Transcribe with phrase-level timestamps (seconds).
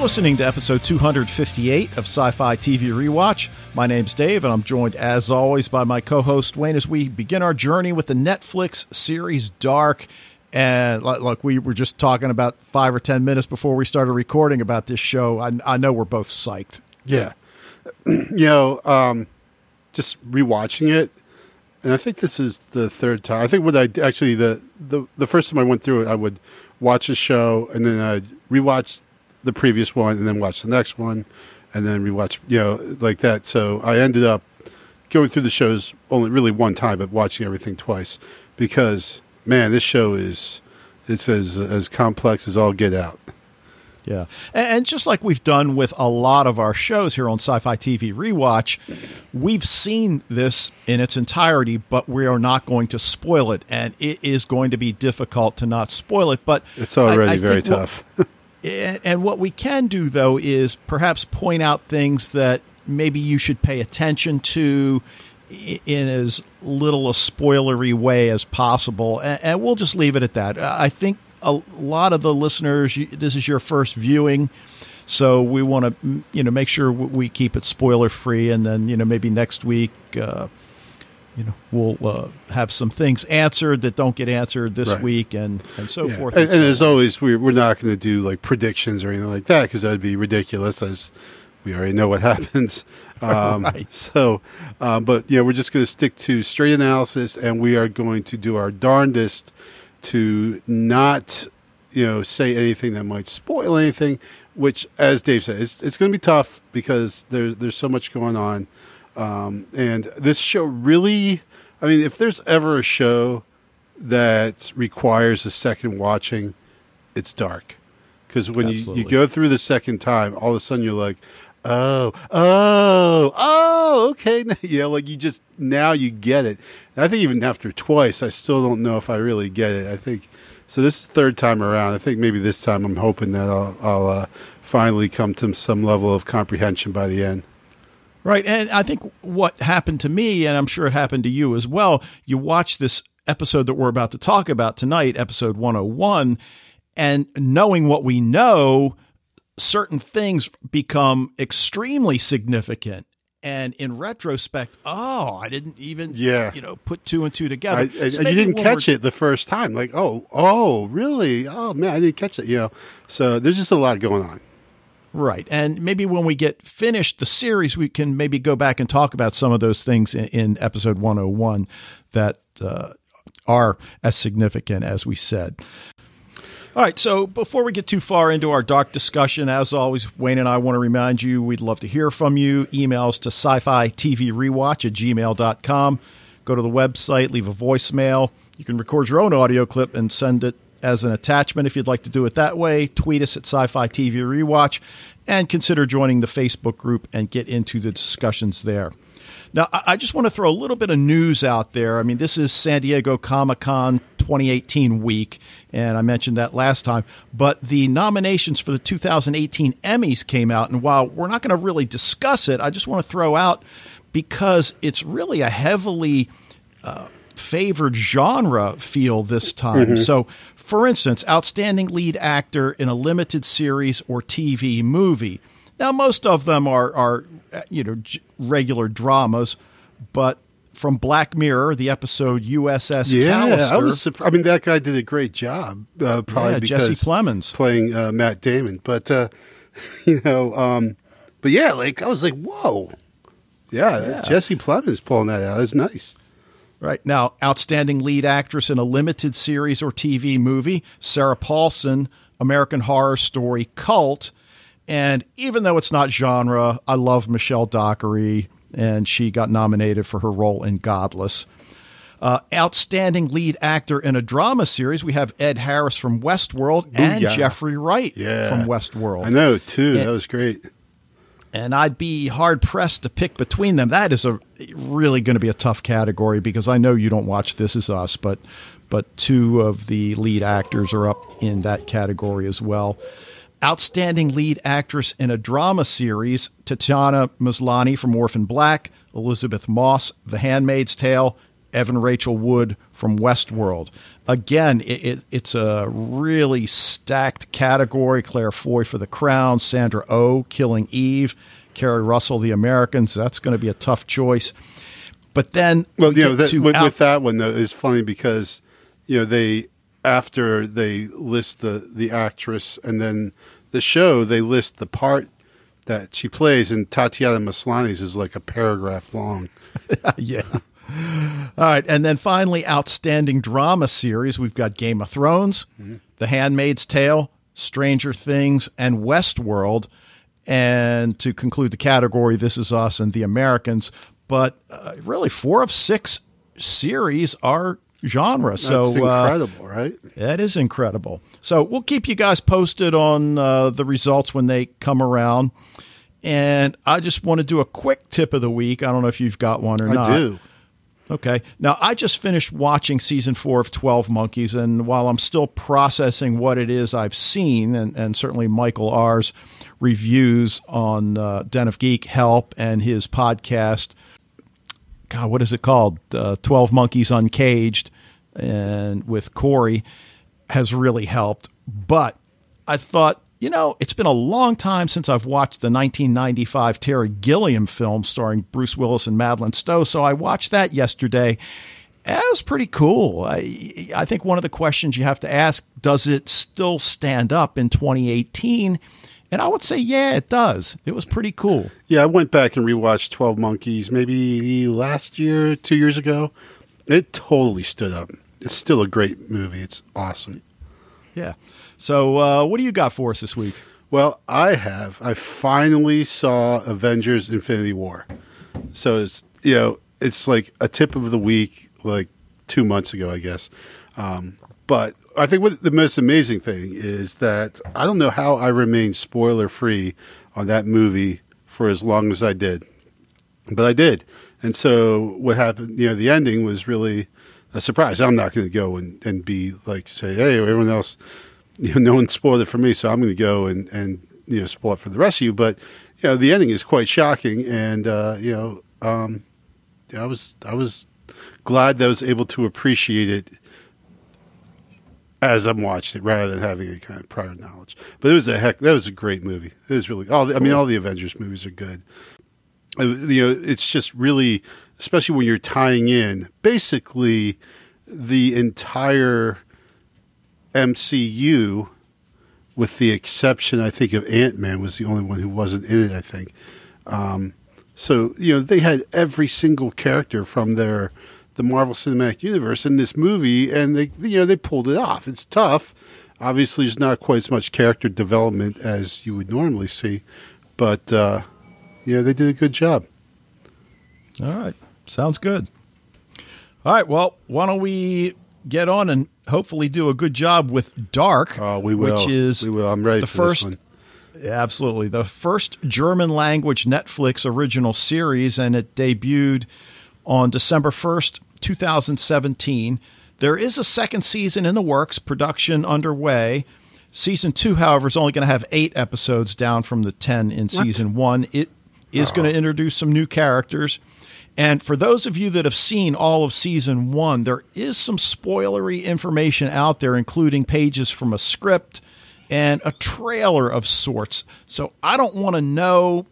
[0.00, 3.50] You're listening to episode 258 of Sci Fi TV Rewatch.
[3.74, 7.06] My name's Dave, and I'm joined, as always, by my co host Wayne as we
[7.06, 10.06] begin our journey with the Netflix series Dark.
[10.54, 14.62] And look, we were just talking about five or 10 minutes before we started recording
[14.62, 15.38] about this show.
[15.38, 16.80] I, I know we're both psyched.
[17.04, 17.34] Yeah.
[18.06, 19.26] you know, um,
[19.92, 21.10] just rewatching it,
[21.82, 23.42] and I think this is the third time.
[23.42, 26.14] I think what I actually, the, the, the first time I went through it, I
[26.14, 26.40] would
[26.80, 29.02] watch a show and then I'd rewatch
[29.44, 31.24] the previous one and then watch the next one
[31.72, 33.46] and then rewatch, you know, like that.
[33.46, 34.42] So I ended up
[35.08, 38.18] going through the shows only really one time, but watching everything twice
[38.56, 40.60] because man, this show is
[41.08, 43.18] it's as as complex as all get out.
[44.04, 44.26] Yeah.
[44.54, 47.76] And just like we've done with a lot of our shows here on Sci Fi
[47.76, 48.78] TV Rewatch,
[49.32, 53.64] we've seen this in its entirety, but we are not going to spoil it.
[53.68, 56.40] And it is going to be difficult to not spoil it.
[56.44, 58.02] But it's already I, I very tough.
[58.16, 58.28] What,
[58.62, 63.62] and what we can do, though, is perhaps point out things that maybe you should
[63.62, 65.02] pay attention to
[65.50, 69.20] in as little a spoilery way as possible.
[69.20, 70.58] And we'll just leave it at that.
[70.58, 74.50] I think a lot of the listeners, this is your first viewing.
[75.06, 78.88] So we want to, you know, make sure we keep it spoiler free, and then
[78.88, 80.46] you know maybe next week, uh,
[81.40, 85.00] you know, we'll uh, have some things answered that don't get answered this right.
[85.00, 86.16] week, and and so yeah.
[86.16, 86.36] forth.
[86.36, 89.08] And, and, and so as always, we're we're not going to do like predictions or
[89.08, 91.10] anything like that because that'd be ridiculous, as
[91.64, 92.84] we already know what happens.
[93.22, 93.92] Um, right.
[93.92, 94.40] So,
[94.80, 98.22] uh, but yeah, we're just going to stick to straight analysis, and we are going
[98.22, 99.52] to do our darndest
[100.04, 101.46] to not,
[101.92, 104.18] you know, say anything that might spoil anything.
[104.54, 108.10] Which, as Dave said, it's it's going to be tough because there's there's so much
[108.10, 108.68] going on,
[109.16, 111.42] um, and this show really.
[111.82, 113.42] I mean, if there's ever a show
[113.98, 116.52] that requires a second watching,
[117.14, 117.76] it's dark.
[118.28, 121.16] Because when you, you go through the second time, all of a sudden you're like,
[121.64, 124.44] oh, oh, oh, okay.
[124.62, 126.58] yeah, like you just now you get it.
[126.96, 129.92] I think even after twice, I still don't know if I really get it.
[129.92, 130.28] I think
[130.66, 130.82] so.
[130.82, 131.94] This is third time around.
[131.94, 134.26] I think maybe this time I'm hoping that I'll, I'll uh,
[134.62, 137.42] finally come to some level of comprehension by the end.
[138.22, 141.56] Right, and I think what happened to me, and I'm sure it happened to you
[141.56, 142.02] as well.
[142.26, 146.38] You watch this episode that we're about to talk about tonight, episode 101,
[146.96, 148.96] and knowing what we know
[149.58, 153.06] certain things become extremely significant
[153.42, 156.52] and in retrospect, oh, I didn't even, yeah.
[156.52, 157.90] you know, put two and two together.
[158.00, 161.48] I, so you didn't catch it the first time, like, oh, oh, really?
[161.48, 162.46] Oh man, I didn't catch it.
[162.46, 162.72] You know,
[163.08, 164.40] so there's just a lot going on.
[165.12, 168.88] Right, and maybe when we get finished the series, we can maybe go back and
[168.88, 171.66] talk about some of those things in, in episode 101
[172.12, 172.92] that uh,
[173.46, 175.56] are as significant as we said.
[176.76, 180.38] All right, so before we get too far into our dark discussion, as always, Wayne
[180.38, 182.66] and I want to remind you we'd love to hear from you.
[182.66, 185.98] Emails to sci fi TV rewatch at gmail.com.
[186.44, 188.30] Go to the website, leave a voicemail.
[188.56, 191.86] You can record your own audio clip and send it as an attachment if you'd
[191.86, 192.86] like to do it that way.
[192.86, 194.80] Tweet us at Sci Fi TV Rewatch
[195.26, 198.92] and consider joining the Facebook group and get into the discussions there.
[199.52, 201.98] Now, I just want to throw a little bit of news out there.
[201.98, 205.40] I mean, this is San Diego Comic Con 2018 week,
[205.72, 207.04] and I mentioned that last time.
[207.34, 211.56] But the nominations for the 2018 Emmys came out, and while we're not going to
[211.56, 213.64] really discuss it, I just want to throw out
[214.12, 216.28] because it's really a heavily
[216.84, 219.86] uh, favored genre feel this time.
[219.86, 219.96] Mm-hmm.
[219.96, 220.28] So,
[220.70, 225.40] for instance, outstanding lead actor in a limited series or TV movie.
[225.80, 227.24] Now, most of them are, are
[227.68, 227.96] you know,
[228.38, 229.56] regular dramas,
[230.12, 230.38] but
[230.72, 233.70] from Black Mirror, the episode USS yeah, Callister.
[233.72, 234.00] I was.
[234.00, 234.32] Surprised.
[234.32, 235.86] I mean, that guy did a great job.
[236.00, 239.28] Uh, probably yeah, Jesse Plemons playing uh, Matt Damon, but uh,
[240.04, 240.96] you know, um,
[241.40, 242.92] but yeah, like I was like, whoa,
[243.72, 244.22] yeah, yeah.
[244.22, 246.14] Jesse Plemons pulling that out is nice.
[246.80, 252.08] Right now, outstanding lead actress in a limited series or TV movie, Sarah Paulson,
[252.40, 254.32] American Horror Story Cult.
[254.88, 260.20] And even though it's not genre, I love Michelle Dockery and she got nominated for
[260.20, 261.46] her role in Godless.
[262.22, 267.02] Uh, outstanding lead actor in a drama series, we have Ed Harris from Westworld Ooh,
[267.02, 267.30] and yeah.
[267.30, 268.48] Jeffrey Wright yeah.
[268.48, 269.26] from Westworld.
[269.26, 269.98] I know, too.
[269.98, 270.64] And, that was great.
[271.52, 273.88] And I'd be hard pressed to pick between them.
[273.88, 274.38] That is a
[274.72, 277.90] really going to be a tough category because I know you don't watch This Is
[277.90, 278.38] Us, but
[278.88, 282.98] but two of the lead actors are up in that category as well.
[283.62, 290.38] Outstanding lead actress in a drama series, Tatiana Maslany from Orphan Black, Elisabeth Moss, The
[290.38, 291.36] Handmaid's Tale,
[291.72, 293.90] Evan Rachel Wood from Westworld.
[294.26, 298.22] Again, it, it, it's a really stacked category.
[298.22, 301.34] Claire Foy for The Crown, Sandra O oh, Killing Eve,
[301.74, 303.14] Keri Russell, The Americans.
[303.14, 304.52] That's going to be a tough choice.
[305.32, 308.60] But then, well, you know, that, with, out- with that one though, it's funny because
[309.06, 309.66] you know they
[310.04, 313.32] after they list the the actress and then
[313.70, 315.28] the show, they list the part
[315.86, 319.48] that she plays, and Tatiana Maslany's is like a paragraph long.
[320.16, 320.42] yeah.
[321.58, 324.38] All right, and then finally, outstanding drama series.
[324.38, 325.96] We've got Game of Thrones, mm-hmm.
[326.18, 329.86] The Handmaid's Tale, Stranger Things, and Westworld.
[330.46, 333.92] And to conclude the category, This Is Us and The Americans.
[334.26, 336.20] But uh, really, four of six
[336.56, 338.52] series are genre.
[338.52, 340.14] That's so uh, incredible, uh, right?
[340.16, 341.22] That is incredible.
[341.40, 345.50] So we'll keep you guys posted on uh, the results when they come around.
[346.22, 348.82] And I just want to do a quick tip of the week.
[348.82, 350.10] I don't know if you've got one or I not.
[350.10, 350.38] I do.
[351.10, 351.42] Okay.
[351.58, 356.38] Now, I just finished watching season four of 12 Monkeys, and while I'm still processing
[356.38, 359.32] what it is I've seen, and, and certainly Michael Ahr's
[359.80, 363.88] reviews on uh, Den of Geek help and his podcast,
[365.08, 365.98] God, what is it called?
[366.14, 367.90] Uh, 12 Monkeys Uncaged,
[368.36, 369.82] and with Corey
[370.50, 371.48] has really helped.
[371.66, 372.16] But
[372.68, 377.08] I thought, you know, it's been a long time since I've watched the 1995 Terry
[377.08, 379.82] Gilliam film starring Bruce Willis and Madeleine Stowe.
[379.84, 381.38] So I watched that yesterday.
[382.04, 383.24] Eh, it was pretty cool.
[383.24, 387.32] I, I think one of the questions you have to ask does it still stand
[387.32, 388.78] up in 2018?
[389.32, 390.76] And I would say, yeah, it does.
[390.84, 391.70] It was pretty cool.
[391.86, 396.30] Yeah, I went back and rewatched 12 Monkeys maybe last year, two years ago.
[396.86, 398.10] It totally stood up.
[398.40, 399.62] It's still a great movie.
[399.62, 400.42] It's awesome.
[401.14, 401.34] Yeah.
[401.80, 403.54] So, uh, what do you got for us this week?
[403.90, 405.00] Well, I have.
[405.00, 408.04] I finally saw Avengers Infinity War.
[408.74, 412.08] So it's, you know, it's like a tip of the week, like
[412.48, 413.48] two months ago, I guess.
[413.96, 414.36] Um,
[414.66, 418.48] but I think what the most amazing thing is that I don't know how I
[418.48, 419.94] remained spoiler free
[420.36, 422.62] on that movie for as long as I did,
[423.50, 424.04] but I did.
[424.42, 427.08] And so what happened, you know, the ending was really
[427.54, 428.02] a surprise.
[428.02, 430.98] I'm not going to go and, and be like, say, hey, everyone else,
[431.60, 434.06] you know, no one spoiled it for me, so I'm going to go and, and,
[434.26, 435.34] you know, spoil it for the rest of you.
[435.34, 435.58] But,
[435.98, 437.44] you know, the ending is quite shocking.
[437.44, 439.24] And, uh, you know, um,
[439.94, 440.86] I was, I was
[441.44, 443.30] glad that I was able to appreciate it
[445.20, 447.76] as I'm watching it rather than having any kind of prior knowledge.
[448.00, 448.58] But it was a heck.
[448.60, 449.52] That was a great movie.
[449.68, 450.08] It was really.
[450.08, 451.82] All the, I mean, all the Avengers movies are good.
[452.78, 454.42] It, you know, it's just really,
[454.78, 457.38] especially when you're tying in basically
[457.86, 459.38] the entire
[460.54, 461.68] MCU,
[462.56, 465.90] with the exception, I think, of Ant Man was the only one who wasn't in
[465.90, 465.92] it.
[465.92, 466.32] I think.
[466.86, 467.34] Um,
[467.74, 470.92] so you know, they had every single character from their
[471.36, 475.08] the Marvel Cinematic Universe in this movie, and they you know they pulled it off.
[475.08, 475.74] It's tough.
[476.20, 480.02] Obviously, there's not quite as much character development as you would normally see,
[480.58, 481.22] but uh,
[481.86, 482.84] yeah, they did a good job.
[484.22, 484.54] All right,
[484.84, 485.48] sounds good.
[486.64, 488.14] All right, well, why don't we
[488.46, 491.38] get on and hopefully do a good job with Dark?
[491.38, 491.96] Oh, we will.
[491.96, 492.68] Which is we will.
[492.68, 493.44] I'm ready the for first.
[493.44, 493.58] This one.
[494.22, 499.46] Absolutely, the first German language Netflix original series, and it debuted
[500.04, 502.80] on December 1st, 2017.
[503.18, 506.44] There is a second season in the works, production underway.
[506.90, 510.42] Season two, however, is only going to have eight episodes down from the 10 in
[510.42, 510.50] what?
[510.50, 511.26] season one.
[511.32, 511.48] It
[511.92, 512.14] is oh.
[512.14, 513.78] going to introduce some new characters.
[514.36, 517.96] And for those of you that have seen all of season one, there is some
[517.96, 521.80] spoilery information out there, including pages from a script
[522.30, 524.24] and a trailer of sorts.
[524.46, 526.06] So I don't want to know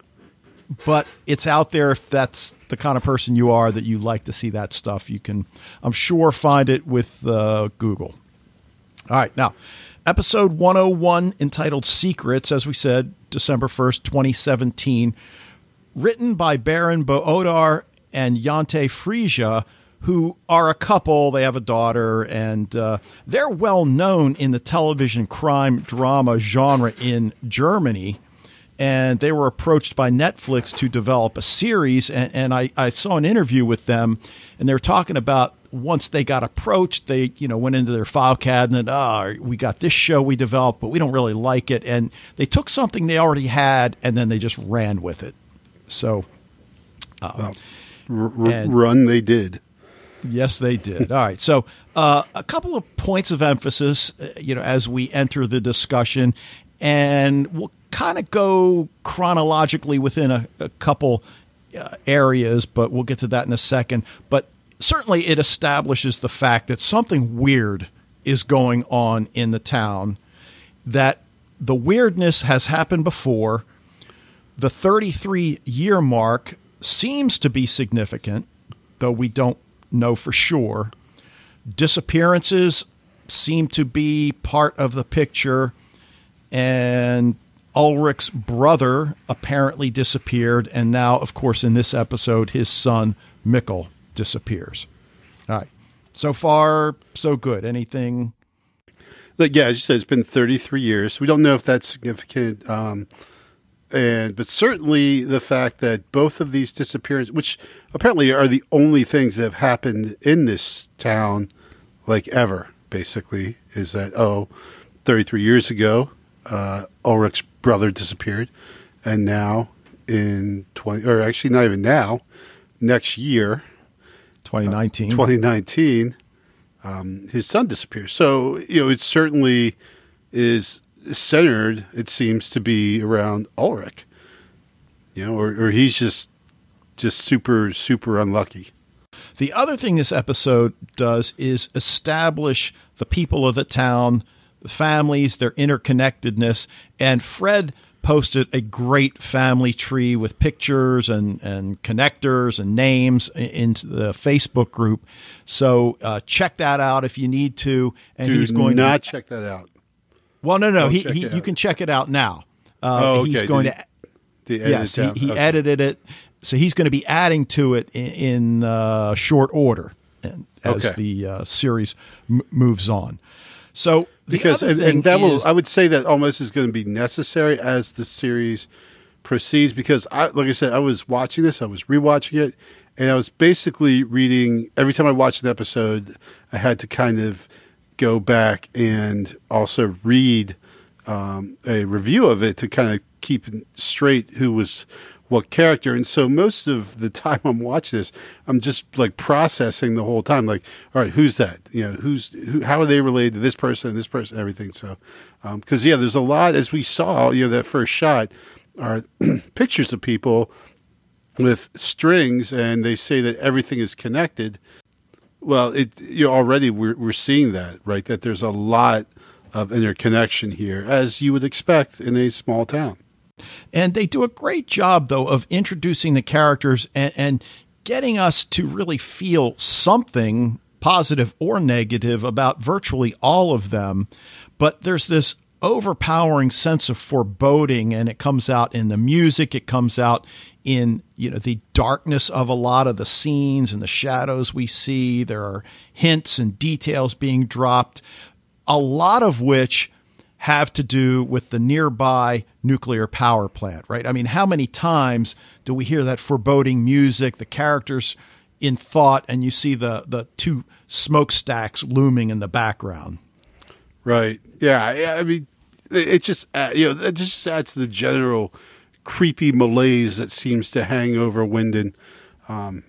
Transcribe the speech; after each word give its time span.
but 0.85 1.07
it's 1.25 1.47
out 1.47 1.71
there 1.71 1.91
if 1.91 2.09
that's 2.09 2.53
the 2.67 2.77
kind 2.77 2.97
of 2.97 3.03
person 3.03 3.35
you 3.35 3.51
are 3.51 3.71
that 3.71 3.83
you 3.83 3.97
like 3.97 4.25
to 4.25 4.33
see 4.33 4.49
that 4.51 4.73
stuff. 4.73 5.09
You 5.09 5.19
can, 5.19 5.45
I'm 5.81 5.91
sure, 5.91 6.31
find 6.31 6.69
it 6.69 6.85
with 6.85 7.25
uh, 7.25 7.69
Google. 7.77 8.15
All 9.09 9.17
right, 9.17 9.35
now, 9.35 9.55
episode 10.05 10.53
101 10.53 11.33
entitled 11.39 11.85
Secrets, 11.85 12.51
as 12.51 12.67
we 12.67 12.73
said, 12.73 13.13
December 13.31 13.67
1st, 13.67 14.03
2017, 14.03 15.15
written 15.95 16.35
by 16.35 16.57
Baran 16.57 17.03
bo 17.03 17.21
Odar 17.21 17.83
and 18.13 18.37
Jantje 18.37 18.89
Friese, 18.89 19.63
who 20.01 20.37
are 20.47 20.69
a 20.69 20.73
couple. 20.73 21.31
They 21.31 21.43
have 21.43 21.55
a 21.55 21.61
daughter, 21.61 22.23
and 22.23 22.73
uh, 22.75 22.99
they're 23.27 23.49
well 23.49 23.85
known 23.85 24.35
in 24.35 24.51
the 24.51 24.59
television 24.59 25.25
crime 25.25 25.79
drama 25.79 26.39
genre 26.39 26.93
in 27.01 27.33
Germany 27.47 28.19
and 28.79 29.19
they 29.19 29.33
were 29.33 29.45
approached 29.45 29.97
by 29.97 30.09
Netflix 30.09 30.75
to 30.77 30.87
develop 30.87 31.37
a 31.37 31.41
series. 31.41 32.09
And, 32.09 32.33
and 32.33 32.53
I, 32.53 32.71
I, 32.77 32.89
saw 32.89 33.17
an 33.17 33.25
interview 33.25 33.65
with 33.65 33.85
them, 33.85 34.15
and 34.57 34.69
they 34.69 34.73
were 34.73 34.79
talking 34.79 35.17
about 35.17 35.53
once 35.71 36.07
they 36.07 36.23
got 36.23 36.43
approached, 36.43 37.07
they 37.07 37.31
you 37.37 37.47
know 37.47 37.57
went 37.57 37.75
into 37.75 37.91
their 37.91 38.05
file 38.05 38.37
cabinet. 38.37 38.87
Oh, 38.87 39.35
we 39.39 39.57
got 39.57 39.79
this 39.79 39.93
show 39.93 40.21
we 40.21 40.37
developed, 40.37 40.79
but 40.79 40.87
we 40.87 40.97
don't 40.97 41.11
really 41.11 41.33
like 41.33 41.69
it. 41.69 41.83
And 41.83 42.09
they 42.37 42.45
took 42.45 42.69
something 42.69 43.07
they 43.07 43.17
already 43.17 43.47
had, 43.47 43.97
and 44.01 44.15
then 44.15 44.29
they 44.29 44.39
just 44.39 44.57
ran 44.57 45.01
with 45.01 45.23
it. 45.23 45.35
So, 45.87 46.23
uh, 47.21 47.51
r- 48.09 48.65
run 48.67 49.05
they 49.05 49.21
did. 49.21 49.61
Yes, 50.23 50.59
they 50.59 50.77
did. 50.77 51.11
All 51.11 51.25
right. 51.25 51.39
So, 51.39 51.65
uh, 51.95 52.23
a 52.35 52.43
couple 52.43 52.75
of 52.75 52.97
points 52.97 53.31
of 53.31 53.41
emphasis, 53.41 54.11
uh, 54.19 54.33
you 54.39 54.53
know, 54.55 54.61
as 54.61 54.87
we 54.87 55.11
enter 55.11 55.47
the 55.47 55.61
discussion, 55.61 56.33
and 56.81 57.47
we'll 57.53 57.71
kind 57.91 58.17
of 58.17 58.29
go 58.29 58.89
chronologically 59.03 59.99
within 59.99 60.31
a, 60.31 60.47
a 60.59 60.69
couple 60.69 61.23
uh, 61.77 61.95
areas, 62.05 62.65
but 62.65 62.91
we'll 62.91 63.03
get 63.03 63.19
to 63.19 63.27
that 63.27 63.45
in 63.45 63.53
a 63.53 63.57
second. 63.57 64.03
But 64.29 64.49
certainly 64.79 65.27
it 65.27 65.39
establishes 65.39 66.19
the 66.19 66.29
fact 66.29 66.67
that 66.67 66.81
something 66.81 67.37
weird 67.37 67.87
is 68.25 68.43
going 68.43 68.83
on 68.85 69.27
in 69.33 69.51
the 69.51 69.59
town, 69.59 70.17
that 70.85 71.21
the 71.59 71.75
weirdness 71.75 72.43
has 72.43 72.67
happened 72.67 73.03
before. 73.03 73.63
The 74.57 74.69
33 74.69 75.59
year 75.63 76.01
mark 76.01 76.57
seems 76.81 77.39
to 77.39 77.49
be 77.49 77.65
significant, 77.65 78.47
though 78.99 79.11
we 79.11 79.27
don't 79.27 79.57
know 79.91 80.15
for 80.15 80.31
sure. 80.31 80.91
Disappearances 81.75 82.85
seem 83.27 83.67
to 83.69 83.85
be 83.85 84.33
part 84.43 84.77
of 84.77 84.93
the 84.93 85.03
picture, 85.03 85.73
and 86.51 87.35
Ulrich's 87.75 88.29
brother 88.29 89.15
apparently 89.27 89.89
disappeared, 89.89 90.69
and 90.73 90.89
now, 90.91 91.17
of 91.19 91.33
course, 91.33 91.63
in 91.63 91.73
this 91.73 91.93
episode, 91.93 92.51
his 92.51 92.69
son 92.69 93.15
Mikkel 93.45 93.87
disappears. 94.15 94.87
All 95.47 95.59
right. 95.59 95.67
So 96.13 96.33
far, 96.33 96.95
so 97.13 97.35
good. 97.35 97.63
Anything? 97.63 98.33
Yeah, 99.37 99.65
as 99.65 99.75
you 99.75 99.79
said, 99.79 99.95
it's 99.95 100.03
been 100.03 100.23
33 100.23 100.81
years. 100.81 101.19
We 101.19 101.27
don't 101.27 101.41
know 101.41 101.55
if 101.55 101.63
that's 101.63 101.87
significant. 101.87 102.69
Um, 102.69 103.07
and 103.91 104.35
but 104.35 104.47
certainly 104.47 105.23
the 105.23 105.39
fact 105.39 105.79
that 105.79 106.11
both 106.11 106.39
of 106.39 106.51
these 106.51 106.71
disappearances, 106.71 107.31
which 107.31 107.57
apparently 107.93 108.31
are 108.31 108.47
the 108.47 108.63
only 108.71 109.03
things 109.03 109.35
that 109.35 109.43
have 109.43 109.53
happened 109.55 110.15
in 110.21 110.45
this 110.45 110.89
town, 110.97 111.49
like 112.05 112.27
ever, 112.29 112.69
basically, 112.89 113.57
is 113.73 113.93
that 113.93 114.13
oh, 114.15 114.47
33 115.05 115.41
years 115.41 115.69
ago, 115.71 116.11
uh, 116.45 116.85
Ulrich's 117.03 117.41
brother 117.61 117.91
disappeared, 117.91 118.49
and 119.03 119.25
now 119.25 119.69
in 120.07 120.65
20, 120.75 121.05
or 121.05 121.21
actually 121.21 121.51
not 121.51 121.65
even 121.65 121.81
now, 121.81 122.21
next 122.79 123.17
year, 123.17 123.63
2019, 124.43 125.11
2019, 125.11 126.15
um, 126.83 127.27
his 127.29 127.45
son 127.45 127.67
disappears. 127.67 128.13
So 128.13 128.57
you 128.57 128.83
know, 128.83 128.89
it 128.89 129.01
certainly 129.01 129.75
is 130.31 130.81
centered, 131.11 131.85
it 131.93 132.09
seems 132.09 132.49
to 132.51 132.59
be 132.59 133.01
around 133.01 133.47
Ulrich. 133.57 134.05
You 135.13 135.25
know, 135.25 135.39
or, 135.39 135.49
or 135.65 135.71
he's 135.71 135.97
just 135.97 136.29
just 136.97 137.19
super 137.19 137.73
super 137.73 138.19
unlucky. 138.19 138.69
The 139.37 139.53
other 139.53 139.77
thing 139.77 139.95
this 139.95 140.11
episode 140.11 140.73
does 140.95 141.33
is 141.37 141.69
establish 141.75 142.73
the 142.97 143.05
people 143.05 143.47
of 143.47 143.55
the 143.55 143.63
town, 143.63 144.23
the 144.61 144.69
families, 144.69 145.37
their 145.37 145.51
interconnectedness, 145.51 146.67
and 146.99 147.23
Fred 147.23 147.73
posted 148.01 148.47
a 148.53 148.61
great 148.61 149.21
family 149.21 149.73
tree 149.73 150.15
with 150.15 150.39
pictures 150.39 151.09
and, 151.09 151.41
and 151.43 151.81
connectors 151.83 152.59
and 152.59 152.75
names 152.75 153.29
into 153.29 153.87
the 153.87 154.11
Facebook 154.11 154.71
group. 154.71 155.05
So 155.45 155.97
uh, 156.01 156.21
check 156.25 156.57
that 156.57 156.79
out 156.79 157.03
if 157.03 157.17
you 157.17 157.27
need 157.27 157.57
to. 157.57 157.93
And 158.17 158.29
Do 158.29 158.39
he's 158.39 158.51
going 158.51 158.75
not 158.75 159.03
to, 159.03 159.09
check 159.11 159.27
that 159.27 159.43
out. 159.43 159.69
Well, 160.41 160.59
no, 160.59 160.71
no, 160.71 160.87
he, 160.87 161.01
he 161.01 161.27
you 161.27 161.41
can 161.41 161.55
check 161.55 161.81
it 161.81 161.89
out 161.89 162.09
now. 162.09 162.43
Uh, 162.81 163.01
oh, 163.03 163.21
okay. 163.21 163.31
He's 163.31 163.41
going 163.43 163.65
Did 163.65 163.85
to. 164.45 164.69
yes, 164.69 164.95
he, 164.95 165.09
he 165.09 165.31
okay. 165.31 165.39
edited 165.39 165.81
it, 165.81 165.99
so 166.41 166.57
he's 166.57 166.73
going 166.73 166.85
to 166.85 166.91
be 166.91 167.05
adding 167.05 167.45
to 167.47 167.73
it 167.73 167.89
in, 167.93 168.11
in 168.11 168.63
uh, 168.63 169.15
short 169.15 169.49
order, 169.53 169.93
and 170.23 170.47
as 170.63 170.85
okay. 170.85 170.93
the 170.95 171.27
uh, 171.27 171.43
series 171.43 171.95
m- 172.29 172.41
moves 172.51 172.89
on. 172.89 173.19
So 173.73 174.07
because 174.27 174.61
and, 174.61 174.81
and, 174.81 175.03
that 175.03 175.19
will, 175.19 175.41
I 175.45 175.51
would 175.51 175.67
say 175.67 175.87
that 175.87 176.05
almost 176.05 176.41
is 176.41 176.51
going 176.51 176.67
to 176.67 176.73
be 176.73 176.83
necessary 176.83 177.59
as 177.59 177.93
the 177.93 178.05
series 178.05 178.67
proceeds. 179.23 179.73
Because 179.73 180.07
I, 180.11 180.27
like 180.27 180.47
I 180.47 180.51
said, 180.51 180.73
I 180.73 180.79
was 180.79 181.07
watching 181.07 181.43
this, 181.43 181.61
I 181.61 181.65
was 181.65 181.83
rewatching 181.83 182.41
it, 182.47 182.55
and 182.97 183.09
I 183.09 183.15
was 183.15 183.29
basically 183.29 184.03
reading 184.03 184.69
every 184.77 184.93
time 184.93 185.05
I 185.05 185.11
watched 185.11 185.43
an 185.43 185.49
episode. 185.49 186.17
I 186.51 186.57
had 186.57 186.79
to 186.79 186.87
kind 186.87 187.19
of 187.19 187.47
go 187.99 188.19
back 188.19 188.69
and 188.73 189.37
also 189.51 189.95
read 190.03 190.55
um, 191.05 191.57
a 191.67 191.85
review 191.85 192.25
of 192.25 192.41
it 192.41 192.57
to 192.57 192.67
kind 192.67 192.95
of 192.95 193.01
keep 193.21 193.45
straight 193.75 194.31
who 194.35 194.51
was 194.51 194.87
what 195.27 195.51
character. 195.51 195.93
And 195.93 196.07
so 196.07 196.27
most 196.27 196.65
of 196.65 196.99
the 196.99 197.09
time 197.11 197.41
I'm 197.43 197.59
watching 197.59 197.99
this, 197.99 198.11
I'm 198.47 198.59
just 198.59 198.97
like 198.97 199.17
processing 199.17 199.93
the 199.93 200.03
whole 200.03 200.23
time. 200.23 200.45
Like, 200.45 200.65
all 200.95 201.03
right, 201.03 201.11
who's 201.11 201.37
that? 201.37 201.59
You 201.71 201.89
know, 201.89 201.93
who's 201.97 202.31
who, 202.31 202.63
how 202.63 202.81
are 202.81 202.85
they 202.85 203.01
related 203.01 203.35
to 203.35 203.39
this 203.39 203.55
person, 203.55 203.93
this 203.93 204.07
person, 204.07 204.39
everything. 204.39 204.71
So, 204.71 204.97
because 205.43 205.83
um, 205.83 205.89
yeah, 205.89 205.97
there's 205.97 206.15
a 206.15 206.21
lot 206.21 206.55
as 206.55 206.71
we 206.71 206.81
saw. 206.81 207.29
You 207.29 207.45
know, 207.45 207.51
that 207.51 207.65
first 207.65 207.91
shot 207.91 208.31
are 208.79 209.03
pictures 209.55 209.93
of 209.93 210.01
people 210.01 210.49
with 211.37 211.69
strings, 211.75 212.51
and 212.51 212.83
they 212.83 212.95
say 212.95 213.21
that 213.21 213.35
everything 213.37 213.79
is 213.79 213.93
connected. 213.93 214.57
Well, 215.41 215.71
it 215.73 215.99
you 216.01 216.27
already 216.27 216.69
we're 216.69 216.95
we're 216.95 217.13
seeing 217.13 217.53
that 217.53 217.79
right 217.85 218.03
that 218.05 218.21
there's 218.21 218.41
a 218.41 218.49
lot 218.49 219.05
of 219.53 219.71
interconnection 219.71 220.51
here, 220.51 220.85
as 220.87 221.21
you 221.21 221.33
would 221.33 221.43
expect 221.43 221.99
in 221.99 222.15
a 222.17 222.29
small 222.29 222.65
town. 222.65 222.97
And 223.73 223.93
they 223.93 224.05
do 224.05 224.23
a 224.23 224.27
great 224.27 224.67
job, 224.67 225.07
though, 225.07 225.27
of 225.27 225.47
introducing 225.49 226.13
the 226.13 226.21
characters 226.21 226.87
and, 226.93 227.13
and 227.15 227.43
getting 227.83 228.17
us 228.17 228.43
to 228.45 228.67
really 228.67 228.97
feel 228.97 229.55
something 229.57 230.59
positive 230.79 231.35
or 231.39 231.59
negative 231.59 232.23
about 232.23 232.61
virtually 232.61 233.15
all 233.21 233.53
of 233.53 233.69
them. 233.69 234.07
But 234.57 234.83
there's 234.83 235.07
this 235.07 235.35
overpowering 235.61 236.49
sense 236.49 236.89
of 236.89 236.97
foreboding 236.97 237.93
and 237.93 238.07
it 238.07 238.17
comes 238.17 238.49
out 238.49 238.73
in 238.73 238.87
the 238.87 238.97
music. 238.97 239.53
It 239.53 239.67
comes 239.67 239.99
out 239.99 240.25
in 240.63 241.03
you 241.15 241.29
know 241.29 241.37
the 241.37 241.59
darkness 241.73 242.29
of 242.29 242.49
a 242.49 242.53
lot 242.53 242.87
of 242.87 242.97
the 242.97 243.05
scenes 243.05 243.73
and 243.73 243.81
the 243.81 243.87
shadows 243.87 244.53
we 244.53 244.67
see. 244.67 245.23
There 245.23 245.43
are 245.43 245.63
hints 245.91 246.39
and 246.39 246.57
details 246.57 247.13
being 247.13 247.45
dropped 247.45 248.01
a 248.67 248.77
lot 248.77 249.23
of 249.23 249.41
which 249.41 249.91
have 250.43 250.71
to 250.71 250.83
do 250.83 251.23
with 251.23 251.49
the 251.49 251.59
nearby 251.59 252.45
nuclear 252.63 253.07
power 253.07 253.49
plant 253.49 253.83
right? 253.89 254.07
I 254.07 254.13
mean 254.13 254.27
how 254.27 254.45
many 254.45 254.67
times 254.67 255.35
do 255.65 255.73
we 255.73 255.83
hear 255.83 256.03
that 256.03 256.19
foreboding 256.19 256.85
music 256.85 257.37
the 257.37 257.45
characters 257.45 258.15
in 258.61 258.77
thought 258.77 259.25
and 259.27 259.43
you 259.43 259.51
see 259.51 259.75
the 259.75 260.03
the 260.07 260.27
two 260.37 260.63
smokestacks 260.87 261.83
looming 261.83 262.29
in 262.29 262.39
the 262.39 262.47
background 262.47 263.19
Right. 264.09 264.41
Yeah. 264.59 265.15
I 265.19 265.21
mean, 265.21 265.45
it 265.91 266.23
just 266.23 266.47
uh, 266.55 266.71
you 266.73 266.95
know 266.95 267.03
it 267.03 267.11
just 267.11 267.45
adds 267.45 267.73
to 267.73 267.79
the 267.79 267.87
general 267.87 268.51
creepy 269.03 269.51
malaise 269.51 270.17
that 270.17 270.31
seems 270.31 270.71
to 270.71 270.85
hang 270.85 271.15
over 271.15 271.45
Winden. 271.45 271.93
Um, 272.47 272.83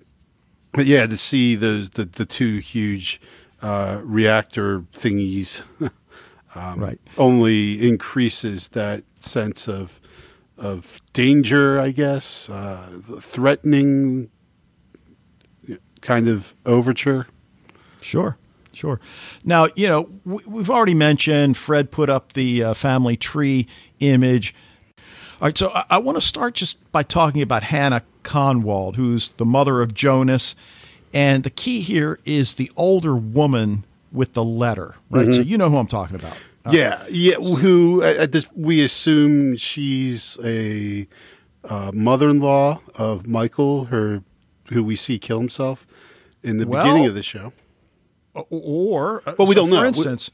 but 0.73 0.87
yeah, 0.87 1.07
to 1.07 1.19
see 1.19 1.57
those 1.57 1.91
the 1.91 2.07
the 2.07 2.25
two 2.25 2.61
huge 2.61 3.21
uh, 3.61 4.00
reactor 4.03 4.81
thingies, 4.95 5.62
um, 6.55 6.81
right, 6.81 7.00
only 7.19 7.87
increases 7.87 8.71
that 8.71 9.05
sense 9.19 9.69
of 9.69 10.00
of 10.57 11.03
danger, 11.12 11.79
I 11.79 11.91
guess, 11.91 12.49
uh, 12.49 12.99
threatening 13.21 14.31
kind 16.00 16.29
of 16.29 16.55
overture. 16.65 17.27
Sure. 18.00 18.39
Sure. 18.73 19.00
Now, 19.45 19.69
you 19.75 19.89
know, 19.89 20.09
we've 20.25 20.71
already 20.71 20.95
mentioned 20.95 21.57
Fred 21.57 21.91
put 21.91 22.09
up 22.09 22.35
the 22.35 22.62
uh, 22.62 22.75
family 22.75 23.17
tree 23.17 23.67
image. 23.99 24.55
All 25.41 25.49
right, 25.49 25.59
so 25.59 25.71
I, 25.75 25.85
I 25.91 25.99
want 25.99 26.17
to 26.17 26.21
start 26.21 26.55
just 26.55 26.79
by 26.93 27.03
talking 27.03 27.43
about 27.43 27.65
Hannah 27.65 28.03
Kahnwald, 28.23 28.97
who's 28.97 29.31
the 29.39 29.45
mother 29.45 29.81
of 29.81 29.95
Jonas. 29.95 30.55
And 31.12 31.43
the 31.43 31.50
key 31.50 31.81
here 31.81 32.21
is 32.25 32.55
the 32.55 32.71
older 32.77 33.17
woman 33.17 33.85
with 34.12 34.35
the 34.35 34.45
letter, 34.45 34.97
right? 35.11 35.25
Mm-hmm. 35.27 35.33
So 35.33 35.41
you 35.41 35.59
know 35.59 35.69
who 35.69 35.79
I'm 35.79 35.87
talking 35.87 36.17
about. 36.17 36.37
Uh, 36.65 36.71
yeah, 36.73 37.05
yeah. 37.09 37.37
Who 37.37 38.03
at 38.03 38.33
this 38.33 38.47
we 38.55 38.85
assume 38.85 39.57
she's 39.57 40.39
a 40.45 41.09
uh, 41.65 41.91
mother-in-law 41.93 42.81
of 42.97 43.27
Michael, 43.27 43.87
her 43.87 44.23
who 44.69 44.85
we 44.85 44.95
see 44.95 45.19
kill 45.19 45.39
himself 45.39 45.87
in 46.43 46.59
the 46.59 46.67
well, 46.67 46.85
beginning 46.85 47.07
of 47.07 47.15
the 47.15 47.23
show 47.23 47.53
or 48.35 49.23
uh, 49.27 49.35
well, 49.39 49.49
we 49.49 49.55
so 49.55 49.63
don't 49.63 49.69
for 49.69 49.75
know. 49.75 49.81
For 49.81 49.87
instance, 49.87 50.31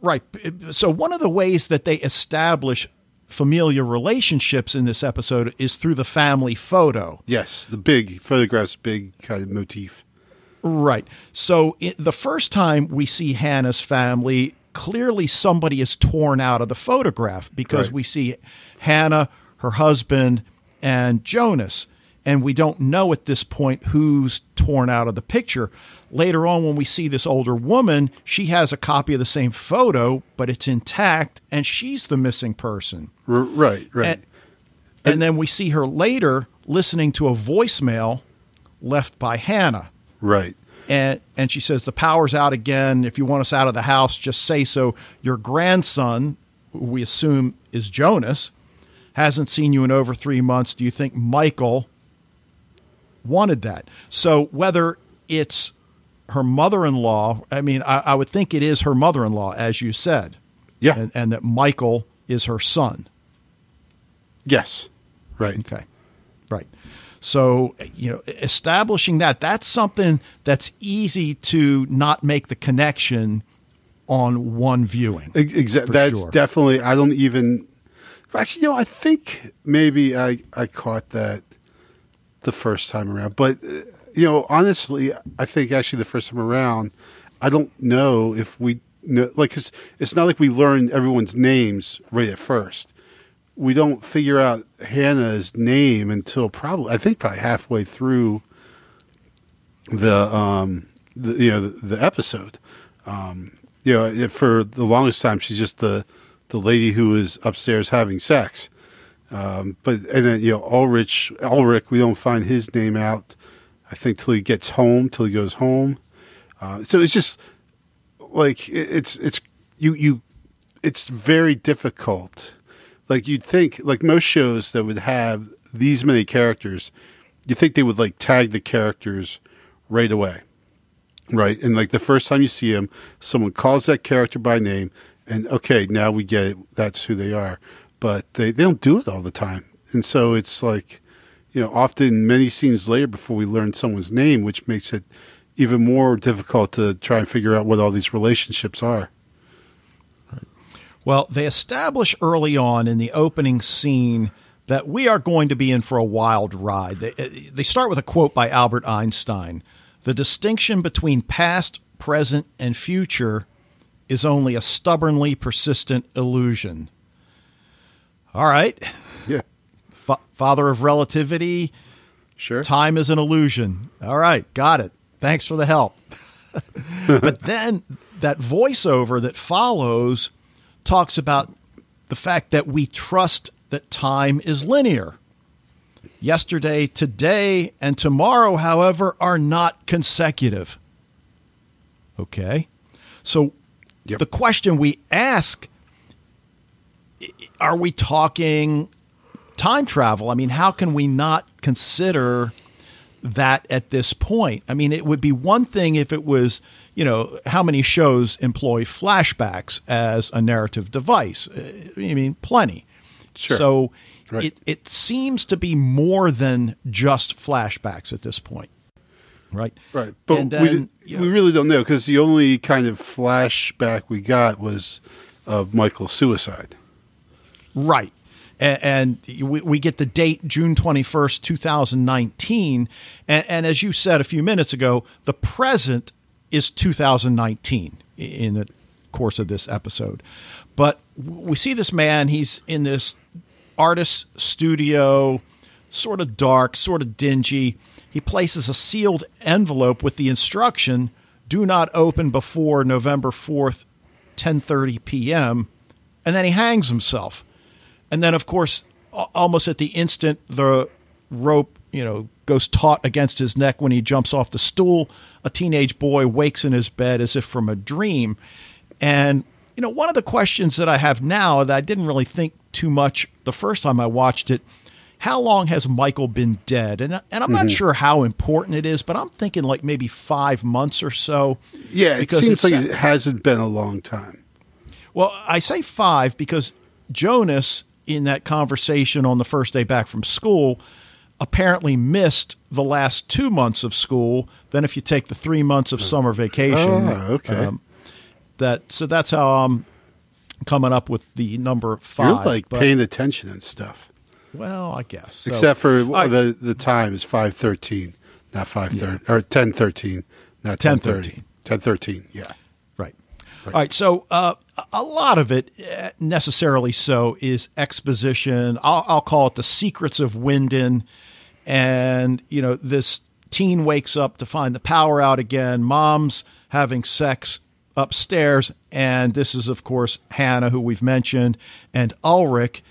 right. 0.00 0.22
So 0.70 0.90
one 0.90 1.12
of 1.12 1.20
the 1.20 1.28
ways 1.28 1.68
that 1.68 1.84
they 1.84 1.96
establish 1.96 2.88
familiar 3.26 3.84
relationships 3.84 4.74
in 4.74 4.84
this 4.84 5.02
episode 5.02 5.54
is 5.58 5.76
through 5.76 5.94
the 5.94 6.04
family 6.04 6.54
photo. 6.54 7.22
Yes, 7.26 7.66
the 7.66 7.76
big 7.76 8.22
photographs, 8.22 8.76
big 8.76 9.16
kind 9.18 9.42
of 9.42 9.50
motif. 9.50 10.04
Right. 10.62 11.06
So 11.32 11.76
it, 11.78 11.96
the 11.98 12.12
first 12.12 12.50
time 12.52 12.88
we 12.88 13.06
see 13.06 13.34
Hannah's 13.34 13.80
family, 13.80 14.54
clearly 14.72 15.26
somebody 15.26 15.80
is 15.80 15.96
torn 15.96 16.40
out 16.40 16.60
of 16.60 16.68
the 16.68 16.74
photograph 16.74 17.50
because 17.54 17.88
right. 17.88 17.94
we 17.94 18.02
see 18.02 18.36
Hannah, 18.80 19.28
her 19.58 19.72
husband, 19.72 20.42
and 20.82 21.24
Jonas 21.24 21.86
and 22.28 22.42
we 22.42 22.52
don't 22.52 22.78
know 22.78 23.10
at 23.14 23.24
this 23.24 23.42
point 23.42 23.84
who's 23.84 24.42
torn 24.54 24.90
out 24.90 25.08
of 25.08 25.14
the 25.14 25.22
picture. 25.22 25.70
Later 26.10 26.46
on, 26.46 26.62
when 26.62 26.76
we 26.76 26.84
see 26.84 27.08
this 27.08 27.26
older 27.26 27.56
woman, 27.56 28.10
she 28.22 28.46
has 28.46 28.70
a 28.70 28.76
copy 28.76 29.14
of 29.14 29.18
the 29.18 29.24
same 29.24 29.50
photo, 29.50 30.22
but 30.36 30.50
it's 30.50 30.68
intact, 30.68 31.40
and 31.50 31.64
she's 31.64 32.08
the 32.08 32.18
missing 32.18 32.52
person. 32.52 33.10
R- 33.26 33.40
right, 33.40 33.88
right. 33.94 34.06
And, 34.06 34.26
and 35.06 35.22
then 35.22 35.38
we 35.38 35.46
see 35.46 35.70
her 35.70 35.86
later 35.86 36.48
listening 36.66 37.12
to 37.12 37.28
a 37.28 37.32
voicemail 37.32 38.20
left 38.82 39.18
by 39.18 39.38
Hannah. 39.38 39.90
Right. 40.20 40.54
and 40.86 41.22
and 41.34 41.50
she 41.50 41.60
says 41.60 41.84
the 41.84 41.92
power's 41.92 42.34
out 42.34 42.52
again. 42.52 43.04
If 43.04 43.16
you 43.16 43.24
want 43.24 43.40
us 43.40 43.54
out 43.54 43.68
of 43.68 43.74
the 43.74 43.82
house, 43.82 44.18
just 44.18 44.42
say 44.42 44.64
so. 44.64 44.94
Your 45.22 45.38
grandson, 45.38 46.36
who 46.72 46.80
we 46.80 47.00
assume 47.00 47.54
is 47.72 47.88
Jonas, 47.88 48.50
hasn't 49.14 49.48
seen 49.48 49.72
you 49.72 49.82
in 49.82 49.90
over 49.90 50.14
three 50.14 50.42
months. 50.42 50.74
Do 50.74 50.84
you 50.84 50.90
think 50.90 51.14
Michael 51.14 51.88
wanted 53.24 53.62
that? 53.62 53.88
So 54.08 54.46
whether 54.46 54.98
it's 55.28 55.72
her 56.30 56.42
mother-in-law, 56.42 57.42
I 57.50 57.60
mean, 57.60 57.82
I, 57.82 57.98
I 58.06 58.14
would 58.14 58.28
think 58.28 58.52
it 58.54 58.62
is 58.62 58.82
her 58.82 58.94
mother-in-law, 58.94 59.52
as 59.52 59.80
you 59.80 59.92
said, 59.92 60.36
Yeah. 60.80 60.98
and, 60.98 61.12
and 61.14 61.32
that 61.32 61.42
Michael 61.42 62.06
is 62.28 62.44
her 62.44 62.58
son. 62.58 63.08
yes. 64.44 64.88
Right. 65.38 65.58
Okay. 65.60 65.84
Right. 66.50 66.66
So, 67.20 67.76
you 67.94 68.10
know, 68.10 68.20
establishing 68.26 69.18
that, 69.18 69.40
that's 69.40 69.66
something 69.68 70.20
that's 70.44 70.72
easy 70.80 71.34
to 71.34 71.86
not 71.88 72.24
make 72.24 72.48
the 72.48 72.56
connection 72.56 73.44
on 74.08 74.56
one 74.56 74.84
viewing. 74.84 75.30
Exactly. 75.36 75.92
That's 75.92 76.18
sure. 76.18 76.30
definitely. 76.32 76.80
I 76.80 76.94
don't 76.96 77.12
even. 77.12 77.68
Actually, 78.34 78.62
you 78.62 78.68
know, 78.68 78.76
I 78.76 78.82
think 78.84 79.52
maybe 79.64 80.16
I 80.16 80.38
I 80.54 80.66
caught 80.66 81.10
that 81.10 81.42
the 82.42 82.52
first 82.52 82.90
time 82.90 83.10
around, 83.10 83.36
but 83.36 83.58
uh, 83.64 83.82
you 84.14 84.24
know, 84.24 84.46
honestly, 84.48 85.12
I 85.38 85.44
think 85.44 85.70
actually 85.72 85.98
the 85.98 86.04
first 86.04 86.28
time 86.30 86.38
around, 86.40 86.90
I 87.40 87.48
don't 87.48 87.70
know 87.80 88.34
if 88.34 88.58
we 88.60 88.80
know. 89.02 89.30
Like, 89.36 89.50
'cause 89.52 89.70
it's 89.98 90.16
not 90.16 90.26
like 90.26 90.40
we 90.40 90.48
learn 90.48 90.90
everyone's 90.90 91.36
names 91.36 92.00
right 92.10 92.28
at 92.28 92.38
first. 92.38 92.92
We 93.56 93.74
don't 93.74 94.04
figure 94.04 94.38
out 94.38 94.66
Hannah's 94.80 95.56
name 95.56 96.10
until 96.10 96.48
probably 96.48 96.92
I 96.92 96.98
think 96.98 97.18
probably 97.18 97.38
halfway 97.40 97.84
through 97.84 98.42
the 99.90 100.14
um 100.34 100.86
the 101.16 101.32
you 101.42 101.50
know 101.50 101.60
the, 101.68 101.86
the 101.96 102.02
episode. 102.02 102.58
Um, 103.06 103.52
you 103.84 103.94
know, 103.94 104.28
for 104.28 104.62
the 104.64 104.84
longest 104.84 105.22
time 105.22 105.38
she's 105.38 105.58
just 105.58 105.78
the 105.78 106.04
the 106.48 106.58
lady 106.58 106.92
who 106.92 107.14
is 107.16 107.38
upstairs 107.42 107.90
having 107.90 108.20
sex. 108.20 108.68
Um, 109.30 109.76
but 109.82 109.94
and 110.06 110.24
then 110.24 110.40
you 110.40 110.52
know 110.52 110.62
Ulrich 110.64 111.32
Ulrich 111.42 111.90
we 111.90 111.98
don't 111.98 112.14
find 112.14 112.44
his 112.44 112.74
name 112.74 112.96
out. 112.96 113.34
I 113.90 113.94
think 113.94 114.18
till 114.18 114.34
he 114.34 114.40
gets 114.42 114.70
home, 114.70 115.08
till 115.08 115.26
he 115.26 115.32
goes 115.32 115.54
home. 115.54 115.98
Uh, 116.60 116.84
so 116.84 117.00
it's 117.00 117.12
just 117.12 117.38
like 118.30 118.68
it- 118.68 118.88
it's 118.90 119.16
it's 119.16 119.40
you 119.78 119.94
you 119.94 120.22
it's 120.82 121.08
very 121.08 121.54
difficult. 121.54 122.54
Like 123.08 123.26
you'd 123.26 123.42
think, 123.44 123.80
like 123.82 124.02
most 124.02 124.24
shows 124.24 124.72
that 124.72 124.84
would 124.84 124.98
have 124.98 125.48
these 125.72 126.04
many 126.04 126.24
characters, 126.24 126.90
you 127.46 127.54
think 127.54 127.74
they 127.74 127.82
would 127.82 127.98
like 127.98 128.16
tag 128.18 128.50
the 128.50 128.60
characters 128.60 129.40
right 129.88 130.12
away, 130.12 130.42
right? 131.32 131.58
And 131.62 131.74
like 131.74 131.90
the 131.90 131.98
first 131.98 132.28
time 132.28 132.42
you 132.42 132.48
see 132.48 132.72
them, 132.72 132.90
someone 133.20 133.52
calls 133.52 133.86
that 133.86 134.04
character 134.04 134.38
by 134.38 134.58
name, 134.58 134.90
and 135.26 135.46
okay, 135.48 135.86
now 135.88 136.10
we 136.10 136.24
get 136.24 136.44
it. 136.44 136.56
That's 136.74 137.04
who 137.04 137.14
they 137.14 137.32
are. 137.32 137.58
But 138.00 138.32
they 138.34 138.50
they 138.50 138.62
don't 138.62 138.80
do 138.80 138.98
it 138.98 139.08
all 139.08 139.22
the 139.22 139.30
time, 139.30 139.64
and 139.92 140.04
so 140.04 140.34
it's 140.34 140.62
like, 140.62 141.00
you 141.52 141.60
know, 141.60 141.70
often 141.72 142.26
many 142.26 142.48
scenes 142.48 142.88
later 142.88 143.08
before 143.08 143.36
we 143.36 143.44
learn 143.44 143.72
someone's 143.72 144.12
name, 144.12 144.42
which 144.42 144.68
makes 144.68 144.92
it 144.92 145.04
even 145.56 145.84
more 145.84 146.16
difficult 146.16 146.72
to 146.72 146.94
try 146.94 147.18
and 147.18 147.28
figure 147.28 147.56
out 147.56 147.66
what 147.66 147.80
all 147.80 147.90
these 147.90 148.14
relationships 148.14 148.82
are. 148.82 149.10
Well, 151.04 151.26
they 151.30 151.46
establish 151.46 152.14
early 152.20 152.56
on 152.56 152.86
in 152.86 152.98
the 152.98 153.12
opening 153.12 153.60
scene 153.60 154.30
that 154.66 154.86
we 154.86 155.08
are 155.08 155.18
going 155.18 155.48
to 155.48 155.56
be 155.56 155.72
in 155.72 155.80
for 155.80 155.96
a 155.98 156.04
wild 156.04 156.54
ride. 156.54 156.98
They, 156.98 157.12
eh, 157.16 157.48
they 157.52 157.62
start 157.62 157.88
with 157.88 157.98
a 157.98 158.02
quote 158.02 158.34
by 158.34 158.48
Albert 158.48 158.86
Einstein 158.86 159.62
The 160.02 160.14
distinction 160.14 160.82
between 160.82 161.22
past, 161.22 161.80
present, 161.98 162.46
and 162.58 162.76
future 162.76 163.46
is 164.08 164.24
only 164.24 164.54
a 164.54 164.60
stubbornly 164.60 165.34
persistent 165.34 166.06
illusion. 166.14 166.90
All 168.38 168.44
right. 168.46 168.78
Yeah, 169.26 169.40
Fa- 169.90 170.20
father 170.34 170.68
of 170.68 170.84
relativity, 170.84 171.72
sure. 172.36 172.62
Time 172.62 172.96
is 172.96 173.10
an 173.10 173.18
illusion. 173.18 173.90
All 174.00 174.16
right, 174.16 174.44
got 174.54 174.80
it. 174.80 174.92
Thanks 175.20 175.44
for 175.44 175.56
the 175.56 175.66
help. 175.66 175.96
but 177.08 177.40
then 177.40 177.82
that 178.20 178.38
voiceover 178.38 179.20
that 179.22 179.36
follows 179.36 180.30
talks 180.84 181.18
about 181.18 181.52
the 182.10 182.14
fact 182.14 182.50
that 182.52 182.68
we 182.68 182.86
trust 182.86 183.50
that 183.70 183.90
time 183.90 184.40
is 184.44 184.62
linear. 184.62 185.16
Yesterday, 186.20 186.86
today, 186.86 187.72
and 187.80 187.98
tomorrow, 187.98 188.54
however, 188.54 189.16
are 189.20 189.38
not 189.38 189.84
consecutive. 189.86 190.78
Okay? 192.20 192.68
So 193.24 193.52
Yep. 194.06 194.20
the 194.20 194.26
question 194.26 194.76
we 194.76 195.00
ask 195.10 195.66
are 197.60 197.76
we 197.76 197.90
talking 197.90 198.88
time 199.56 199.86
travel? 199.86 200.30
I 200.30 200.34
mean, 200.34 200.50
how 200.50 200.70
can 200.70 200.94
we 200.94 201.06
not 201.06 201.48
consider 201.62 202.52
that 203.22 203.66
at 203.70 203.90
this 203.90 204.12
point? 204.12 204.62
I 204.68 204.74
mean, 204.74 204.92
it 204.92 205.04
would 205.04 205.20
be 205.20 205.32
one 205.32 205.64
thing 205.64 205.96
if 205.96 206.12
it 206.12 206.24
was, 206.24 206.60
you 206.94 207.04
know, 207.04 207.38
how 207.46 207.62
many 207.62 207.82
shows 207.82 208.36
employ 208.36 208.84
flashbacks 208.84 209.80
as 209.88 210.30
a 210.32 210.40
narrative 210.40 210.90
device? 210.90 211.48
Uh, 211.48 211.90
I 211.96 212.14
mean, 212.14 212.34
plenty. 212.42 212.86
Sure. 213.34 213.56
So 213.56 213.92
Right. 214.30 214.44
it, 214.44 214.58
it 214.66 214.88
seems 214.88 215.46
to 215.46 215.56
be 215.56 215.74
more 215.74 216.30
than 216.30 216.76
just 216.90 217.38
flashbacks 217.38 218.12
at 218.12 218.20
this 218.22 218.38
point. 218.38 218.68
Right. 219.50 219.72
Right, 219.94 220.14
but 220.26 220.36
we, 220.36 220.44
then, 220.44 220.88
know- 221.06 221.20
we 221.20 221.28
really 221.28 221.50
don't 221.52 221.66
know 221.68 221.78
because 221.78 222.04
the 222.04 222.18
only 222.18 222.58
kind 222.58 222.86
of 222.86 222.98
flashback 223.00 224.02
we 224.08 224.20
got 224.20 224.60
was 224.60 225.00
of 225.46 225.72
Michael's 225.72 226.12
suicide. 226.12 226.74
Right. 227.74 228.12
And 228.60 229.18
we, 229.40 229.78
get 229.78 229.98
the 229.98 230.06
date 230.06 230.46
June 230.46 230.74
21st, 230.74 231.42
2019. 231.42 232.88
And, 233.28 233.44
and 233.48 233.66
as 233.66 233.84
you 233.84 233.92
said 233.92 234.20
a 234.20 234.24
few 234.24 234.42
minutes 234.42 234.72
ago, 234.72 235.04
the 235.24 235.34
present 235.34 236.12
is 236.50 236.68
2019 236.70 237.98
in 238.16 238.54
the 238.54 238.68
course 239.12 239.38
of 239.38 239.46
this 239.46 239.68
episode. 239.68 240.24
But 240.74 240.98
we 241.16 241.54
see 241.54 241.72
this 241.72 241.92
man, 241.92 242.28
he's 242.28 242.62
in 242.66 242.82
this 242.82 243.14
artist 243.76 244.26
studio, 244.36 245.40
sort 245.88 246.20
of 246.20 246.36
dark, 246.36 246.74
sort 246.76 247.00
of 247.00 247.16
dingy. 247.16 247.78
He 248.10 248.20
places 248.20 248.68
a 248.68 248.74
sealed 248.74 249.22
envelope 249.40 250.02
with 250.02 250.16
the 250.16 250.28
instruction 250.28 251.10
do 251.48 251.64
not 251.64 251.88
open 251.94 252.30
before 252.30 252.84
November 252.84 253.30
4th, 253.30 253.86
10:30 254.36 255.04
p.m. 255.04 255.68
and 256.24 256.34
then 256.34 256.44
he 256.44 256.50
hangs 256.50 256.88
himself. 256.88 257.44
And 258.10 258.22
then 258.22 258.34
of 258.34 258.46
course 258.46 258.84
almost 259.12 259.68
at 259.68 259.78
the 259.78 259.86
instant 259.86 260.40
the 260.48 260.88
rope, 261.30 261.78
you 261.92 262.04
know, 262.04 262.28
goes 262.46 262.68
taut 262.68 263.04
against 263.04 263.38
his 263.38 263.56
neck 263.56 263.80
when 263.80 263.92
he 263.92 264.00
jumps 264.00 264.32
off 264.32 264.50
the 264.50 264.58
stool. 264.58 265.08
A 265.44 265.50
teenage 265.50 265.98
boy 265.98 266.26
wakes 266.26 266.64
in 266.64 266.72
his 266.72 266.88
bed 266.88 267.20
as 267.20 267.36
if 267.36 267.44
from 267.44 267.68
a 267.68 267.76
dream. 267.76 268.36
And 269.00 269.44
you 269.76 269.82
know, 269.82 269.88
one 269.88 270.08
of 270.08 270.14
the 270.14 270.22
questions 270.22 270.76
that 270.76 270.88
I 270.88 270.96
have 270.96 271.22
now 271.22 271.62
that 271.62 271.76
I 271.76 271.80
didn't 271.80 272.06
really 272.06 272.24
think 272.24 272.52
too 272.72 272.90
much 272.90 273.28
the 273.44 273.52
first 273.52 273.84
time 273.84 274.00
I 274.00 274.06
watched 274.06 274.50
it, 274.50 274.60
how 275.18 275.40
long 275.40 275.68
has 275.68 275.88
Michael 275.88 276.26
been 276.28 276.58
dead? 276.66 277.00
And 277.00 277.20
and 277.30 277.44
I'm 277.44 277.52
not 277.52 277.66
mm-hmm. 277.66 277.68
sure 277.68 277.92
how 277.92 278.24
important 278.24 278.76
it 278.76 278.84
is, 278.84 279.02
but 279.02 279.16
I'm 279.16 279.28
thinking 279.28 279.62
like 279.62 279.84
maybe 279.84 280.08
5 280.08 280.64
months 280.64 281.02
or 281.02 281.10
so. 281.10 281.58
Yeah, 281.90 282.18
it 282.18 282.30
seems 282.30 282.64
like 282.64 282.72
it 282.72 282.94
hasn't 282.94 283.42
been 283.42 283.58
a 283.58 283.66
long 283.66 284.00
time. 284.00 284.44
Well, 285.14 285.32
I 285.46 285.58
say 285.58 285.82
five 285.82 286.36
because 286.36 286.72
Jonas, 287.10 287.84
in 288.08 288.24
that 288.24 288.44
conversation 288.44 289.24
on 289.26 289.38
the 289.38 289.44
first 289.44 289.72
day 289.72 289.84
back 289.84 290.06
from 290.06 290.22
school, 290.22 290.80
apparently 291.40 291.96
missed 291.96 292.56
the 292.70 292.82
last 292.82 293.28
two 293.28 293.50
months 293.50 293.84
of 293.84 293.94
school. 293.94 294.48
Then, 294.70 294.84
if 294.84 294.96
you 294.96 295.02
take 295.02 295.28
the 295.28 295.34
three 295.34 295.62
months 295.62 295.92
of 295.92 296.00
summer 296.00 296.32
vacation, 296.32 296.90
um, 296.90 297.08
Oh, 297.08 297.32
okay. 297.34 297.70
that 298.58 298.90
so 298.90 299.06
that's 299.06 299.30
how 299.30 299.64
I'm 299.64 299.84
coming 300.66 300.92
up 300.92 301.08
with 301.08 301.32
the 301.34 301.56
number 301.58 301.96
5 301.98 302.26
You're 302.26 302.44
like 302.44 302.68
but- 302.68 302.80
paying 302.80 302.98
attention 303.00 303.48
and 303.50 303.62
stuff, 303.62 304.08
well, 304.52 304.92
I 304.92 305.02
guess 305.04 305.34
So- 305.36 305.50
except 305.50 305.78
for 305.80 306.02
right, 306.04 306.28
the 306.28 306.56
the 306.60 306.74
time 306.74 307.14
is 307.14 307.22
five 307.22 307.54
thirteen, 307.54 308.14
not 308.54 308.66
five 308.66 308.90
thirty 308.92 309.24
or 309.28 309.40
ten 309.42 309.72
thirteen, 309.72 310.24
not 310.64 310.80
ten 310.80 310.98
10:13. 310.98 311.02
thirty. 311.02 311.42
Ten 311.64 311.80
thirteen, 311.80 312.24
yeah. 312.32 312.52
Right. 312.96 313.14
All 313.66 313.72
right. 313.74 313.92
So 313.92 314.24
uh, 314.30 314.54
a 314.92 315.02
lot 315.02 315.38
of 315.38 315.50
it, 315.50 315.70
eh, 315.78 316.10
necessarily 316.20 316.92
so, 316.92 317.36
is 317.40 317.68
exposition. 317.76 318.78
I'll, 318.82 319.04
I'll 319.06 319.20
call 319.20 319.48
it 319.48 319.54
the 319.54 319.62
secrets 319.62 320.20
of 320.20 320.32
Winden. 320.32 321.04
And, 321.66 322.42
you 322.48 322.62
know, 322.62 322.76
this 322.76 323.20
teen 323.50 323.84
wakes 323.84 324.16
up 324.16 324.38
to 324.38 324.46
find 324.46 324.74
the 324.74 324.80
power 324.80 325.20
out 325.20 325.38
again. 325.38 325.82
Mom's 325.82 326.44
having 326.70 327.04
sex 327.04 327.60
upstairs. 327.96 328.72
And 328.92 329.34
this 329.34 329.54
is, 329.54 329.68
of 329.68 329.84
course, 329.84 330.18
Hannah, 330.30 330.70
who 330.70 330.80
we've 330.80 331.02
mentioned, 331.02 331.58
and 331.92 332.12
Ulrich 332.24 332.82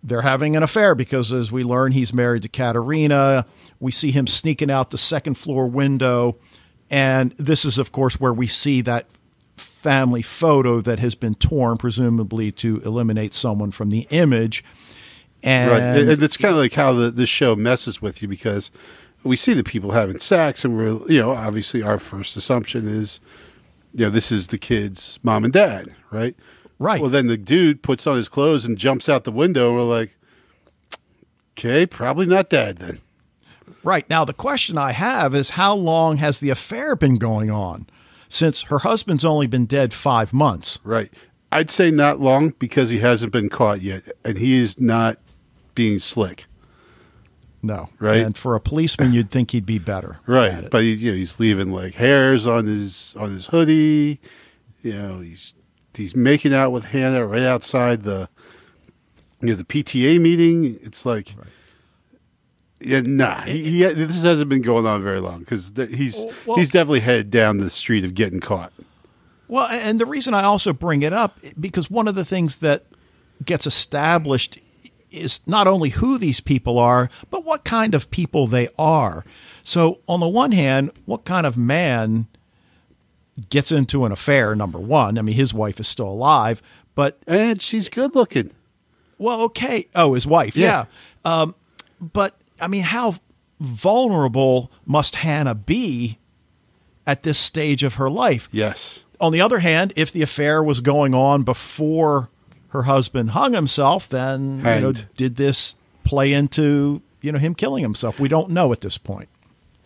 they're 0.00 0.22
having 0.22 0.54
an 0.54 0.62
affair 0.62 0.94
because, 0.94 1.32
as 1.32 1.50
we 1.50 1.64
learn, 1.64 1.90
he's 1.90 2.14
married 2.14 2.42
to 2.42 2.48
Katharina. 2.48 3.44
We 3.80 3.90
see 3.90 4.12
him 4.12 4.28
sneaking 4.28 4.70
out 4.70 4.90
the 4.90 4.96
second 4.96 5.34
floor 5.34 5.66
window 5.66 6.36
And 6.90 7.32
this 7.32 7.64
is, 7.64 7.78
of 7.78 7.92
course, 7.92 8.18
where 8.18 8.32
we 8.32 8.46
see 8.46 8.80
that 8.82 9.06
family 9.78 10.22
photo 10.22 10.80
that 10.80 10.98
has 10.98 11.14
been 11.14 11.34
torn, 11.36 11.78
presumably 11.78 12.50
to 12.52 12.80
eliminate 12.84 13.32
someone 13.32 13.70
from 13.70 13.90
the 13.90 14.06
image. 14.10 14.64
And, 15.42 15.70
right. 15.70 15.80
and 15.80 16.22
it's 16.22 16.36
kind 16.36 16.52
of 16.52 16.58
like 16.58 16.72
how 16.72 16.92
the, 16.92 17.10
the 17.10 17.26
show 17.26 17.54
messes 17.54 18.02
with 18.02 18.20
you 18.20 18.26
because 18.26 18.72
we 19.22 19.36
see 19.36 19.54
the 19.54 19.62
people 19.62 19.92
having 19.92 20.18
sex, 20.18 20.64
and 20.64 20.76
we're, 20.76 20.98
you 21.10 21.20
know, 21.20 21.30
obviously 21.30 21.82
our 21.82 21.98
first 21.98 22.36
assumption 22.36 22.88
is, 22.88 23.20
you 23.94 24.04
know, 24.04 24.10
this 24.10 24.32
is 24.32 24.48
the 24.48 24.58
kid's 24.58 25.20
mom 25.22 25.44
and 25.44 25.52
dad, 25.52 25.94
right? 26.10 26.34
Right. 26.80 27.00
Well, 27.00 27.10
then 27.10 27.26
the 27.26 27.36
dude 27.36 27.82
puts 27.82 28.06
on 28.06 28.16
his 28.16 28.28
clothes 28.28 28.64
and 28.64 28.76
jumps 28.78 29.08
out 29.08 29.24
the 29.24 29.32
window, 29.32 29.68
and 29.68 29.78
we're 29.78 29.84
like, 29.84 30.16
okay, 31.52 31.86
probably 31.86 32.26
not 32.26 32.50
dad 32.50 32.78
then. 32.78 33.00
Right. 33.82 34.08
Now, 34.10 34.24
the 34.24 34.34
question 34.34 34.76
I 34.76 34.92
have 34.92 35.34
is 35.34 35.50
how 35.50 35.74
long 35.74 36.16
has 36.16 36.40
the 36.40 36.50
affair 36.50 36.96
been 36.96 37.16
going 37.16 37.50
on? 37.50 37.86
Since 38.28 38.62
her 38.62 38.80
husband's 38.80 39.24
only 39.24 39.46
been 39.46 39.66
dead 39.66 39.94
five 39.94 40.32
months. 40.32 40.78
Right. 40.84 41.12
I'd 41.50 41.70
say 41.70 41.90
not 41.90 42.20
long 42.20 42.50
because 42.58 42.90
he 42.90 42.98
hasn't 42.98 43.32
been 43.32 43.48
caught 43.48 43.80
yet, 43.80 44.02
and 44.24 44.36
he 44.36 44.58
is 44.58 44.78
not 44.78 45.18
being 45.74 45.98
slick. 45.98 46.44
No. 47.62 47.88
Right. 47.98 48.20
And 48.20 48.36
for 48.36 48.54
a 48.54 48.60
policeman, 48.60 49.12
you'd 49.12 49.30
think 49.30 49.50
he'd 49.52 49.66
be 49.66 49.78
better. 49.78 50.18
Right. 50.26 50.70
But 50.70 50.82
he, 50.82 50.92
you 50.92 51.10
know, 51.12 51.16
he's 51.16 51.40
leaving 51.40 51.72
like 51.72 51.94
hairs 51.94 52.46
on 52.46 52.66
his 52.66 53.16
on 53.18 53.30
his 53.30 53.46
hoodie. 53.46 54.20
You 54.82 54.92
know, 54.92 55.20
he's 55.20 55.54
he's 55.94 56.14
making 56.14 56.54
out 56.54 56.70
with 56.70 56.84
Hannah 56.86 57.26
right 57.26 57.42
outside 57.42 58.04
the 58.04 58.28
you 59.40 59.48
know 59.48 59.54
the 59.54 59.64
PTA 59.64 60.20
meeting. 60.20 60.78
It's 60.82 61.06
like. 61.06 61.34
Right. 61.36 61.48
Yeah, 62.80 63.00
nah. 63.00 63.42
He, 63.42 63.64
he, 63.64 63.84
this 63.84 64.22
hasn't 64.22 64.48
been 64.48 64.62
going 64.62 64.86
on 64.86 65.02
very 65.02 65.20
long 65.20 65.40
because 65.40 65.72
he's 65.90 66.16
well, 66.46 66.56
he's 66.56 66.70
definitely 66.70 67.00
headed 67.00 67.30
down 67.30 67.58
the 67.58 67.70
street 67.70 68.04
of 68.04 68.14
getting 68.14 68.40
caught. 68.40 68.72
Well, 69.48 69.66
and 69.66 69.98
the 69.98 70.06
reason 70.06 70.34
I 70.34 70.44
also 70.44 70.72
bring 70.72 71.02
it 71.02 71.12
up 71.12 71.38
because 71.58 71.90
one 71.90 72.06
of 72.06 72.14
the 72.14 72.24
things 72.24 72.58
that 72.58 72.84
gets 73.44 73.66
established 73.66 74.60
is 75.10 75.40
not 75.46 75.66
only 75.66 75.90
who 75.90 76.18
these 76.18 76.40
people 76.40 76.78
are, 76.78 77.08
but 77.30 77.44
what 77.44 77.64
kind 77.64 77.94
of 77.94 78.10
people 78.10 78.46
they 78.46 78.68
are. 78.78 79.24
So, 79.62 80.00
on 80.06 80.20
the 80.20 80.28
one 80.28 80.52
hand, 80.52 80.92
what 81.06 81.24
kind 81.24 81.46
of 81.46 81.56
man 81.56 82.26
gets 83.48 83.72
into 83.72 84.04
an 84.04 84.12
affair? 84.12 84.54
Number 84.54 84.78
one, 84.78 85.18
I 85.18 85.22
mean, 85.22 85.34
his 85.34 85.54
wife 85.54 85.80
is 85.80 85.88
still 85.88 86.08
alive, 86.08 86.62
but 86.94 87.18
and 87.26 87.60
she's 87.60 87.88
good 87.88 88.14
looking. 88.14 88.50
Well, 89.18 89.42
okay. 89.42 89.86
Oh, 89.94 90.14
his 90.14 90.26
wife, 90.26 90.56
yeah. 90.56 90.86
yeah. 91.24 91.40
Um, 91.40 91.54
but 92.00 92.38
I 92.60 92.66
mean, 92.66 92.82
how 92.82 93.16
vulnerable 93.60 94.70
must 94.86 95.16
Hannah 95.16 95.54
be 95.54 96.18
at 97.06 97.22
this 97.22 97.38
stage 97.38 97.82
of 97.82 97.94
her 97.94 98.10
life? 98.10 98.48
Yes. 98.52 99.02
On 99.20 99.32
the 99.32 99.40
other 99.40 99.58
hand, 99.58 99.92
if 99.96 100.12
the 100.12 100.22
affair 100.22 100.62
was 100.62 100.80
going 100.80 101.14
on 101.14 101.42
before 101.42 102.30
her 102.68 102.84
husband 102.84 103.30
hung 103.30 103.52
himself, 103.54 104.08
then 104.08 104.60
Hanged. 104.60 104.80
you 104.80 105.02
know, 105.02 105.08
did 105.16 105.36
this 105.36 105.74
play 106.04 106.32
into 106.32 107.02
you 107.20 107.32
know 107.32 107.38
him 107.38 107.54
killing 107.54 107.82
himself? 107.82 108.20
We 108.20 108.28
don't 108.28 108.50
know 108.50 108.72
at 108.72 108.80
this 108.80 108.98
point. 108.98 109.28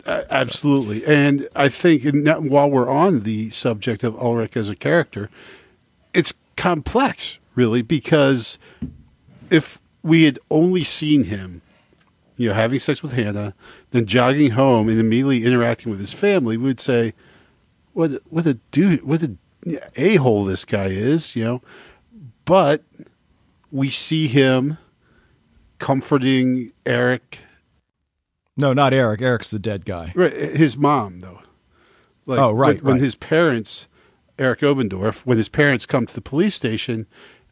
Uh, 0.05 0.23
absolutely, 0.29 1.05
and 1.05 1.47
I 1.55 1.69
think 1.69 2.03
that, 2.25 2.43
while 2.43 2.69
we're 2.69 2.89
on 2.89 3.21
the 3.21 3.49
subject 3.51 4.03
of 4.03 4.21
Ulrich 4.21 4.57
as 4.57 4.67
a 4.69 4.75
character, 4.75 5.29
it's 6.13 6.33
complex, 6.57 7.37
really, 7.55 7.81
because 7.81 8.57
if 9.49 9.79
we 10.03 10.23
had 10.23 10.39
only 10.51 10.83
seen 10.83 11.23
him 11.23 11.61
you 12.37 12.49
know, 12.49 12.55
having 12.55 12.79
sex 12.79 13.03
with 13.03 13.13
Hannah, 13.13 13.53
then 13.91 14.05
jogging 14.05 14.51
home 14.51 14.89
and 14.89 14.99
immediately 14.99 15.45
interacting 15.45 15.91
with 15.91 15.99
his 15.99 16.13
family, 16.13 16.57
we 16.57 16.65
would 16.65 16.79
say, 16.79 17.13
"What 17.93 18.21
what 18.29 18.45
a 18.45 18.55
dude, 18.71 19.03
what 19.03 19.23
a 19.23 19.37
a 19.95 20.15
hole 20.15 20.45
this 20.45 20.65
guy 20.65 20.87
is," 20.87 21.35
you 21.35 21.43
know. 21.43 21.61
But 22.45 22.83
we 23.71 23.89
see 23.89 24.27
him 24.27 24.77
comforting 25.79 26.71
Eric. 26.85 27.39
No, 28.55 28.73
not 28.73 28.93
Eric. 28.93 29.21
Eric's 29.21 29.51
the 29.51 29.59
dead 29.59 29.85
guy. 29.85 30.13
Right, 30.15 30.33
his 30.33 30.77
mom 30.77 31.21
though. 31.21 31.39
Like, 32.25 32.39
oh, 32.39 32.51
right. 32.51 32.81
When, 32.81 32.95
right. 32.95 33.03
his 33.03 33.15
parents, 33.15 33.87
Eric 34.39 34.59
Obendorf, 34.61 35.25
when 35.25 35.37
his 35.37 35.49
parents 35.49 35.85
come 35.85 36.05
to 36.05 36.13
the 36.13 36.21
police 36.21 36.55
station 36.55 37.05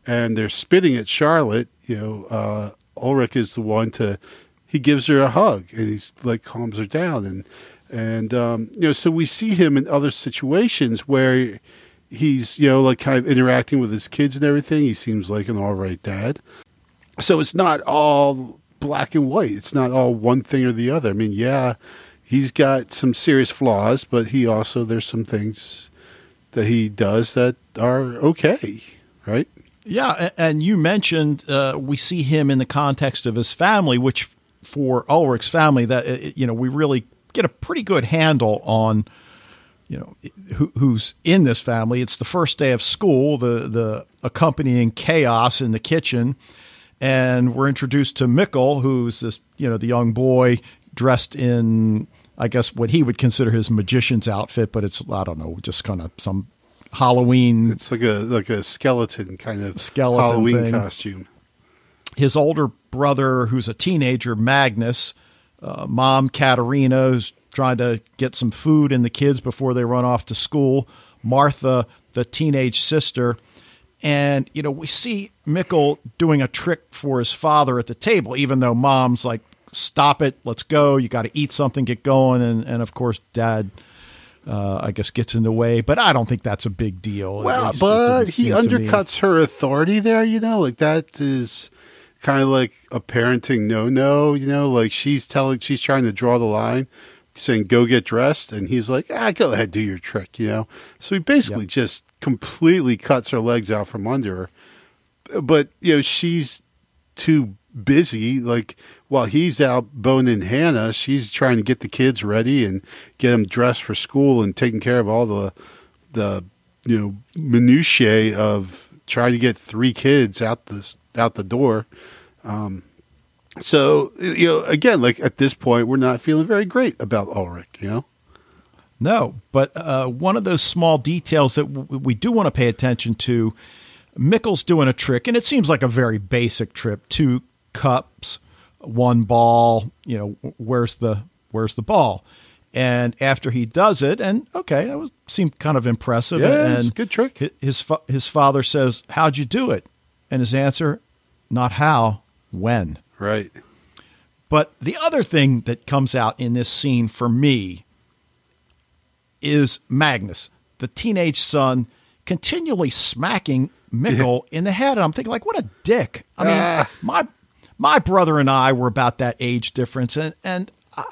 and 0.08 0.38
they're 0.38 0.50
spitting 0.50 0.96
at 0.96 1.08
Charlotte, 1.08 1.68
you 1.84 2.00
know, 2.00 2.26
uh, 2.26 2.72
Ulrich 2.96 3.36
is 3.36 3.56
the 3.56 3.62
one 3.62 3.92
to 3.92 4.18
he 4.72 4.80
gives 4.80 5.08
her 5.08 5.20
a 5.20 5.30
hug 5.30 5.66
and 5.74 5.90
he's 5.90 6.14
like 6.24 6.44
calms 6.44 6.78
her 6.78 6.86
down 6.86 7.26
and 7.26 7.46
and 7.90 8.34
um, 8.34 8.70
you 8.72 8.84
know 8.84 8.94
so 8.94 9.12
we 9.12 9.26
see 9.26 9.54
him 9.54 9.76
in 9.76 9.86
other 9.86 10.12
situations 10.12 11.10
where 11.10 11.60
he's 12.10 12.58
you 12.58 12.70
know 12.70 12.82
like 12.82 12.98
kind 12.98 13.18
of 13.18 13.28
interacting 13.28 13.82
with 13.82 13.92
his 13.92 14.08
kids 14.08 14.38
and 14.38 14.46
everything. 14.46 14.84
He 14.84 14.94
seems 14.94 15.30
like 15.30 15.50
an 15.50 15.58
all 15.58 15.74
right 15.74 16.02
dad. 16.02 16.40
So 17.20 17.42
it's 17.42 17.54
not 17.54 17.82
all 17.82 18.62
black 18.80 19.14
and 19.14 19.28
white. 19.28 19.52
It's 19.52 19.74
not 19.74 19.92
all 19.92 20.16
one 20.16 20.42
thing 20.42 20.64
or 20.64 20.72
the 20.72 20.90
other. 20.90 21.10
I 21.10 21.14
mean 21.14 21.34
yeah 21.34 21.74
he's 22.24 22.54
got 22.54 22.94
some 22.94 23.14
serious 23.14 23.52
flaws 23.52 24.06
but 24.06 24.30
he 24.30 24.48
also 24.48 24.86
there's 24.86 25.06
some 25.06 25.26
things 25.26 25.90
that 26.52 26.68
he 26.68 26.88
does 26.88 27.34
that 27.34 27.58
are 27.78 28.16
okay 28.24 28.82
right? 29.26 29.50
Yeah 29.84 30.30
and 30.38 30.64
you 30.64 30.78
mentioned 30.78 31.44
uh, 31.50 31.78
we 31.78 31.98
see 31.98 32.24
him 32.24 32.50
in 32.50 32.58
the 32.58 32.66
context 32.66 33.26
of 33.26 33.36
his 33.36 33.52
family 33.52 33.98
which 33.98 34.30
for 34.64 35.06
Ulrich's 35.10 35.50
family 35.50 35.86
that 35.86 36.08
uh, 36.08 36.32
you 36.36 36.48
know 36.48 36.54
we 36.54 36.70
really 36.70 37.06
get 37.34 37.46
a 37.46 37.50
pretty 37.50 37.84
good 37.84 38.06
handle 38.06 38.62
on 38.64 39.06
you 39.88 39.98
know 39.98 40.16
who, 40.56 40.72
who's 40.78 41.14
in 41.24 41.44
this 41.44 41.62
family. 41.62 42.02
It's 42.02 42.16
the 42.16 42.26
first 42.26 42.58
day 42.58 42.72
of 42.72 42.82
school, 42.82 43.38
the 43.38 43.68
the 43.68 44.06
accompanying 44.24 44.92
chaos 44.92 45.62
in 45.62 45.72
the 45.72 45.80
kitchen, 45.80 46.36
and 47.00 47.56
we're 47.56 47.68
introduced 47.68 48.16
to 48.18 48.28
Mikkel, 48.28 48.82
who's 48.82 49.20
this 49.20 49.40
you 49.58 49.70
know 49.70 49.78
the 49.78 49.88
young 49.88 50.14
boy 50.14 50.60
dressed 50.94 51.36
in 51.36 52.08
I 52.38 52.48
guess 52.48 52.74
what 52.74 52.90
he 52.90 53.04
would 53.04 53.18
consider 53.18 53.52
his 53.52 53.70
magician's 53.70 54.28
outfit, 54.28 54.72
but 54.72 54.84
it's 54.84 55.04
I 55.12 55.24
don't 55.24 55.38
know, 55.38 55.58
just 55.62 55.84
kind 55.84 56.02
of 56.02 56.12
some 56.18 56.48
Halloween. 56.94 57.72
It's 57.72 57.92
like 57.92 58.02
a 58.02 58.20
like 58.20 58.50
a 58.50 58.64
skeleton 58.64 59.38
kind 59.38 59.64
of 59.64 59.80
skeleton 59.80 60.26
Halloween 60.26 60.64
thing. 60.64 60.72
costume 60.72 61.28
his 62.22 62.36
older 62.36 62.68
brother, 62.68 63.48
who's 63.48 63.68
a 63.68 63.74
teenager, 63.74 64.36
Magnus, 64.36 65.16
uh, 65.60 65.88
mom, 65.90 66.30
Katharina, 66.30 67.10
who's 67.10 67.34
trying 67.52 67.78
to 67.78 68.00
get 68.18 68.36
some 68.36 68.52
food 68.52 68.92
in 68.92 69.02
the 69.02 69.10
kids 69.10 69.42
before 69.42 69.74
they 69.74 69.84
run 69.84 70.06
off 70.06 70.28
to 70.28 70.36
school, 70.36 70.88
Martha, 71.24 71.88
the 72.14 72.24
teenage 72.24 72.80
sister. 72.80 73.38
And, 74.04 74.50
you 74.54 74.62
know, 74.62 74.70
we 74.70 74.86
see 74.86 75.32
Mikkel 75.48 75.98
doing 76.20 76.44
a 76.44 76.48
trick 76.48 76.84
for 76.92 77.18
his 77.18 77.34
father 77.34 77.80
at 77.80 77.88
the 77.88 77.96
table, 77.96 78.36
even 78.38 78.60
though 78.60 78.76
mom's 78.76 79.26
like, 79.26 79.42
stop 79.72 80.22
it, 80.22 80.38
let's 80.44 80.64
go, 80.64 80.98
you 80.98 81.10
got 81.10 81.24
to 81.24 81.32
eat 81.34 81.52
something, 81.52 81.86
get 81.86 82.04
going. 82.04 82.44
And, 82.44 82.64
and 82.66 82.84
of 82.84 82.94
course, 82.94 83.20
dad. 83.34 83.72
Uh, 84.48 84.80
I 84.82 84.92
guess 84.92 85.12
gets 85.12 85.36
in 85.36 85.44
the 85.44 85.52
way, 85.52 85.82
but 85.82 86.00
I 86.00 86.14
don't 86.14 86.28
think 86.28 86.42
that's 86.42 86.66
a 86.66 86.72
big 86.72 87.00
deal. 87.00 87.44
Well, 87.44 87.74
but 87.80 88.28
he 88.28 88.46
undercuts 88.50 89.20
her 89.20 89.38
authority 89.38 90.00
there. 90.00 90.24
You 90.24 90.40
know, 90.40 90.62
like 90.62 90.78
that 90.78 91.22
is 91.22 91.70
kind 92.22 92.42
of 92.42 92.50
like 92.50 92.74
a 92.92 93.00
parenting 93.00 93.62
no 93.62 93.90
no, 93.90 94.34
you 94.34 94.48
know, 94.48 94.70
like 94.70 94.92
she's 94.92 95.28
telling, 95.28 95.60
she's 95.60 95.82
trying 95.82 96.04
to 96.04 96.12
draw 96.12 96.38
the 96.38 96.46
line, 96.46 96.88
saying, 97.36 97.66
go 97.66 97.86
get 97.86 98.06
dressed. 98.06 98.52
And 98.52 98.70
he's 98.70 98.90
like, 98.90 99.08
ah, 99.10 99.32
go 99.32 99.54
ahead, 99.54 99.72
do 99.72 99.82
your 99.82 99.98
trick, 99.98 100.40
you 100.40 100.48
know? 100.48 100.68
So 101.00 101.16
he 101.16 101.20
basically 101.20 101.64
yep. 101.64 101.70
just 101.70 102.06
completely 102.20 102.98
cuts 102.98 103.30
her 103.32 103.40
legs 103.40 103.72
out 103.72 103.88
from 103.88 104.08
under 104.08 104.36
her. 104.36 105.42
But, 105.42 105.70
you 105.80 105.98
know, 105.98 106.02
she's 106.02 106.62
too 107.16 107.56
busy. 107.84 108.40
Like, 108.40 108.76
while 109.08 109.26
he's 109.26 109.60
out 109.62 109.94
boning 109.94 110.42
Hannah, 110.42 110.94
she's 110.94 111.32
trying 111.32 111.58
to 111.58 111.64
get 111.64 111.80
the 111.80 111.88
kids 111.88 112.24
ready 112.24 112.66
and 112.66 112.82
get 113.18 113.32
them 113.32 113.46
dressed 113.46 113.84
for 113.84 113.96
school 113.96 114.44
and 114.44 114.56
taking 114.56 114.80
care 114.80 115.00
of 115.00 115.08
all 115.08 115.26
the, 115.26 115.54
the, 116.12 116.44
you 116.86 117.00
know, 117.00 117.16
minutiae 117.36 118.38
of 118.38 118.90
trying 119.08 119.32
to 119.32 119.38
get 119.38 119.58
three 119.58 119.94
kids 119.94 120.42
out 120.42 120.66
the 120.68 120.96
out 121.18 121.36
the 121.36 121.44
door. 121.44 121.86
Um, 122.44 122.84
so 123.60 124.14
you 124.20 124.48
know, 124.48 124.64
again, 124.64 125.02
like 125.02 125.20
at 125.20 125.38
this 125.38 125.54
point, 125.54 125.88
we're 125.88 125.98
not 125.98 126.22
feeling 126.22 126.48
very 126.48 126.66
great 126.66 126.96
about 127.02 127.28
Ulrich. 127.30 127.80
You 127.80 127.90
know. 127.90 128.06
No, 129.00 129.42
but 129.52 129.72
uh, 129.76 130.06
one 130.08 130.38
of 130.38 130.44
those 130.44 130.62
small 130.62 131.00
details 131.00 131.56
that 131.56 131.74
w- 131.74 132.00
we 132.00 132.14
do 132.14 132.32
want 132.32 132.46
to 132.46 132.52
pay 132.52 132.68
attention 132.68 133.16
to, 133.16 133.52
Mikkel's 134.16 134.64
doing 134.64 134.88
a 134.88 134.94
trick, 134.94 135.28
and 135.28 135.36
it 135.36 135.44
seems 135.44 135.70
like 135.70 135.82
a 135.82 135.88
very 135.88 136.20
basic 136.20 136.72
trip: 136.74 137.10
two 137.10 137.42
cups, 137.74 138.38
one 138.80 139.24
ball. 139.24 139.92
You 140.06 140.18
know, 140.18 140.54
where's 140.58 140.96
the 140.96 141.24
where's 141.50 141.74
the 141.74 141.82
ball? 141.82 142.24
And 142.74 143.16
after 143.20 143.52
he 143.52 143.66
does 143.66 144.02
it, 144.02 144.22
and 144.22 144.48
okay, 144.56 144.86
that 144.86 144.98
was 144.98 145.12
seemed 145.28 145.60
kind 145.60 145.78
of 145.78 145.86
impressive. 145.86 146.40
Yeah, 146.40 146.78
and 146.78 146.96
good 146.96 147.10
trick. 147.10 147.38
His 147.60 147.84
his 148.08 148.28
father 148.28 148.64
says, 148.64 149.04
"How'd 149.10 149.36
you 149.38 149.46
do 149.46 149.72
it?" 149.72 149.88
And 150.32 150.40
his 150.40 150.54
answer, 150.54 151.02
not 151.50 151.74
how, 151.74 152.22
when. 152.52 152.98
Right. 153.20 153.52
But 154.50 154.74
the 154.82 154.98
other 155.04 155.22
thing 155.24 155.62
that 155.62 155.86
comes 155.86 156.16
out 156.16 156.40
in 156.40 156.54
this 156.54 156.70
scene 156.70 157.08
for 157.08 157.30
me 157.30 157.86
is 159.42 159.80
Magnus, 159.90 160.50
the 160.80 160.88
teenage 160.88 161.40
son, 161.40 161.88
continually 162.26 162.90
smacking 162.90 163.70
Mikkel 163.94 164.44
in 164.52 164.64
the 164.64 164.72
head. 164.72 164.92
And 164.94 165.02
I'm 165.02 165.12
thinking, 165.12 165.32
like, 165.32 165.46
what 165.46 165.58
a 165.60 165.68
dick. 165.84 166.26
I 166.38 166.44
mean, 166.44 166.54
Ah. 166.58 166.90
my 167.02 167.28
my 167.78 167.98
brother 168.00 168.40
and 168.40 168.50
I 168.50 168.72
were 168.74 168.88
about 168.88 169.18
that 169.18 169.36
age 169.40 169.72
difference, 169.74 170.16
and 170.16 170.34
and 170.44 170.72
uh, 170.96 171.04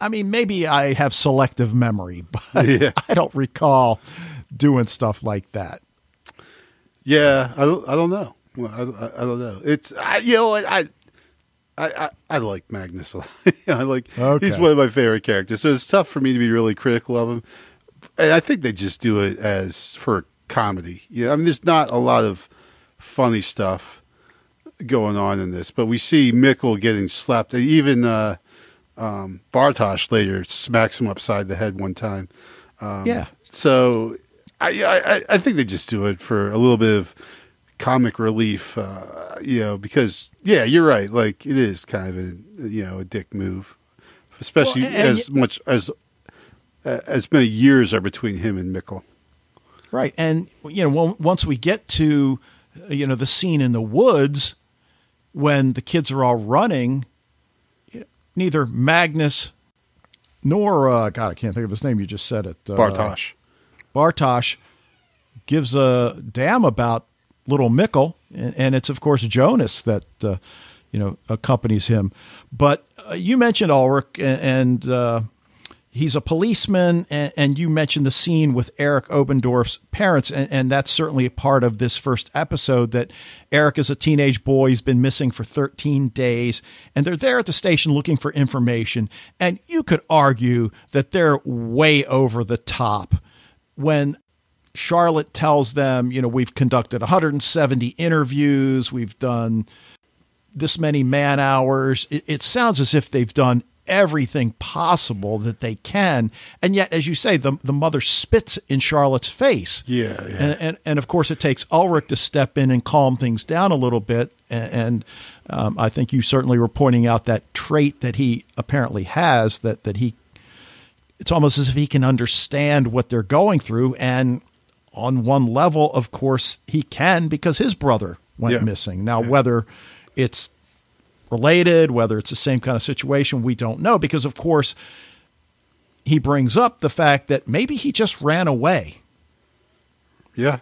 I 0.00 0.08
mean, 0.08 0.30
maybe 0.30 0.66
I 0.66 0.92
have 0.94 1.12
selective 1.12 1.74
memory, 1.74 2.24
but 2.54 2.66
Yeah. 2.68 2.92
I 3.08 3.14
don't 3.14 3.34
recall 3.34 4.00
doing 4.56 4.86
stuff 4.86 5.22
like 5.22 5.50
that. 5.52 5.82
Yeah, 7.02 7.52
I 7.56 7.64
don't, 7.66 7.86
I 7.88 7.94
don't 7.96 8.10
know. 8.10 8.34
Well, 8.56 8.70
I, 8.72 8.82
I, 9.06 9.22
I 9.22 9.24
don't 9.24 9.38
know. 9.38 9.60
It's 9.64 9.92
I, 9.92 10.18
you 10.18 10.34
know 10.34 10.54
I 10.54 10.80
I 10.80 10.88
I, 11.76 12.10
I 12.30 12.38
like 12.38 12.70
Magnus 12.70 13.14
a 13.14 13.18
lot. 13.18 13.28
I 13.66 13.82
like 13.82 14.06
Okay. 14.18 14.46
he's 14.46 14.56
one 14.58 14.70
of 14.70 14.76
my 14.78 14.88
favorite 14.88 15.24
characters. 15.24 15.62
So 15.62 15.72
it's 15.74 15.86
tough 15.86 16.08
for 16.08 16.20
me 16.20 16.32
to 16.32 16.38
be 16.38 16.50
really 16.50 16.74
critical 16.74 17.16
of 17.18 17.28
him. 17.28 17.42
And 18.16 18.32
I 18.32 18.38
think 18.40 18.60
they 18.62 18.72
just 18.72 19.00
do 19.00 19.20
it 19.20 19.38
as 19.38 19.94
for 19.94 20.26
comedy. 20.48 21.02
Yeah, 21.10 21.32
I 21.32 21.36
mean, 21.36 21.46
there's 21.46 21.64
not 21.64 21.90
a 21.90 21.96
lot 21.96 22.22
of 22.24 22.48
funny 22.98 23.40
stuff 23.40 24.02
going 24.86 25.16
on 25.16 25.40
in 25.40 25.50
this, 25.50 25.70
but 25.70 25.86
we 25.86 25.98
see 25.98 26.30
Mikkel 26.32 26.78
getting 26.80 27.08
slapped. 27.08 27.54
And 27.54 27.62
even 27.64 28.04
uh, 28.04 28.36
um, 28.96 29.40
Bartosz 29.52 30.12
later 30.12 30.44
smacks 30.44 31.00
him 31.00 31.08
upside 31.08 31.48
the 31.48 31.56
head 31.56 31.80
one 31.80 31.94
time. 31.94 32.28
Um, 32.80 33.04
Yeah. 33.06 33.26
So 33.50 34.16
I, 34.60 34.84
I 34.84 35.22
I 35.34 35.38
think 35.38 35.56
they 35.56 35.64
just 35.64 35.88
do 35.88 36.06
it 36.06 36.20
for 36.20 36.50
a 36.50 36.58
little 36.58 36.76
bit 36.76 36.96
of 36.98 37.14
comic 37.78 38.18
relief, 38.18 38.76
uh, 38.78 39.36
you 39.40 39.60
know, 39.60 39.78
because 39.78 40.30
yeah, 40.42 40.64
you're 40.64 40.86
right. 40.86 41.10
Like 41.10 41.44
it 41.46 41.56
is 41.56 41.84
kind 41.84 42.08
of 42.08 42.16
a 42.64 42.68
you 42.68 42.84
know 42.84 42.98
a 43.00 43.04
dick 43.04 43.34
move, 43.34 43.76
especially 44.40 44.82
Well, 44.82 44.90
and- 44.92 45.18
as 45.18 45.30
much 45.30 45.60
as 45.66 45.90
uh, 46.84 46.98
as 47.06 47.30
many 47.32 47.46
years 47.46 47.92
are 47.94 48.00
between 48.00 48.38
him 48.38 48.58
and 48.58 48.74
Mikkel. 48.74 49.02
Right. 49.90 50.12
And, 50.18 50.48
you 50.64 50.82
know, 50.82 51.14
once 51.20 51.46
we 51.46 51.56
get 51.56 51.86
to, 51.88 52.40
you 52.88 53.06
know, 53.06 53.14
the 53.14 53.26
scene 53.26 53.60
in 53.60 53.70
the 53.70 53.80
woods 53.80 54.56
when 55.30 55.74
the 55.74 55.80
kids 55.80 56.10
are 56.10 56.24
all 56.24 56.34
running, 56.34 57.04
neither 58.34 58.66
Magnus 58.66 59.52
nor, 60.42 60.88
uh, 60.88 61.10
God, 61.10 61.30
I 61.30 61.34
can't 61.34 61.54
think 61.54 61.62
of 61.64 61.70
his 61.70 61.84
name. 61.84 62.00
You 62.00 62.06
just 62.06 62.26
said 62.26 62.44
it. 62.44 62.56
Uh, 62.68 62.74
Bartosz. 62.74 63.34
Bartosh 63.94 64.56
gives 65.46 65.76
a 65.76 66.20
damn 66.30 66.64
about 66.64 67.06
little 67.46 67.70
Mikkel, 67.70 68.14
and, 68.34 68.74
it's 68.74 68.88
of 68.88 69.00
course 69.00 69.22
Jonas 69.22 69.82
that 69.82 70.04
uh, 70.22 70.36
you 70.90 70.98
know 70.98 71.18
accompanies 71.28 71.88
him. 71.88 72.12
But 72.52 72.86
uh, 73.10 73.14
you 73.14 73.36
mentioned 73.36 73.70
Ulrich, 73.70 74.18
and, 74.18 74.40
and 74.40 74.88
uh, 74.88 75.20
he's 75.90 76.16
a 76.16 76.20
policeman, 76.20 77.06
and, 77.10 77.32
and 77.36 77.58
you 77.58 77.68
mentioned 77.68 78.06
the 78.06 78.10
scene 78.10 78.54
with 78.54 78.70
Eric 78.78 79.10
Obendorf's 79.10 79.78
parents, 79.92 80.30
and, 80.30 80.50
and 80.50 80.70
that's 80.70 80.90
certainly 80.90 81.26
a 81.26 81.30
part 81.30 81.64
of 81.64 81.78
this 81.78 81.96
first 81.96 82.30
episode. 82.34 82.90
That 82.92 83.10
Eric 83.52 83.78
is 83.78 83.90
a 83.90 83.94
teenage 83.94 84.44
boy; 84.44 84.68
he's 84.68 84.82
been 84.82 85.00
missing 85.00 85.30
for 85.30 85.44
13 85.44 86.08
days, 86.08 86.62
and 86.94 87.04
they're 87.04 87.16
there 87.16 87.38
at 87.38 87.46
the 87.46 87.52
station 87.52 87.92
looking 87.92 88.16
for 88.16 88.32
information. 88.32 89.08
And 89.38 89.58
you 89.66 89.82
could 89.82 90.00
argue 90.10 90.70
that 90.92 91.10
they're 91.10 91.38
way 91.44 92.04
over 92.06 92.44
the 92.44 92.58
top 92.58 93.14
when 93.76 94.16
Charlotte 94.74 95.32
tells 95.32 95.74
them, 95.74 96.10
you 96.10 96.20
know, 96.20 96.28
we've 96.28 96.54
conducted 96.54 97.00
170 97.00 97.88
interviews, 97.88 98.92
we've 98.92 99.18
done 99.18 99.66
this 100.54 100.78
many 100.78 101.02
man 101.02 101.40
hours. 101.40 102.06
It, 102.10 102.24
it 102.26 102.42
sounds 102.42 102.80
as 102.80 102.94
if 102.94 103.10
they've 103.10 103.32
done 103.32 103.62
everything 103.86 104.52
possible 104.58 105.38
that 105.38 105.60
they 105.60 105.74
can, 105.76 106.30
and 106.62 106.74
yet, 106.74 106.92
as 106.92 107.06
you 107.06 107.14
say, 107.14 107.36
the 107.36 107.58
the 107.62 107.72
mother 107.72 108.00
spits 108.00 108.58
in 108.68 108.80
Charlotte's 108.80 109.28
face. 109.28 109.84
Yeah, 109.86 110.26
yeah. 110.26 110.36
And, 110.36 110.60
and 110.60 110.78
and 110.84 110.98
of 110.98 111.08
course, 111.08 111.30
it 111.30 111.40
takes 111.40 111.66
Ulrich 111.70 112.08
to 112.08 112.16
step 112.16 112.56
in 112.56 112.70
and 112.70 112.84
calm 112.84 113.16
things 113.16 113.44
down 113.44 113.72
a 113.72 113.76
little 113.76 114.00
bit. 114.00 114.32
And, 114.48 114.72
and 114.72 115.04
um, 115.50 115.76
I 115.78 115.88
think 115.88 116.12
you 116.12 116.22
certainly 116.22 116.58
were 116.58 116.68
pointing 116.68 117.06
out 117.06 117.24
that 117.24 117.52
trait 117.54 118.00
that 118.00 118.16
he 118.16 118.44
apparently 118.56 119.04
has 119.04 119.60
that 119.60 119.84
that 119.84 119.98
he 119.98 120.14
it's 121.18 121.32
almost 121.32 121.58
as 121.58 121.68
if 121.68 121.74
he 121.74 121.86
can 121.86 122.04
understand 122.04 122.88
what 122.88 123.08
they're 123.08 123.22
going 123.22 123.60
through. 123.60 123.94
And 123.96 124.40
on 124.94 125.24
one 125.24 125.46
level, 125.46 125.92
of 125.92 126.10
course, 126.10 126.58
he 126.66 126.82
can 126.82 127.28
because 127.28 127.58
his 127.58 127.74
brother 127.74 128.18
went 128.38 128.54
Yeah. 128.54 128.60
missing. 128.60 129.04
Now, 129.04 129.20
whether 129.20 129.66
it's 130.16 130.48
related, 131.30 131.90
whether 131.90 132.18
it's 132.18 132.30
the 132.30 132.36
same 132.36 132.60
kind 132.60 132.76
of 132.76 132.82
situation, 132.82 133.42
we 133.42 133.54
don't 133.54 133.80
know 133.80 133.98
because, 133.98 134.24
of 134.24 134.34
course, 134.34 134.74
he 136.04 136.18
brings 136.18 136.56
up 136.56 136.80
the 136.80 136.90
fact 136.90 137.28
that 137.28 137.48
maybe 137.48 137.76
he 137.76 137.90
just 137.90 138.20
ran 138.20 138.46
away. 138.46 138.98
Yeah, 140.36 140.58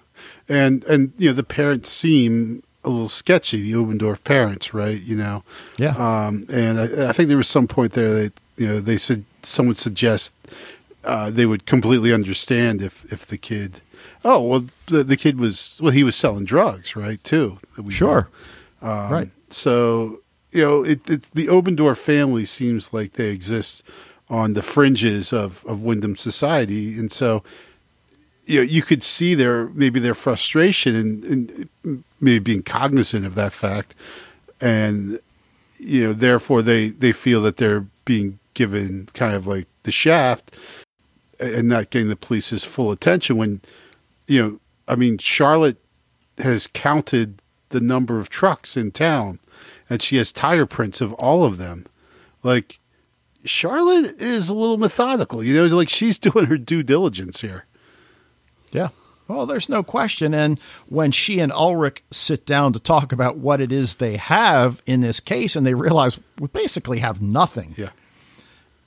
and 0.49 0.85
and 0.85 1.13
you 1.19 1.31
know 1.31 1.35
the 1.35 1.43
parents 1.43 1.91
seem 1.91 2.63
a 2.85 2.91
little 2.91 3.09
sketchy. 3.09 3.61
The 3.61 3.73
Obendorf 3.73 4.23
parents, 4.23 4.75
right? 4.75 5.01
You 5.01 5.17
know. 5.17 5.45
Yeah. 5.79 5.95
Um, 5.97 6.45
and 6.51 6.79
I, 6.79 7.09
I 7.09 7.13
think 7.13 7.29
there 7.29 7.39
was 7.39 7.49
some 7.49 7.67
point 7.67 7.95
there 7.95 8.13
that 8.13 8.33
you 8.59 8.67
know 8.69 8.81
they 8.81 8.99
said 8.99 9.25
someone 9.43 9.75
suggest 9.77 10.31
uh, 11.05 11.31
they 11.31 11.47
would 11.47 11.65
completely 11.65 12.13
understand 12.13 12.83
if 12.83 13.11
if 13.13 13.27
the 13.27 13.39
kid. 13.39 13.81
Oh 14.25 14.41
well, 14.41 14.67
the, 14.87 15.03
the 15.05 15.17
kid 15.17 15.39
was 15.41 15.79
well. 15.83 15.93
He 15.93 16.05
was 16.05 16.17
selling 16.17 16.45
drugs, 16.45 16.95
right? 16.95 17.23
Too. 17.25 17.59
Sure. 17.89 18.29
Um, 18.81 19.11
Right. 19.11 19.31
So 19.51 20.21
you 20.53 20.63
know, 20.63 20.85
it, 20.85 21.09
it 21.09 21.23
the 21.33 21.47
Obendorf 21.49 21.99
family 21.99 22.45
seems 22.45 22.93
like 22.93 23.15
they 23.15 23.31
exist 23.31 23.83
on 24.29 24.55
the 24.55 24.63
fringes 24.63 25.33
of 25.33 25.65
of 25.67 25.79
Winden 25.79 26.17
society, 26.17 26.99
and 26.99 27.13
so 27.13 27.43
you 28.47 28.59
know, 28.59 28.63
you 28.63 28.83
could 28.83 29.03
see 29.03 29.35
their 29.35 29.69
maybe 29.71 30.01
their 30.01 30.15
frustration 30.15 30.95
and, 30.95 31.25
and 31.85 32.05
maybe 32.21 32.39
being 32.39 32.63
cognizant 32.63 33.25
of 33.25 33.35
that 33.35 33.53
fact, 33.53 33.95
and 34.61 35.21
you 35.79 36.07
know, 36.07 36.13
therefore 36.13 36.63
they 36.63 36.89
they 36.89 37.13
feel 37.13 37.43
that 37.43 37.57
they're 37.57 37.87
being 38.05 38.39
given 38.55 39.09
kind 39.15 39.35
of 39.35 39.47
like 39.47 39.67
the 39.85 39.93
shaft 39.93 40.55
and 41.41 41.69
not 41.69 41.91
getting 41.91 42.09
the 42.09 42.17
police's 42.17 42.65
full 42.65 42.93
attention. 42.93 43.37
When 43.37 43.61
you 44.33 44.43
know, 44.43 44.61
I 44.89 44.97
mean, 44.97 45.19
Charlotte 45.19 45.77
has 46.39 46.67
counted 46.67 47.43
the 47.69 47.81
number 47.81 48.19
of 48.19 48.31
trucks 48.31 48.77
in 48.77 48.91
town, 48.91 49.41
and 49.91 50.01
she 50.01 50.17
has 50.17 50.33
tire 50.33 50.65
prints 50.65 51.03
of 51.03 51.13
all 51.15 51.45
of 51.45 51.59
them. 51.59 51.87
Like 52.43 52.81
Charlotte 53.45 54.21
is 54.21 54.49
a 54.49 54.55
little 54.55 54.79
methodical, 54.79 55.43
you 55.43 55.55
know, 55.55 55.65
it's 55.65 55.75
like 55.75 55.91
she's 55.91 56.19
doing 56.31 56.47
her 56.47 56.57
due 56.57 56.83
diligence 56.83 57.43
here. 57.43 57.67
Yeah. 58.73 58.89
Well, 59.29 59.45
there's 59.45 59.69
no 59.69 59.83
question. 59.83 60.33
And 60.33 60.59
when 60.89 61.13
she 61.13 61.39
and 61.39 61.53
Ulrich 61.53 62.03
sit 62.11 62.47
down 62.47 62.73
to 62.73 62.81
talk 62.81 63.13
about 63.13 63.37
what 63.37 63.61
it 63.61 63.71
is 63.71 63.97
they 63.97 64.17
have 64.17 64.83
in 64.87 65.03
this 65.03 65.21
case, 65.21 65.57
and 65.57 65.67
they 65.67 65.75
realize 65.75 66.19
we 66.39 66.49
basically 66.49 66.99
have 67.01 67.21
nothing. 67.21 67.75
Yeah. 67.77 67.91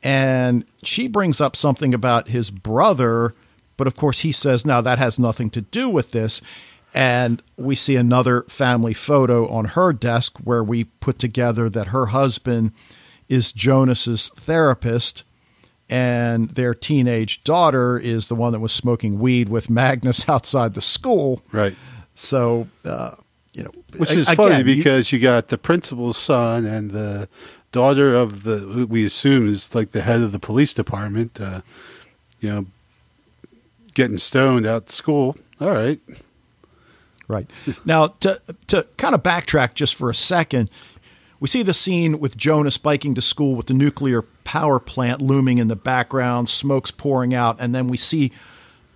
And 0.04 0.66
she 0.84 1.08
brings 1.08 1.40
up 1.40 1.56
something 1.56 1.94
about 1.94 2.30
his 2.30 2.50
brother, 2.52 3.34
but 3.78 3.88
of 3.88 3.96
course 3.96 4.20
he 4.20 4.32
says, 4.32 4.66
now 4.66 4.82
that 4.82 5.00
has 5.00 5.20
nothing 5.20 5.50
to 5.52 5.62
do 5.62 5.90
with 5.90 6.12
this. 6.12 6.42
And 6.94 7.44
we 7.58 7.76
see 7.76 7.98
another 7.98 8.44
family 8.44 8.94
photo 8.94 9.50
on 9.50 9.66
her 9.66 9.92
desk 9.92 10.38
where 10.44 10.64
we 10.64 10.86
put 10.86 11.20
together 11.20 11.70
that 11.70 11.88
her 11.88 12.08
husband 12.08 12.72
is 13.28 13.52
Jonas's 13.52 14.30
therapist 14.38 15.26
and 15.90 16.50
their 16.52 16.74
teenage 16.74 17.44
daughter 17.44 17.98
is 18.00 18.28
the 18.28 18.36
one 18.36 18.54
that 18.54 18.60
was 18.60 18.72
smoking 18.72 19.20
weed 19.20 19.50
with 19.50 19.70
Magnus 19.70 20.28
outside 20.30 20.74
the 20.74 20.82
school. 20.82 21.42
Right. 21.52 21.76
So, 22.14 22.68
uh, 22.86 23.16
you 23.54 23.64
know, 23.64 23.72
Which 23.98 24.12
is 24.12 24.28
again, 24.28 24.36
funny 24.36 24.64
because 24.64 25.12
you 25.12 25.20
got 25.20 25.50
the 25.50 25.58
principal's 25.58 26.18
son 26.18 26.66
and 26.66 26.92
the 26.92 27.30
daughter 27.72 28.16
of 28.16 28.44
the 28.44 28.88
we 28.90 29.06
assume 29.06 29.50
is 29.50 29.76
like 29.76 29.92
the 29.92 30.02
head 30.02 30.22
of 30.22 30.32
the 30.32 30.40
police 30.40 30.74
department. 30.74 31.40
Uh, 31.40 31.62
you 32.40 32.50
know, 32.50 32.66
getting 33.96 34.20
stoned 34.20 34.68
out 34.68 34.92
school. 34.92 35.36
All 35.60 35.72
right. 35.72 36.00
Right. 37.28 37.50
Now, 37.86 38.08
to, 38.20 38.40
to 38.68 38.86
kind 38.98 39.16
of 39.16 39.24
backtrack 39.24 39.74
just 39.74 39.96
for 39.96 40.12
a 40.12 40.14
second, 40.14 40.70
we 41.40 41.48
see 41.48 41.64
the 41.64 41.74
scene 41.74 42.20
with 42.20 42.38
Jonas 42.38 42.78
biking 42.78 43.16
to 43.16 43.22
school 43.22 43.56
with 43.56 43.66
the 43.66 43.74
nuclear 43.74 44.22
power 44.44 44.80
plant 44.80 45.22
looming 45.22 45.58
in 45.58 45.68
the 45.68 45.76
background, 45.76 46.50
smoke's 46.50 46.92
pouring 46.92 47.34
out, 47.34 47.58
and 47.60 47.74
then 47.74 47.88
we 47.88 47.98
see 47.98 48.32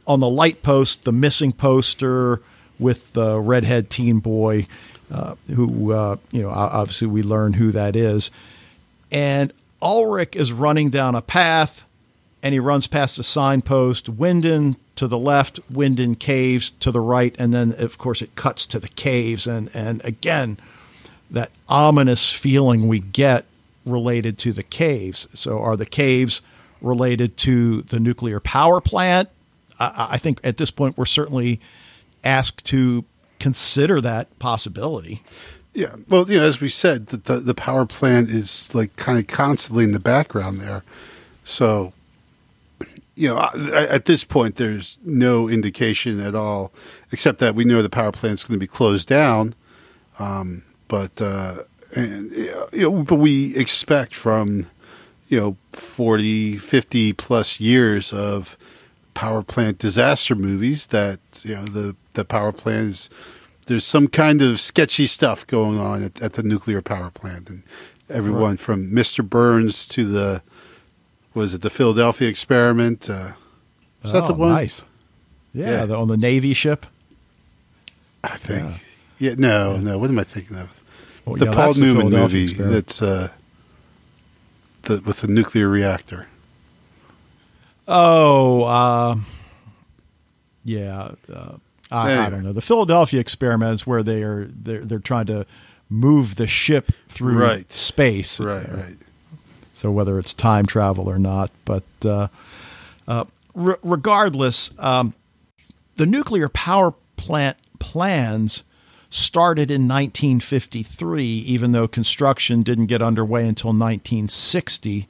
on 0.05 0.19
the 0.19 0.29
light 0.29 0.61
post 0.61 1.03
the 1.03 1.11
missing 1.11 1.51
poster 1.51 2.41
with 2.77 3.13
the 3.13 3.39
redhead 3.39 3.89
teen 3.89 4.19
boy, 4.19 4.67
uh, 5.11 5.35
who, 5.53 5.91
uh, 5.91 6.17
you 6.31 6.41
know, 6.41 6.49
obviously 6.49 7.07
we 7.07 7.23
learn 7.23 7.53
who 7.53 7.71
that 7.71 7.95
is. 7.95 8.29
And 9.11 9.51
Ulrich 9.81 10.35
is 10.35 10.53
running 10.53 10.89
down 10.89 11.15
a 11.15 11.21
path 11.21 11.83
and 12.41 12.53
he 12.53 12.59
runs 12.59 12.87
past 12.87 13.19
a 13.19 13.23
signpost, 13.23 14.15
Winden 14.15 14.77
to 14.95 15.07
the 15.07 15.17
left, 15.17 15.59
Winden 15.71 16.17
Caves 16.17 16.71
to 16.79 16.91
the 16.91 17.01
right, 17.01 17.35
and 17.39 17.53
then 17.53 17.73
of 17.77 17.97
course 17.97 18.21
it 18.21 18.35
cuts 18.35 18.65
to 18.67 18.79
the 18.79 18.89
caves 18.89 19.47
and 19.47 19.69
and 19.73 20.03
again 20.05 20.57
that 21.31 21.51
ominous 21.67 22.31
feeling 22.31 22.87
we 22.87 22.99
get 22.99 23.45
related 23.85 24.37
to 24.39 24.51
the 24.51 24.63
caves. 24.63 25.27
So 25.33 25.59
are 25.59 25.77
the 25.77 25.85
caves 25.85 26.41
related 26.81 27.37
to 27.37 27.83
the 27.83 27.99
nuclear 27.99 28.39
power 28.39 28.81
plant. 28.81 29.29
I, 29.79 30.09
I 30.11 30.17
think 30.17 30.39
at 30.43 30.57
this 30.57 30.71
point 30.71 30.97
we're 30.97 31.05
certainly 31.05 31.59
asked 32.23 32.65
to 32.65 33.05
consider 33.39 34.01
that 34.01 34.37
possibility. 34.39 35.23
Yeah, 35.73 35.95
well, 36.07 36.29
you 36.29 36.39
know, 36.39 36.45
as 36.45 36.59
we 36.59 36.69
said, 36.69 37.07
the 37.07 37.17
the, 37.17 37.39
the 37.39 37.53
power 37.53 37.85
plant 37.85 38.29
is 38.29 38.73
like 38.73 38.95
kind 38.95 39.19
of 39.19 39.27
constantly 39.27 39.83
in 39.83 39.91
the 39.91 39.99
background 39.99 40.59
there. 40.59 40.83
So, 41.43 41.93
you 43.19 43.27
know, 43.27 43.37
at 43.73 44.05
this 44.05 44.23
point, 44.23 44.55
there's 44.55 44.97
no 45.03 45.49
indication 45.49 46.21
at 46.21 46.35
all, 46.35 46.71
except 47.11 47.39
that 47.39 47.53
we 47.53 47.65
know 47.65 47.81
the 47.81 47.89
power 47.89 48.13
plant 48.13 48.39
is 48.39 48.45
going 48.45 48.57
to 48.57 48.63
be 48.63 48.67
closed 48.67 49.09
down. 49.09 49.55
Um, 50.19 50.63
but 50.87 51.21
uh, 51.21 51.63
and 51.93 52.31
you 52.31 52.89
know, 52.89 53.03
but 53.03 53.15
we 53.15 53.57
expect 53.57 54.15
from 54.15 54.67
you 55.27 55.37
know 55.37 55.57
40, 55.73 56.57
50 56.59 57.11
plus 57.11 57.59
years 57.59 58.13
of 58.13 58.57
power 59.15 59.43
plant 59.43 59.79
disaster 59.79 60.33
movies 60.33 60.87
that 60.87 61.19
you 61.43 61.55
know 61.55 61.65
the 61.65 61.97
the 62.13 62.23
power 62.23 62.53
plant 62.53 62.87
is 62.87 63.09
there's 63.65 63.85
some 63.85 64.07
kind 64.07 64.41
of 64.41 64.61
sketchy 64.61 65.07
stuff 65.07 65.45
going 65.45 65.77
on 65.77 66.03
at, 66.03 66.21
at 66.21 66.33
the 66.33 66.43
nuclear 66.43 66.81
power 66.81 67.11
plant, 67.11 67.49
and 67.49 67.63
everyone 68.09 68.51
right. 68.51 68.59
from 68.59 68.91
Mr. 68.91 69.27
Burns 69.27 69.85
to 69.89 70.05
the 70.05 70.41
was 71.33 71.53
it 71.53 71.61
the 71.61 71.69
Philadelphia 71.69 72.27
experiment? 72.27 73.09
Uh, 73.09 73.31
is 74.03 74.13
oh, 74.13 74.21
that 74.21 74.27
the 74.27 74.33
oh, 74.33 74.37
one? 74.37 74.49
Nice. 74.49 74.85
Yeah, 75.53 75.69
yeah. 75.69 75.85
The, 75.85 75.95
on 75.95 76.07
the 76.07 76.17
Navy 76.17 76.53
ship. 76.53 76.85
I 78.23 78.37
think. 78.37 78.81
Yeah. 79.19 79.29
yeah 79.29 79.35
no, 79.37 79.75
yeah. 79.75 79.81
no. 79.81 79.97
What 79.97 80.09
am 80.09 80.19
I 80.19 80.23
thinking 80.23 80.57
of? 80.57 80.81
Well, 81.25 81.35
the 81.35 81.51
Paul 81.51 81.73
Newman 81.75 82.09
the 82.09 82.17
movie 82.17 82.43
experiment. 82.43 82.87
that's 82.87 83.01
uh, 83.01 83.29
the 84.83 85.01
with 85.01 85.21
the 85.21 85.27
nuclear 85.27 85.67
reactor. 85.67 86.27
Oh, 87.87 88.63
uh, 88.63 89.15
yeah. 90.63 91.11
Uh, 91.31 91.53
I, 91.91 92.27
I, 92.27 92.29
don't 92.29 92.43
know. 92.43 92.53
The 92.53 92.61
Philadelphia 92.61 93.19
experiment 93.19 93.73
is 93.73 93.87
where 93.87 94.03
they 94.03 94.21
are 94.21 94.45
they're, 94.45 94.85
they're 94.85 94.99
trying 94.99 95.25
to 95.27 95.45
move 95.89 96.35
the 96.35 96.45
ship 96.45 96.91
through 97.07 97.39
right. 97.39 97.71
space. 97.71 98.39
Right, 98.39 98.71
right. 98.71 98.97
So 99.79 99.89
whether 99.91 100.19
it's 100.19 100.33
time 100.33 100.65
travel 100.65 101.09
or 101.09 101.17
not, 101.17 101.51
but 101.63 101.85
uh, 102.03 102.27
uh, 103.07 103.23
re- 103.55 103.77
regardless, 103.81 104.71
um, 104.77 105.13
the 105.95 106.05
nuclear 106.05 106.49
power 106.49 106.93
plant 107.15 107.55
plans 107.79 108.65
started 109.09 109.71
in 109.71 109.87
1953, 109.87 111.23
even 111.23 111.71
though 111.71 111.87
construction 111.87 112.61
didn't 112.61 112.87
get 112.87 113.01
underway 113.01 113.47
until 113.47 113.69
1960. 113.69 115.07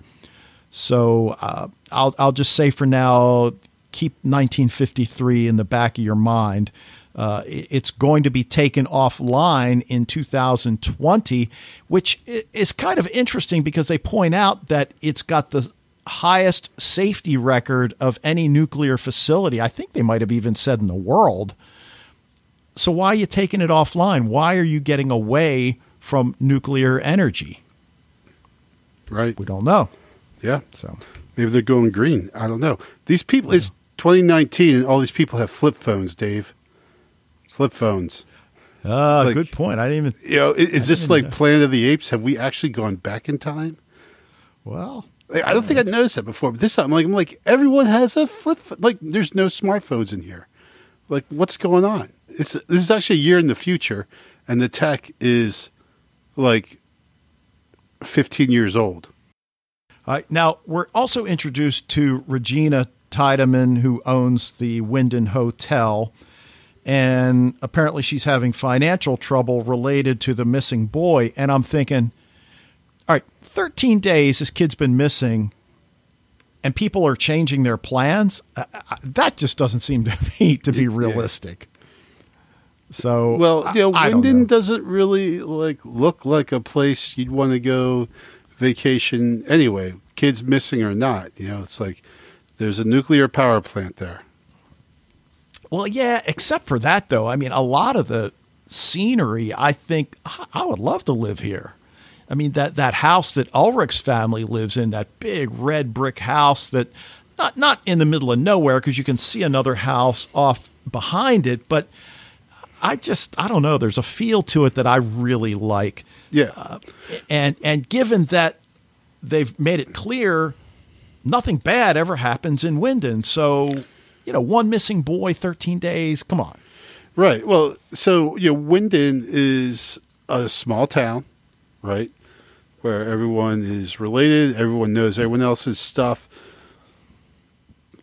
So 0.70 1.36
uh, 1.42 1.70
I'll 1.92 2.14
I'll 2.20 2.32
just 2.32 2.52
say 2.52 2.70
for 2.70 2.86
now, 2.86 3.54
keep 3.92 4.14
1953 4.22 5.48
in 5.48 5.56
the 5.56 5.66
back 5.66 5.98
of 5.98 6.04
your 6.04 6.14
mind. 6.14 6.72
Uh, 7.20 7.44
it's 7.46 7.92
going 7.92 8.24
to 8.24 8.30
be 8.30 8.46
taken 8.46 8.86
offline 8.86 9.84
in 9.90 10.06
2020, 10.06 11.50
which 11.90 12.18
is 12.54 12.72
kind 12.72 12.98
of 12.98 13.10
interesting 13.10 13.62
because 13.62 13.90
they 13.90 13.98
point 13.98 14.34
out 14.34 14.70
that 14.70 14.94
it's 15.02 15.22
got 15.22 15.52
the 15.52 15.70
highest 16.08 16.72
safety 16.80 17.36
record 17.36 17.94
of 18.00 18.20
any 18.24 18.48
nuclear 18.48 18.98
facility. 18.98 19.60
I 19.60 19.68
think 19.68 19.92
they 19.92 20.02
might 20.02 20.22
have 20.22 20.32
even 20.32 20.56
said 20.56 20.80
in 20.80 20.88
the 20.88 20.94
world. 20.94 21.56
So 22.78 22.90
why 22.90 23.08
are 23.08 23.16
you 23.16 23.26
taking 23.26 23.60
it 23.60 23.70
offline? 23.70 24.30
Why 24.30 24.56
are 24.56 24.64
you 24.64 24.80
getting 24.80 25.12
away 25.12 25.78
from 26.00 26.38
nuclear 26.40 27.02
energy? 27.02 27.64
Right. 29.10 29.38
We 29.38 29.46
don't 29.46 29.66
know. 29.66 29.90
Yeah. 30.42 30.62
So 30.72 30.98
maybe 31.36 31.52
they're 31.52 31.62
going 31.62 31.92
green. 31.92 32.32
I 32.34 32.48
don't 32.48 32.62
know. 32.62 32.80
These 33.08 33.24
people, 33.24 33.52
it's 33.52 33.72
2019, 33.98 34.78
and 34.78 34.86
all 34.86 35.02
these 35.02 35.12
people 35.12 35.38
have 35.40 35.52
flip 35.52 35.76
phones, 35.76 36.16
Dave. 36.16 36.54
Flip 37.60 37.74
phones. 37.74 38.24
Ah, 38.86 39.20
uh, 39.20 39.26
like, 39.26 39.34
good 39.34 39.52
point. 39.52 39.82
I 39.82 39.90
didn't 39.90 40.08
even. 40.08 40.32
You 40.32 40.38
know, 40.38 40.54
is, 40.54 40.70
is 40.70 40.88
this 40.88 41.10
like 41.10 41.26
know. 41.26 41.30
Planet 41.32 41.64
of 41.64 41.72
the 41.72 41.90
Apes? 41.90 42.12
Have 42.12 42.24
we 42.24 42.38
actually 42.38 42.70
gone 42.70 42.96
back 42.96 43.28
in 43.28 43.38
time? 43.38 43.76
Well, 44.64 45.08
I 45.30 45.54
don't 45.54 45.66
think 45.66 45.78
I'd 45.78 45.90
noticed 45.90 46.16
that 46.16 46.24
before. 46.24 46.54
But 46.54 46.62
this 46.62 46.76
time, 46.76 46.86
I'm 46.86 46.92
like, 46.92 47.06
I'm 47.06 47.12
like, 47.12 47.42
everyone 47.46 47.86
has 47.86 48.16
a 48.16 48.28
flip. 48.28 48.60
Like, 48.78 48.98
there's 49.02 49.36
no 49.36 49.48
smartphones 49.48 50.14
in 50.14 50.22
here. 50.22 50.48
Like, 51.10 51.26
what's 51.28 51.58
going 51.58 51.84
on? 51.84 52.14
It's 52.30 52.54
this 52.54 52.64
is 52.70 52.90
actually 52.90 53.18
a 53.18 53.24
year 53.24 53.38
in 53.38 53.48
the 53.48 53.56
future, 53.56 54.08
and 54.48 54.62
the 54.62 54.70
tech 54.70 55.12
is 55.20 55.70
like 56.38 56.80
15 58.06 58.50
years 58.54 58.78
old. 58.78 59.10
All 60.08 60.14
right, 60.14 60.32
now 60.32 60.60
we're 60.66 60.88
also 60.96 61.26
introduced 61.26 61.90
to 61.90 62.24
Regina 62.26 62.88
Tiedemann, 63.10 63.82
who 63.82 64.02
owns 64.06 64.52
the 64.52 64.80
Winden 64.80 65.28
Hotel. 65.28 66.14
And 66.86 67.56
apparently, 67.62 68.02
she's 68.02 68.24
having 68.24 68.52
financial 68.52 69.18
trouble 69.18 69.62
related 69.64 70.20
to 70.22 70.34
the 70.34 70.46
missing 70.46 70.88
boy. 70.88 71.34
And 71.36 71.52
I'm 71.52 71.64
thinking, 71.64 72.12
all 73.08 73.16
right, 73.16 73.24
13 73.42 74.00
days 74.00 74.40
this 74.40 74.50
kid's 74.50 74.76
been 74.76 74.96
missing, 74.96 75.54
and 76.64 76.76
people 76.76 77.06
are 77.06 77.16
changing 77.16 77.64
their 77.64 77.78
plans. 77.78 78.42
that 79.04 79.38
just 79.38 79.58
doesn't 79.58 79.82
seem 79.82 80.06
to 80.06 80.18
me 80.40 80.58
to 80.58 80.72
be 80.72 80.88
realistic. 80.88 81.70
So, 82.92 83.36
well, 83.36 83.72
you 83.76 83.82
know, 83.82 83.92
Winden 83.92 84.48
doesn't 84.48 84.84
really 84.84 85.42
like 85.42 85.80
look 85.84 86.26
like 86.26 86.52
a 86.52 86.60
place 86.60 87.18
you'd 87.18 87.30
want 87.30 87.52
to 87.52 87.60
go 87.60 88.08
vacation 88.58 89.44
anyway. 89.48 89.94
Kids 90.16 90.44
missing 90.44 90.82
or 90.82 90.96
not, 90.96 91.32
you 91.40 91.50
know, 91.50 91.62
it's 91.62 91.80
like 91.80 92.02
there's 92.58 92.80
a 92.80 92.84
nuclear 92.84 93.28
power 93.28 93.62
plant 93.62 93.98
there. 93.98 94.22
Well, 95.70 95.88
yeah, 95.88 96.22
except 96.26 96.68
for 96.68 96.80
that, 96.80 97.10
though. 97.10 97.28
I 97.28 97.36
mean, 97.36 97.52
a 97.52 97.62
lot 97.62 97.96
of 97.96 98.08
the 98.08 98.34
scenery, 98.68 99.54
I 99.56 99.74
think 99.74 100.18
I 100.54 100.66
would 100.66 100.80
love 100.80 101.06
to 101.06 101.14
live 101.14 101.40
here. 101.40 101.74
I 102.30 102.36
mean, 102.36 102.52
that, 102.52 102.76
that 102.76 102.96
house 102.96 103.34
that 103.34 103.54
Ulrich's 103.54 104.02
family 104.02 104.44
lives 104.44 104.78
in, 104.78 104.92
that 104.92 105.20
big 105.20 105.50
red 105.52 105.94
brick 105.94 106.20
house 106.20 106.70
that 106.70 106.88
not 107.40 107.58
not 107.58 107.80
in 107.86 108.00
the 108.00 108.06
middle 108.06 108.32
of 108.32 108.38
nowhere 108.38 108.80
because 108.80 108.98
you 108.98 109.04
can 109.04 109.18
see 109.18 109.42
another 109.42 109.76
house 109.76 110.28
off 110.36 110.70
behind 110.90 111.48
it, 111.48 111.68
but 111.70 111.88
I 112.82 112.98
just 112.98 113.40
I 113.40 113.48
don't 113.48 113.62
know. 113.62 113.78
There's 113.78 113.98
a 113.98 114.04
feel 114.04 114.44
to 114.44 114.66
it 114.66 114.76
that 114.76 114.86
I 114.86 114.98
really 114.98 115.56
like. 115.56 116.04
Yeah, 116.30 116.52
uh, 116.56 116.80
and 117.30 117.56
and 117.64 117.88
given 117.88 118.26
that 118.26 118.58
they've 119.24 119.58
made 119.60 119.80
it 119.80 119.94
clear 119.94 120.54
nothing 121.24 121.58
bad 121.58 121.98
ever 121.98 122.18
happens 122.18 122.64
in 122.64 122.80
Winden. 122.80 123.26
So, 123.26 123.84
you 124.26 124.34
know, 124.34 124.42
one 124.42 124.70
missing 124.70 125.02
boy, 125.02 125.34
13 125.34 125.80
days. 125.80 126.24
Come 126.24 126.40
on. 126.40 126.58
Right. 127.16 127.46
Well, 127.46 127.76
so, 127.94 128.36
you 128.38 128.54
know, 128.54 128.60
Winden 128.60 129.26
is 129.28 130.00
a 130.28 130.48
small 130.48 130.88
town, 130.88 131.26
right? 131.82 132.12
Where 132.82 133.04
everyone 133.04 133.64
is 133.64 134.00
related, 134.00 134.56
everyone 134.56 134.94
knows 134.94 135.20
everyone 135.20 135.42
else's 135.42 135.80
stuff. 135.80 136.30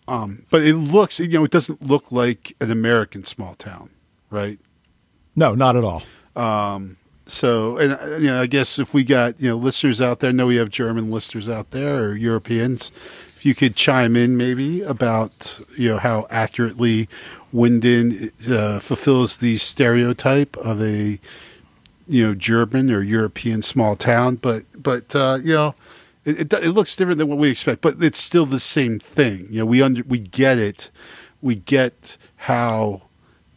Um, 0.08 0.44
but 0.50 0.62
it 0.62 0.74
looks, 0.74 1.18
you 1.18 1.28
know, 1.28 1.44
it 1.44 1.50
doesn't 1.50 1.82
look 1.82 2.12
like 2.12 2.54
an 2.60 2.70
American 2.70 3.24
small 3.24 3.54
town, 3.54 3.90
right? 4.30 4.58
No, 5.34 5.54
not 5.54 5.76
at 5.76 5.84
all. 5.84 6.02
Um, 6.36 6.96
so, 7.26 7.76
and 7.78 8.22
you 8.22 8.28
know, 8.28 8.40
I 8.40 8.46
guess 8.46 8.78
if 8.78 8.94
we 8.94 9.02
got 9.02 9.40
you 9.40 9.48
know 9.48 9.56
listeners 9.56 10.00
out 10.00 10.20
there, 10.20 10.32
know 10.32 10.46
we 10.46 10.56
have 10.56 10.70
German 10.70 11.10
listeners 11.10 11.48
out 11.48 11.72
there 11.72 12.04
or 12.04 12.14
Europeans, 12.14 12.92
you 13.42 13.54
could 13.54 13.76
chime 13.76 14.16
in 14.16 14.36
maybe 14.36 14.82
about 14.82 15.60
you 15.76 15.90
know 15.90 15.98
how 15.98 16.26
accurately 16.30 17.08
Winden 17.52 18.32
uh, 18.50 18.80
fulfills 18.80 19.38
the 19.38 19.58
stereotype 19.58 20.56
of 20.58 20.82
a 20.82 21.18
you 22.06 22.26
know 22.26 22.34
German 22.34 22.90
or 22.90 23.02
European 23.02 23.62
small 23.62 23.96
town, 23.96 24.36
but 24.36 24.64
but 24.80 25.14
uh, 25.14 25.38
you 25.42 25.54
know. 25.54 25.74
It, 26.24 26.52
it, 26.52 26.52
it 26.54 26.72
looks 26.72 26.96
different 26.96 27.18
than 27.18 27.28
what 27.28 27.38
we 27.38 27.48
expect, 27.50 27.82
but 27.82 28.02
it's 28.02 28.18
still 28.18 28.46
the 28.46 28.58
same 28.58 28.98
thing. 28.98 29.46
You 29.48 29.60
know, 29.60 29.66
we 29.66 29.80
under 29.80 30.02
we 30.02 30.18
get 30.18 30.58
it. 30.58 30.90
We 31.40 31.54
get 31.54 32.16
how 32.34 33.02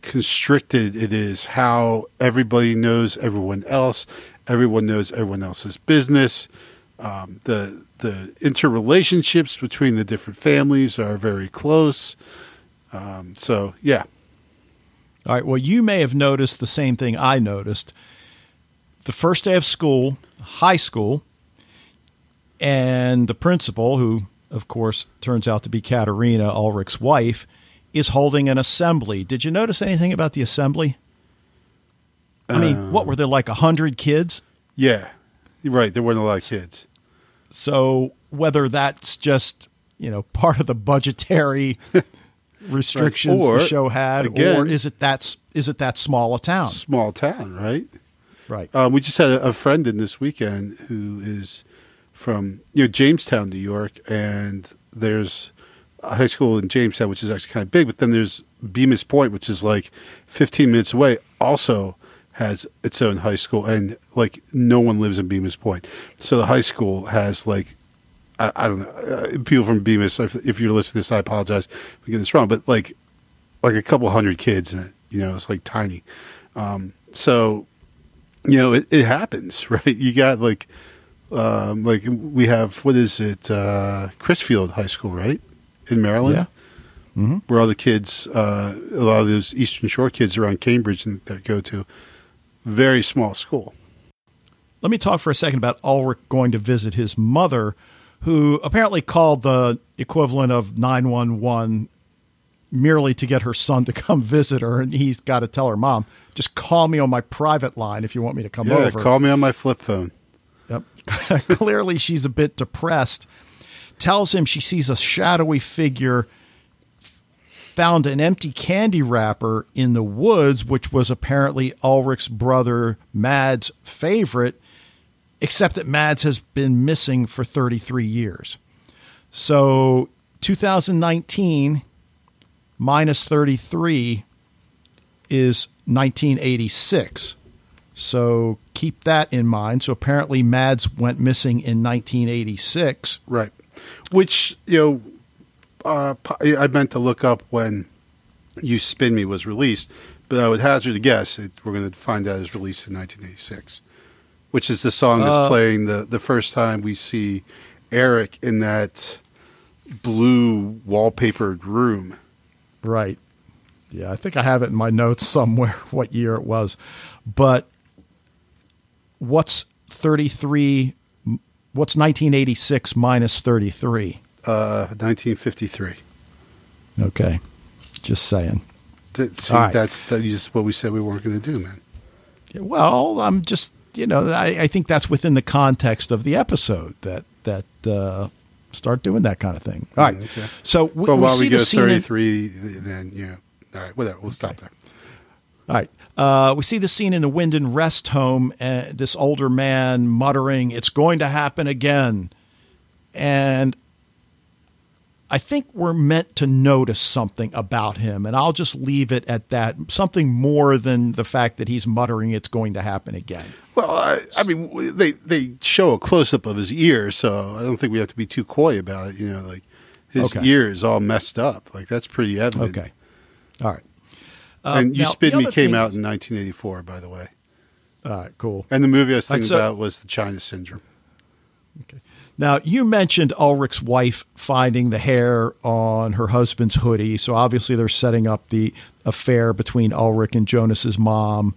constricted 0.01 0.95
it 0.95 1.11
is, 1.11 1.45
how 1.45 2.05
everybody 2.19 2.75
knows 2.75 3.17
everyone 3.17 3.63
else, 3.65 4.05
everyone 4.47 4.85
knows 4.85 5.11
everyone 5.11 5.43
else's 5.43 5.77
business. 5.77 6.47
Um, 6.99 7.39
the 7.45 7.83
the 7.99 8.33
interrelationships 8.41 9.59
between 9.59 9.95
the 9.95 10.03
different 10.03 10.37
families 10.37 10.97
are 10.99 11.17
very 11.17 11.47
close. 11.47 12.15
Um, 12.91 13.35
so 13.37 13.75
yeah. 13.81 14.03
All 15.25 15.35
right. 15.35 15.45
Well, 15.45 15.57
you 15.57 15.83
may 15.83 15.99
have 15.99 16.15
noticed 16.15 16.59
the 16.59 16.67
same 16.67 16.95
thing 16.95 17.17
I 17.17 17.39
noticed. 17.39 17.93
The 19.03 19.11
first 19.11 19.43
day 19.43 19.55
of 19.55 19.65
school, 19.65 20.17
high 20.41 20.77
school, 20.77 21.23
and 22.59 23.27
the 23.27 23.35
principal, 23.35 23.97
who 23.97 24.23
of 24.49 24.67
course 24.67 25.05
turns 25.21 25.47
out 25.47 25.63
to 25.63 25.69
be 25.69 25.81
Katharina 25.81 26.49
Ulrich's 26.49 26.99
wife, 26.99 27.45
is 27.93 28.09
holding 28.09 28.49
an 28.49 28.57
assembly. 28.57 29.23
Did 29.23 29.43
you 29.43 29.51
notice 29.51 29.81
anything 29.81 30.13
about 30.13 30.33
the 30.33 30.41
assembly? 30.41 30.97
I 32.47 32.57
mean, 32.57 32.91
what 32.91 33.05
were 33.05 33.15
there 33.15 33.27
like 33.27 33.47
a 33.47 33.53
hundred 33.53 33.95
kids? 33.95 34.41
Yeah, 34.75 35.09
right. 35.63 35.93
There 35.93 36.01
weren't 36.01 36.17
a 36.17 36.23
lot 36.23 36.37
of 36.37 36.43
kids. 36.43 36.87
So 37.51 38.13
whether 38.29 38.67
that's 38.69 39.17
just 39.17 39.67
you 39.97 40.09
know 40.11 40.23
part 40.23 40.59
of 40.59 40.65
the 40.67 40.75
budgetary 40.75 41.77
restrictions 42.67 43.43
Or, 43.45 43.59
the 43.59 43.67
show 43.67 43.89
had, 43.89 44.25
again- 44.27 44.57
or 44.57 44.65
is 44.65 44.85
it 44.85 44.99
that 44.99 45.35
is 45.53 45.67
it 45.67 45.77
that 45.79 45.97
small 45.97 46.35
a 46.35 46.39
town? 46.39 46.69
Small 46.71 47.11
town, 47.11 47.55
right? 47.55 47.87
Right. 48.47 48.73
Um, 48.73 48.93
we 48.93 49.01
just 49.01 49.17
had 49.17 49.29
a, 49.29 49.41
a 49.49 49.53
friend 49.53 49.85
in 49.85 49.97
this 49.97 50.19
weekend 50.19 50.77
who 50.87 51.21
is 51.23 51.63
from 52.13 52.61
you 52.73 52.83
know 52.83 52.87
Jamestown, 52.87 53.49
New 53.49 53.57
York, 53.57 53.99
and 54.07 54.71
there's 54.91 55.51
a 56.01 56.15
high 56.15 56.27
school 56.27 56.57
in 56.57 56.67
Jamestown, 56.69 57.09
which 57.09 57.23
is 57.23 57.29
actually 57.29 57.53
kind 57.53 57.63
of 57.63 57.71
big. 57.71 57.87
But 57.87 57.97
then 57.99 58.11
there's 58.11 58.43
Bemus 58.65 59.07
Point, 59.07 59.31
which 59.33 59.49
is 59.49 59.63
like 59.63 59.91
15 60.27 60.71
minutes 60.71 60.93
away, 60.93 61.17
also 61.39 61.95
has 62.39 62.65
its 62.83 63.01
own 63.01 63.17
high 63.17 63.35
school, 63.35 63.65
and 63.65 63.95
like 64.15 64.41
no 64.51 64.79
one 64.79 64.99
lives 64.99 65.19
in 65.19 65.29
Bemus 65.29 65.59
Point, 65.59 65.87
so 66.17 66.37
the 66.37 66.47
high 66.47 66.61
school 66.61 67.05
has 67.07 67.45
like. 67.47 67.75
I, 68.41 68.51
I 68.55 68.67
don't 68.69 68.79
know. 68.79 68.89
Uh, 68.89 69.27
people 69.43 69.65
from 69.65 69.83
Bemus, 69.83 70.17
if, 70.23 70.33
if 70.47 70.61
you're 70.61 70.71
listening 70.71 70.91
to 71.03 71.09
this, 71.09 71.11
I 71.11 71.17
apologize 71.17 71.65
for 71.65 72.05
getting 72.05 72.19
this 72.21 72.33
wrong, 72.33 72.47
but 72.47 72.65
like, 72.69 72.93
like 73.61 73.75
a 73.75 73.81
couple 73.81 74.09
hundred 74.09 74.37
kids 74.37 74.71
in 74.73 74.79
it. 74.79 74.93
You 75.09 75.19
know, 75.19 75.35
it's 75.35 75.49
like 75.49 75.65
tiny. 75.65 76.03
Um, 76.55 76.93
so 77.11 77.67
you 78.45 78.57
know, 78.57 78.71
it, 78.71 78.87
it 78.91 79.03
happens, 79.03 79.69
right? 79.75 79.85
You 79.85 80.13
got 80.13 80.39
like, 80.39 80.67
um, 81.33 81.83
like 81.83 82.03
we 82.07 82.47
have 82.47 82.85
what 82.85 82.95
is 82.95 83.19
it, 83.19 83.51
uh, 83.51 84.07
Crisfield 84.19 84.69
High 84.71 84.85
School, 84.85 85.11
right, 85.11 85.41
in 85.87 86.01
Maryland, 86.01 86.35
Yeah. 86.37 86.45
Mm-hmm. 87.21 87.37
where 87.47 87.59
all 87.59 87.67
the 87.67 87.75
kids, 87.75 88.25
uh, 88.27 88.73
a 88.93 89.03
lot 89.03 89.19
of 89.19 89.27
those 89.27 89.53
Eastern 89.53 89.89
Shore 89.89 90.09
kids 90.09 90.37
around 90.37 90.61
Cambridge 90.61 91.03
that 91.03 91.43
go 91.43 91.59
to, 91.59 91.85
very 92.69 93.03
small 93.03 93.33
school. 93.33 93.73
Let 94.81 94.91
me 94.91 94.97
talk 94.97 95.19
for 95.19 95.29
a 95.29 95.35
second 95.35 95.57
about 95.57 95.79
Ulrich 95.83 96.19
going 96.29 96.51
to 96.53 96.57
visit 96.57 96.93
his 96.93 97.17
mother, 97.17 97.75
who 98.21 98.59
apparently 98.63 99.01
called 99.01 99.41
the 99.43 99.79
equivalent 99.97 100.51
of 100.51 100.77
911 100.77 101.89
merely 102.71 103.13
to 103.15 103.25
get 103.25 103.41
her 103.41 103.53
son 103.53 103.83
to 103.85 103.93
come 103.93 104.21
visit 104.21 104.61
her. 104.61 104.79
And 104.79 104.93
he's 104.93 105.19
got 105.19 105.39
to 105.41 105.47
tell 105.47 105.67
her 105.67 105.75
mom, 105.77 106.05
just 106.35 106.55
call 106.55 106.87
me 106.87 106.99
on 106.99 107.09
my 107.09 107.21
private 107.21 107.75
line 107.77 108.03
if 108.03 108.15
you 108.15 108.21
want 108.21 108.35
me 108.37 108.43
to 108.43 108.49
come 108.49 108.67
Yeah, 108.67 108.75
over. 108.77 109.01
call 109.01 109.19
me 109.19 109.29
on 109.29 109.39
my 109.39 109.51
flip 109.51 109.79
phone. 109.79 110.11
Yep. 110.69 110.83
Clearly, 111.47 111.97
she's 111.97 112.23
a 112.25 112.29
bit 112.29 112.55
depressed. 112.55 113.27
Tells 113.97 114.33
him 114.33 114.45
she 114.45 114.61
sees 114.61 114.89
a 114.89 114.95
shadowy 114.95 115.59
figure 115.59 116.27
found 117.79 118.05
an 118.05 118.19
empty 118.19 118.51
candy 118.51 119.01
wrapper 119.01 119.65
in 119.73 119.93
the 119.93 120.03
woods, 120.03 120.65
which 120.65 120.91
was 120.91 121.09
apparently 121.09 121.71
Ulrich's 121.81 122.27
brother 122.27 122.97
Mads' 123.13 123.71
favorite, 123.83 124.59
except 125.39 125.75
that 125.75 125.87
Mads 125.87 126.23
has 126.23 126.39
been 126.39 126.83
missing 126.83 127.25
for 127.25 127.45
33 127.45 128.03
years. 128.03 128.57
So 129.29 130.09
2019 130.41 131.83
minus 132.77 133.25
33 133.25 134.25
is 135.29 135.69
1986. 135.85 137.37
So 137.93 138.57
keep 138.73 139.05
that 139.05 139.31
in 139.31 139.47
mind. 139.47 139.83
So 139.83 139.93
apparently 139.93 140.43
Mads 140.43 140.93
went 140.97 141.17
missing 141.17 141.61
in 141.61 141.81
1986. 141.81 143.19
Right. 143.25 143.53
Which, 144.11 144.57
you 144.65 144.77
know, 144.77 145.01
uh, 145.85 146.15
I 146.41 146.67
meant 146.67 146.91
to 146.91 146.99
look 146.99 147.23
up 147.23 147.43
when 147.49 147.85
You 148.61 148.79
Spin 148.79 149.15
Me 149.15 149.25
was 149.25 149.45
released, 149.45 149.91
but 150.27 150.39
I 150.39 150.47
would 150.47 150.59
hazard 150.59 150.95
a 150.95 150.99
guess 150.99 151.39
it, 151.39 151.51
we're 151.63 151.73
going 151.73 151.89
to 151.89 151.97
find 151.97 152.27
out 152.27 152.39
it's 152.39 152.53
released 152.53 152.87
in 152.87 152.95
1986, 152.95 153.81
which 154.51 154.69
is 154.69 154.81
the 154.81 154.91
song 154.91 155.19
that's 155.19 155.31
Uh, 155.31 155.47
playing 155.47 155.85
the, 155.85 156.05
the 156.05 156.19
first 156.19 156.53
time 156.53 156.81
we 156.81 156.95
see 156.95 157.43
Eric 157.91 158.37
in 158.41 158.59
that 158.59 159.17
blue 160.03 160.79
wallpapered 160.87 161.63
room. 161.63 162.15
Right. 162.83 163.17
Yeah, 163.91 164.11
I 164.11 164.15
think 164.15 164.37
I 164.37 164.43
have 164.43 164.61
it 164.61 164.69
in 164.69 164.75
my 164.75 164.89
notes 164.91 165.25
somewhere 165.25 165.71
what 165.91 166.13
year 166.13 166.35
it 166.35 166.43
was. 166.43 166.77
But 167.25 167.67
what's 169.17 169.65
33 169.89 170.93
what's 171.73 171.95
1986 171.95 172.95
minus 172.95 173.41
33? 173.41 174.19
Uh, 174.45 174.87
1953. 174.97 175.95
Okay. 177.01 177.39
Just 178.01 178.25
saying. 178.25 178.61
Th- 179.13 179.33
See, 179.33 179.53
right. 179.53 179.71
that's 179.73 180.07
just 180.07 180.53
what 180.55 180.63
we 180.63 180.71
said 180.71 180.91
we 180.91 181.01
weren't 181.01 181.23
going 181.23 181.39
to 181.39 181.51
do, 181.51 181.59
man. 181.59 181.81
Well, 182.55 183.21
I'm 183.21 183.41
just, 183.41 183.71
you 183.95 184.07
know, 184.07 184.27
I, 184.27 184.61
I 184.61 184.67
think 184.67 184.87
that's 184.87 185.09
within 185.09 185.33
the 185.33 185.41
context 185.41 186.11
of 186.11 186.23
the 186.23 186.35
episode 186.35 186.95
that 187.01 187.25
that 187.43 187.65
uh, 187.85 188.29
start 188.71 189.03
doing 189.03 189.21
that 189.23 189.39
kind 189.39 189.55
of 189.57 189.63
thing. 189.63 189.87
All 189.97 190.05
right. 190.05 190.17
Mm, 190.17 190.23
okay. 190.25 190.45
So 190.63 190.85
we, 190.85 191.05
But 191.05 191.17
we 191.17 191.21
while 191.23 191.31
see 191.35 191.45
we 191.45 191.49
the 191.49 191.75
go 191.75 191.83
in- 191.83 192.01
33, 192.01 192.47
then, 192.79 193.11
yeah. 193.13 193.35
All 193.75 193.81
right, 193.81 193.95
whatever. 193.97 194.19
We'll 194.19 194.31
stop 194.31 194.57
there. 194.57 194.71
All 195.67 195.75
right. 195.75 195.89
Uh, 196.17 196.53
we 196.57 196.63
see 196.63 196.77
the 196.79 196.87
scene 196.87 197.13
in 197.13 197.21
the 197.21 197.29
Winden 197.29 197.73
rest 197.73 198.09
home, 198.09 198.51
and 198.59 198.97
this 198.97 199.15
older 199.15 199.49
man 199.49 200.07
muttering, 200.07 200.71
It's 200.71 200.89
going 200.89 201.19
to 201.19 201.27
happen 201.27 201.67
again. 201.67 202.31
And 203.13 203.75
I 205.31 205.37
think 205.37 205.67
we're 205.73 205.93
meant 205.93 206.35
to 206.37 206.47
notice 206.47 206.99
something 206.99 207.53
about 207.53 207.97
him, 207.97 208.25
and 208.25 208.35
I'll 208.35 208.51
just 208.53 208.73
leave 208.73 209.11
it 209.11 209.25
at 209.27 209.49
that. 209.49 209.75
Something 209.89 210.29
more 210.29 210.77
than 210.77 211.11
the 211.13 211.23
fact 211.23 211.57
that 211.57 211.67
he's 211.67 211.85
muttering, 211.85 212.31
It's 212.31 212.47
going 212.47 212.73
to 212.73 212.81
happen 212.81 213.13
again. 213.15 213.45
Well, 213.75 213.91
I, 213.91 214.21
I 214.37 214.43
mean, 214.43 214.97
they 214.97 215.11
they 215.11 215.53
show 215.61 215.91
a 215.93 215.99
close 215.99 216.33
up 216.33 216.45
of 216.45 216.57
his 216.57 216.73
ear, 216.73 217.11
so 217.11 217.55
I 217.57 217.61
don't 217.61 217.77
think 217.77 217.93
we 217.93 217.99
have 217.99 218.07
to 218.09 218.15
be 218.15 218.25
too 218.25 218.43
coy 218.43 218.79
about 218.79 219.09
it. 219.09 219.15
You 219.17 219.29
know, 219.29 219.41
like 219.41 219.63
his 220.09 220.25
Okay. 220.35 220.43
ear 220.45 220.67
is 220.67 220.83
all 220.83 220.99
messed 220.99 221.37
up. 221.37 221.73
Like 221.73 221.87
that's 221.87 222.07
pretty 222.07 222.39
evident. 222.39 222.75
Okay. 222.77 222.91
All 223.63 223.71
right. 223.73 223.83
Uh, 224.65 224.73
and 224.77 224.97
You 224.97 225.03
now, 225.03 225.09
Spin 225.11 225.31
the 225.31 225.37
Me 225.37 225.51
came 225.51 225.73
out 225.73 225.89
is- 225.89 225.95
in 225.95 226.01
1984, 226.01 226.81
by 226.83 226.99
the 226.99 227.07
way. 227.07 227.29
All 228.03 228.11
right, 228.17 228.31
cool. 228.37 228.65
And 228.71 228.83
the 228.83 228.87
movie 228.87 229.13
I 229.13 229.17
was 229.17 229.29
All 229.29 229.35
right, 229.35 229.39
thinking 229.41 229.49
so- 229.49 229.55
about 229.57 229.77
was 229.77 229.99
the 229.99 230.07
China 230.07 230.39
Syndrome. 230.39 230.81
Now, 232.39 232.61
you 232.63 232.85
mentioned 232.85 233.33
Ulrich's 233.37 233.83
wife 233.83 234.23
finding 234.33 234.91
the 234.91 234.97
hair 234.97 235.53
on 235.61 236.13
her 236.13 236.27
husband's 236.27 236.75
hoodie. 236.75 237.17
So 237.17 237.35
obviously 237.35 237.75
they're 237.75 237.89
setting 237.89 238.27
up 238.27 238.47
the 238.47 238.73
affair 239.03 239.51
between 239.51 239.91
Ulrich 239.91 240.37
and 240.37 240.47
Jonas's 240.47 240.97
mom. 240.97 241.53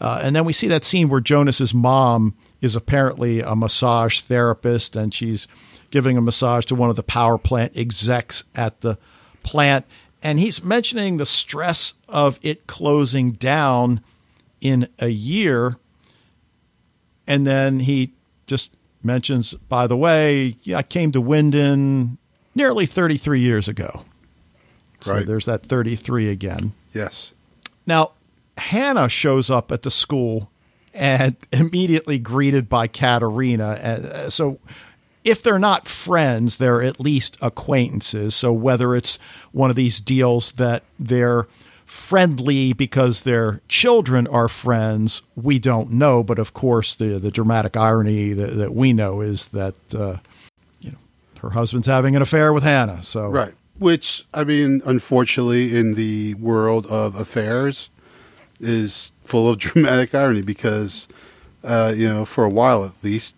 Uh, 0.00 0.22
and 0.22 0.34
then 0.34 0.46
we 0.46 0.54
see 0.54 0.68
that 0.68 0.84
scene 0.84 1.10
where 1.10 1.20
Jonas's 1.20 1.74
mom 1.74 2.34
is 2.62 2.74
apparently 2.74 3.40
a 3.40 3.54
massage 3.54 4.20
therapist 4.20 4.96
and 4.96 5.12
she's 5.12 5.46
giving 5.90 6.16
a 6.16 6.22
massage 6.22 6.64
to 6.64 6.74
one 6.74 6.88
of 6.88 6.96
the 6.96 7.02
power 7.02 7.36
plant 7.36 7.76
execs 7.76 8.42
at 8.54 8.80
the 8.80 8.96
plant. 9.42 9.84
And 10.22 10.40
he's 10.40 10.64
mentioning 10.64 11.18
the 11.18 11.26
stress 11.26 11.92
of 12.08 12.38
it 12.40 12.66
closing 12.66 13.32
down 13.32 14.00
in 14.62 14.88
a 14.98 15.08
year 15.08 15.76
and 17.26 17.46
then 17.46 17.80
he 17.80 18.14
just 18.46 18.70
mentions, 19.04 19.54
by 19.68 19.86
the 19.86 19.96
way, 19.96 20.56
yeah, 20.62 20.78
I 20.78 20.82
came 20.82 21.12
to 21.12 21.22
Winden 21.22 22.16
nearly 22.54 22.86
33 22.86 23.40
years 23.40 23.68
ago. 23.68 24.04
So 25.00 25.14
Right. 25.14 25.26
there's 25.26 25.46
that 25.46 25.64
33 25.64 26.28
again. 26.28 26.72
Yes. 26.94 27.32
Now, 27.86 28.12
Hannah 28.56 29.08
shows 29.08 29.50
up 29.50 29.72
at 29.72 29.82
the 29.82 29.90
school 29.90 30.50
and 30.94 31.36
immediately 31.52 32.18
greeted 32.18 32.68
by 32.68 32.86
Katharina. 32.86 33.64
Uh, 33.70 34.30
So, 34.30 34.58
if 35.24 35.42
they're 35.42 35.58
not 35.58 35.86
friends, 35.86 36.56
they're 36.56 36.82
at 36.82 36.98
least 37.00 37.36
acquaintances. 37.40 38.34
So, 38.34 38.52
whether 38.52 38.94
it's 38.94 39.18
one 39.52 39.70
of 39.70 39.76
these 39.76 40.00
deals 40.00 40.52
that 40.52 40.82
they're 40.98 41.46
friendly 41.92 42.72
because 42.72 43.22
their 43.22 43.60
children 43.68 44.26
are 44.28 44.48
friends, 44.48 45.20
we 45.36 45.58
don't 45.58 45.90
know. 45.90 46.22
But 46.22 46.38
of 46.38 46.54
course, 46.54 46.94
the 46.94 47.18
the 47.18 47.30
dramatic 47.30 47.76
irony 47.76 48.32
that, 48.32 48.56
that 48.56 48.74
we 48.74 48.92
know 48.92 49.20
is 49.20 49.48
that 49.48 49.76
uh, 49.94 50.16
you 50.80 50.92
know 50.92 50.98
her 51.40 51.50
husband's 51.50 51.86
having 51.86 52.16
an 52.16 52.22
affair 52.22 52.52
with 52.52 52.62
Hannah. 52.62 53.02
So, 53.02 53.28
Right. 53.28 53.54
Which, 53.78 54.24
I 54.32 54.44
mean, 54.44 54.80
unfortunately, 54.84 55.76
in 55.76 55.94
the 55.94 56.34
world 56.34 56.86
of 56.86 57.16
affairs, 57.16 57.88
is 58.60 59.12
full 59.24 59.48
of 59.50 59.58
dramatic 59.58 60.14
irony 60.14 60.42
because, 60.42 61.08
uh, 61.64 61.92
you 61.94 62.08
know, 62.08 62.24
for 62.24 62.44
a 62.44 62.48
while 62.50 62.84
at 62.84 62.92
least, 63.02 63.34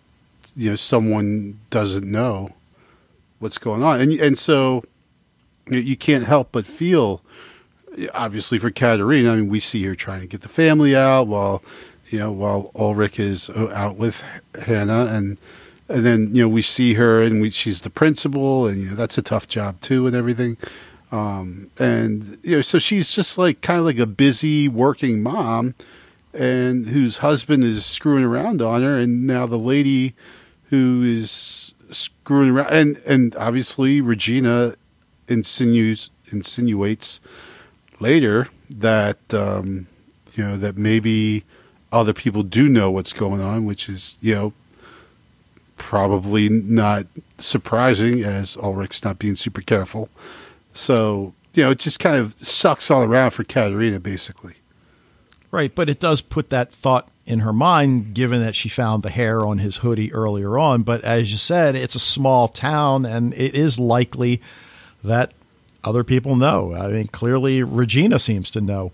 you 0.55 0.69
know, 0.69 0.75
someone 0.75 1.59
doesn't 1.69 2.09
know 2.09 2.51
what's 3.39 3.57
going 3.57 3.83
on. 3.83 3.99
And, 3.99 4.13
and 4.13 4.39
so 4.39 4.83
you, 5.67 5.79
you 5.79 5.97
can't 5.97 6.25
help 6.25 6.49
but 6.51 6.65
feel, 6.65 7.21
obviously, 8.13 8.57
for 8.57 8.71
Katharina, 8.71 9.33
I 9.33 9.35
mean, 9.37 9.49
we 9.49 9.59
see 9.59 9.83
her 9.85 9.95
trying 9.95 10.21
to 10.21 10.27
get 10.27 10.41
the 10.41 10.49
family 10.49 10.95
out 10.95 11.27
while, 11.27 11.63
you 12.09 12.19
know, 12.19 12.31
while 12.31 12.71
Ulrich 12.75 13.19
is 13.19 13.49
uh, 13.49 13.71
out 13.73 13.95
with 13.95 14.23
Hannah 14.65 15.05
and, 15.05 15.37
and 15.87 16.05
then 16.05 16.33
you 16.33 16.41
know 16.41 16.49
we 16.49 16.61
see 16.61 16.95
her 16.95 17.21
and 17.21 17.41
we, 17.41 17.49
she's 17.49 17.81
the 17.81 17.89
principal 17.89 18.67
and 18.67 18.81
you 18.81 18.89
know 18.89 18.95
that's 18.95 19.17
a 19.17 19.21
tough 19.21 19.47
job 19.47 19.79
too 19.81 20.07
and 20.07 20.15
everything. 20.15 20.57
Um, 21.11 21.69
and 21.77 22.39
you 22.43 22.57
know 22.57 22.61
so 22.61 22.79
she's 22.79 23.11
just 23.11 23.37
like 23.37 23.61
kind 23.61 23.79
of 23.79 23.85
like 23.85 23.99
a 23.99 24.07
busy 24.07 24.67
working 24.67 25.21
mom 25.21 25.75
and 26.33 26.87
whose 26.87 27.17
husband 27.19 27.63
is 27.63 27.85
screwing 27.85 28.23
around 28.23 28.61
on 28.61 28.81
her 28.81 28.97
and 28.97 29.27
now 29.27 29.45
the 29.45 29.59
lady 29.59 30.15
who 30.69 31.03
is 31.03 31.73
screwing 31.91 32.49
around, 32.49 32.73
and 32.73 32.97
and 33.05 33.35
obviously 33.35 34.01
Regina 34.01 34.73
insinuates 35.27 36.09
insinuates 36.31 37.19
later 37.99 38.49
that 38.69 39.17
um, 39.33 39.87
you 40.33 40.43
know 40.43 40.57
that 40.57 40.77
maybe 40.77 41.43
other 41.91 42.13
people 42.13 42.43
do 42.43 42.67
know 42.67 42.91
what's 42.91 43.13
going 43.13 43.41
on, 43.41 43.65
which 43.65 43.89
is 43.89 44.17
you 44.21 44.35
know 44.35 44.53
probably 45.77 46.49
not 46.49 47.05
surprising 47.37 48.23
as 48.23 48.55
Ulrich's 48.57 49.03
not 49.03 49.19
being 49.19 49.35
super 49.35 49.61
careful. 49.61 50.09
So 50.73 51.33
you 51.53 51.63
know 51.63 51.71
it 51.71 51.79
just 51.79 51.99
kind 51.99 52.17
of 52.17 52.35
sucks 52.45 52.89
all 52.91 53.03
around 53.03 53.31
for 53.31 53.43
Katharina, 53.43 53.99
basically. 53.99 54.55
Right, 55.51 55.73
but 55.73 55.89
it 55.89 56.01
does 56.01 56.21
put 56.21 56.49
that 56.49 56.73
thought 56.73 57.09
in 57.25 57.39
her 57.39 57.53
mind, 57.53 58.13
given 58.13 58.41
that 58.41 58.55
she 58.55 58.67
found 58.69 59.03
the 59.03 59.09
hair 59.09 59.45
on 59.45 59.57
his 59.59 59.77
hoodie 59.77 60.13
earlier 60.13 60.57
on. 60.57 60.83
But 60.83 61.01
as 61.03 61.31
you 61.31 61.37
said, 61.37 61.75
it's 61.75 61.95
a 61.95 61.99
small 61.99 62.47
town, 62.47 63.05
and 63.05 63.33
it 63.33 63.55
is 63.55 63.79
likely 63.79 64.41
that 65.03 65.31
other 65.85 66.03
people 66.03 66.35
know. 66.35 66.73
I 66.73 66.87
mean, 66.87 67.07
clearly 67.07 67.63
Regina 67.63 68.19
seems 68.19 68.49
to 68.51 68.61
know. 68.61 68.91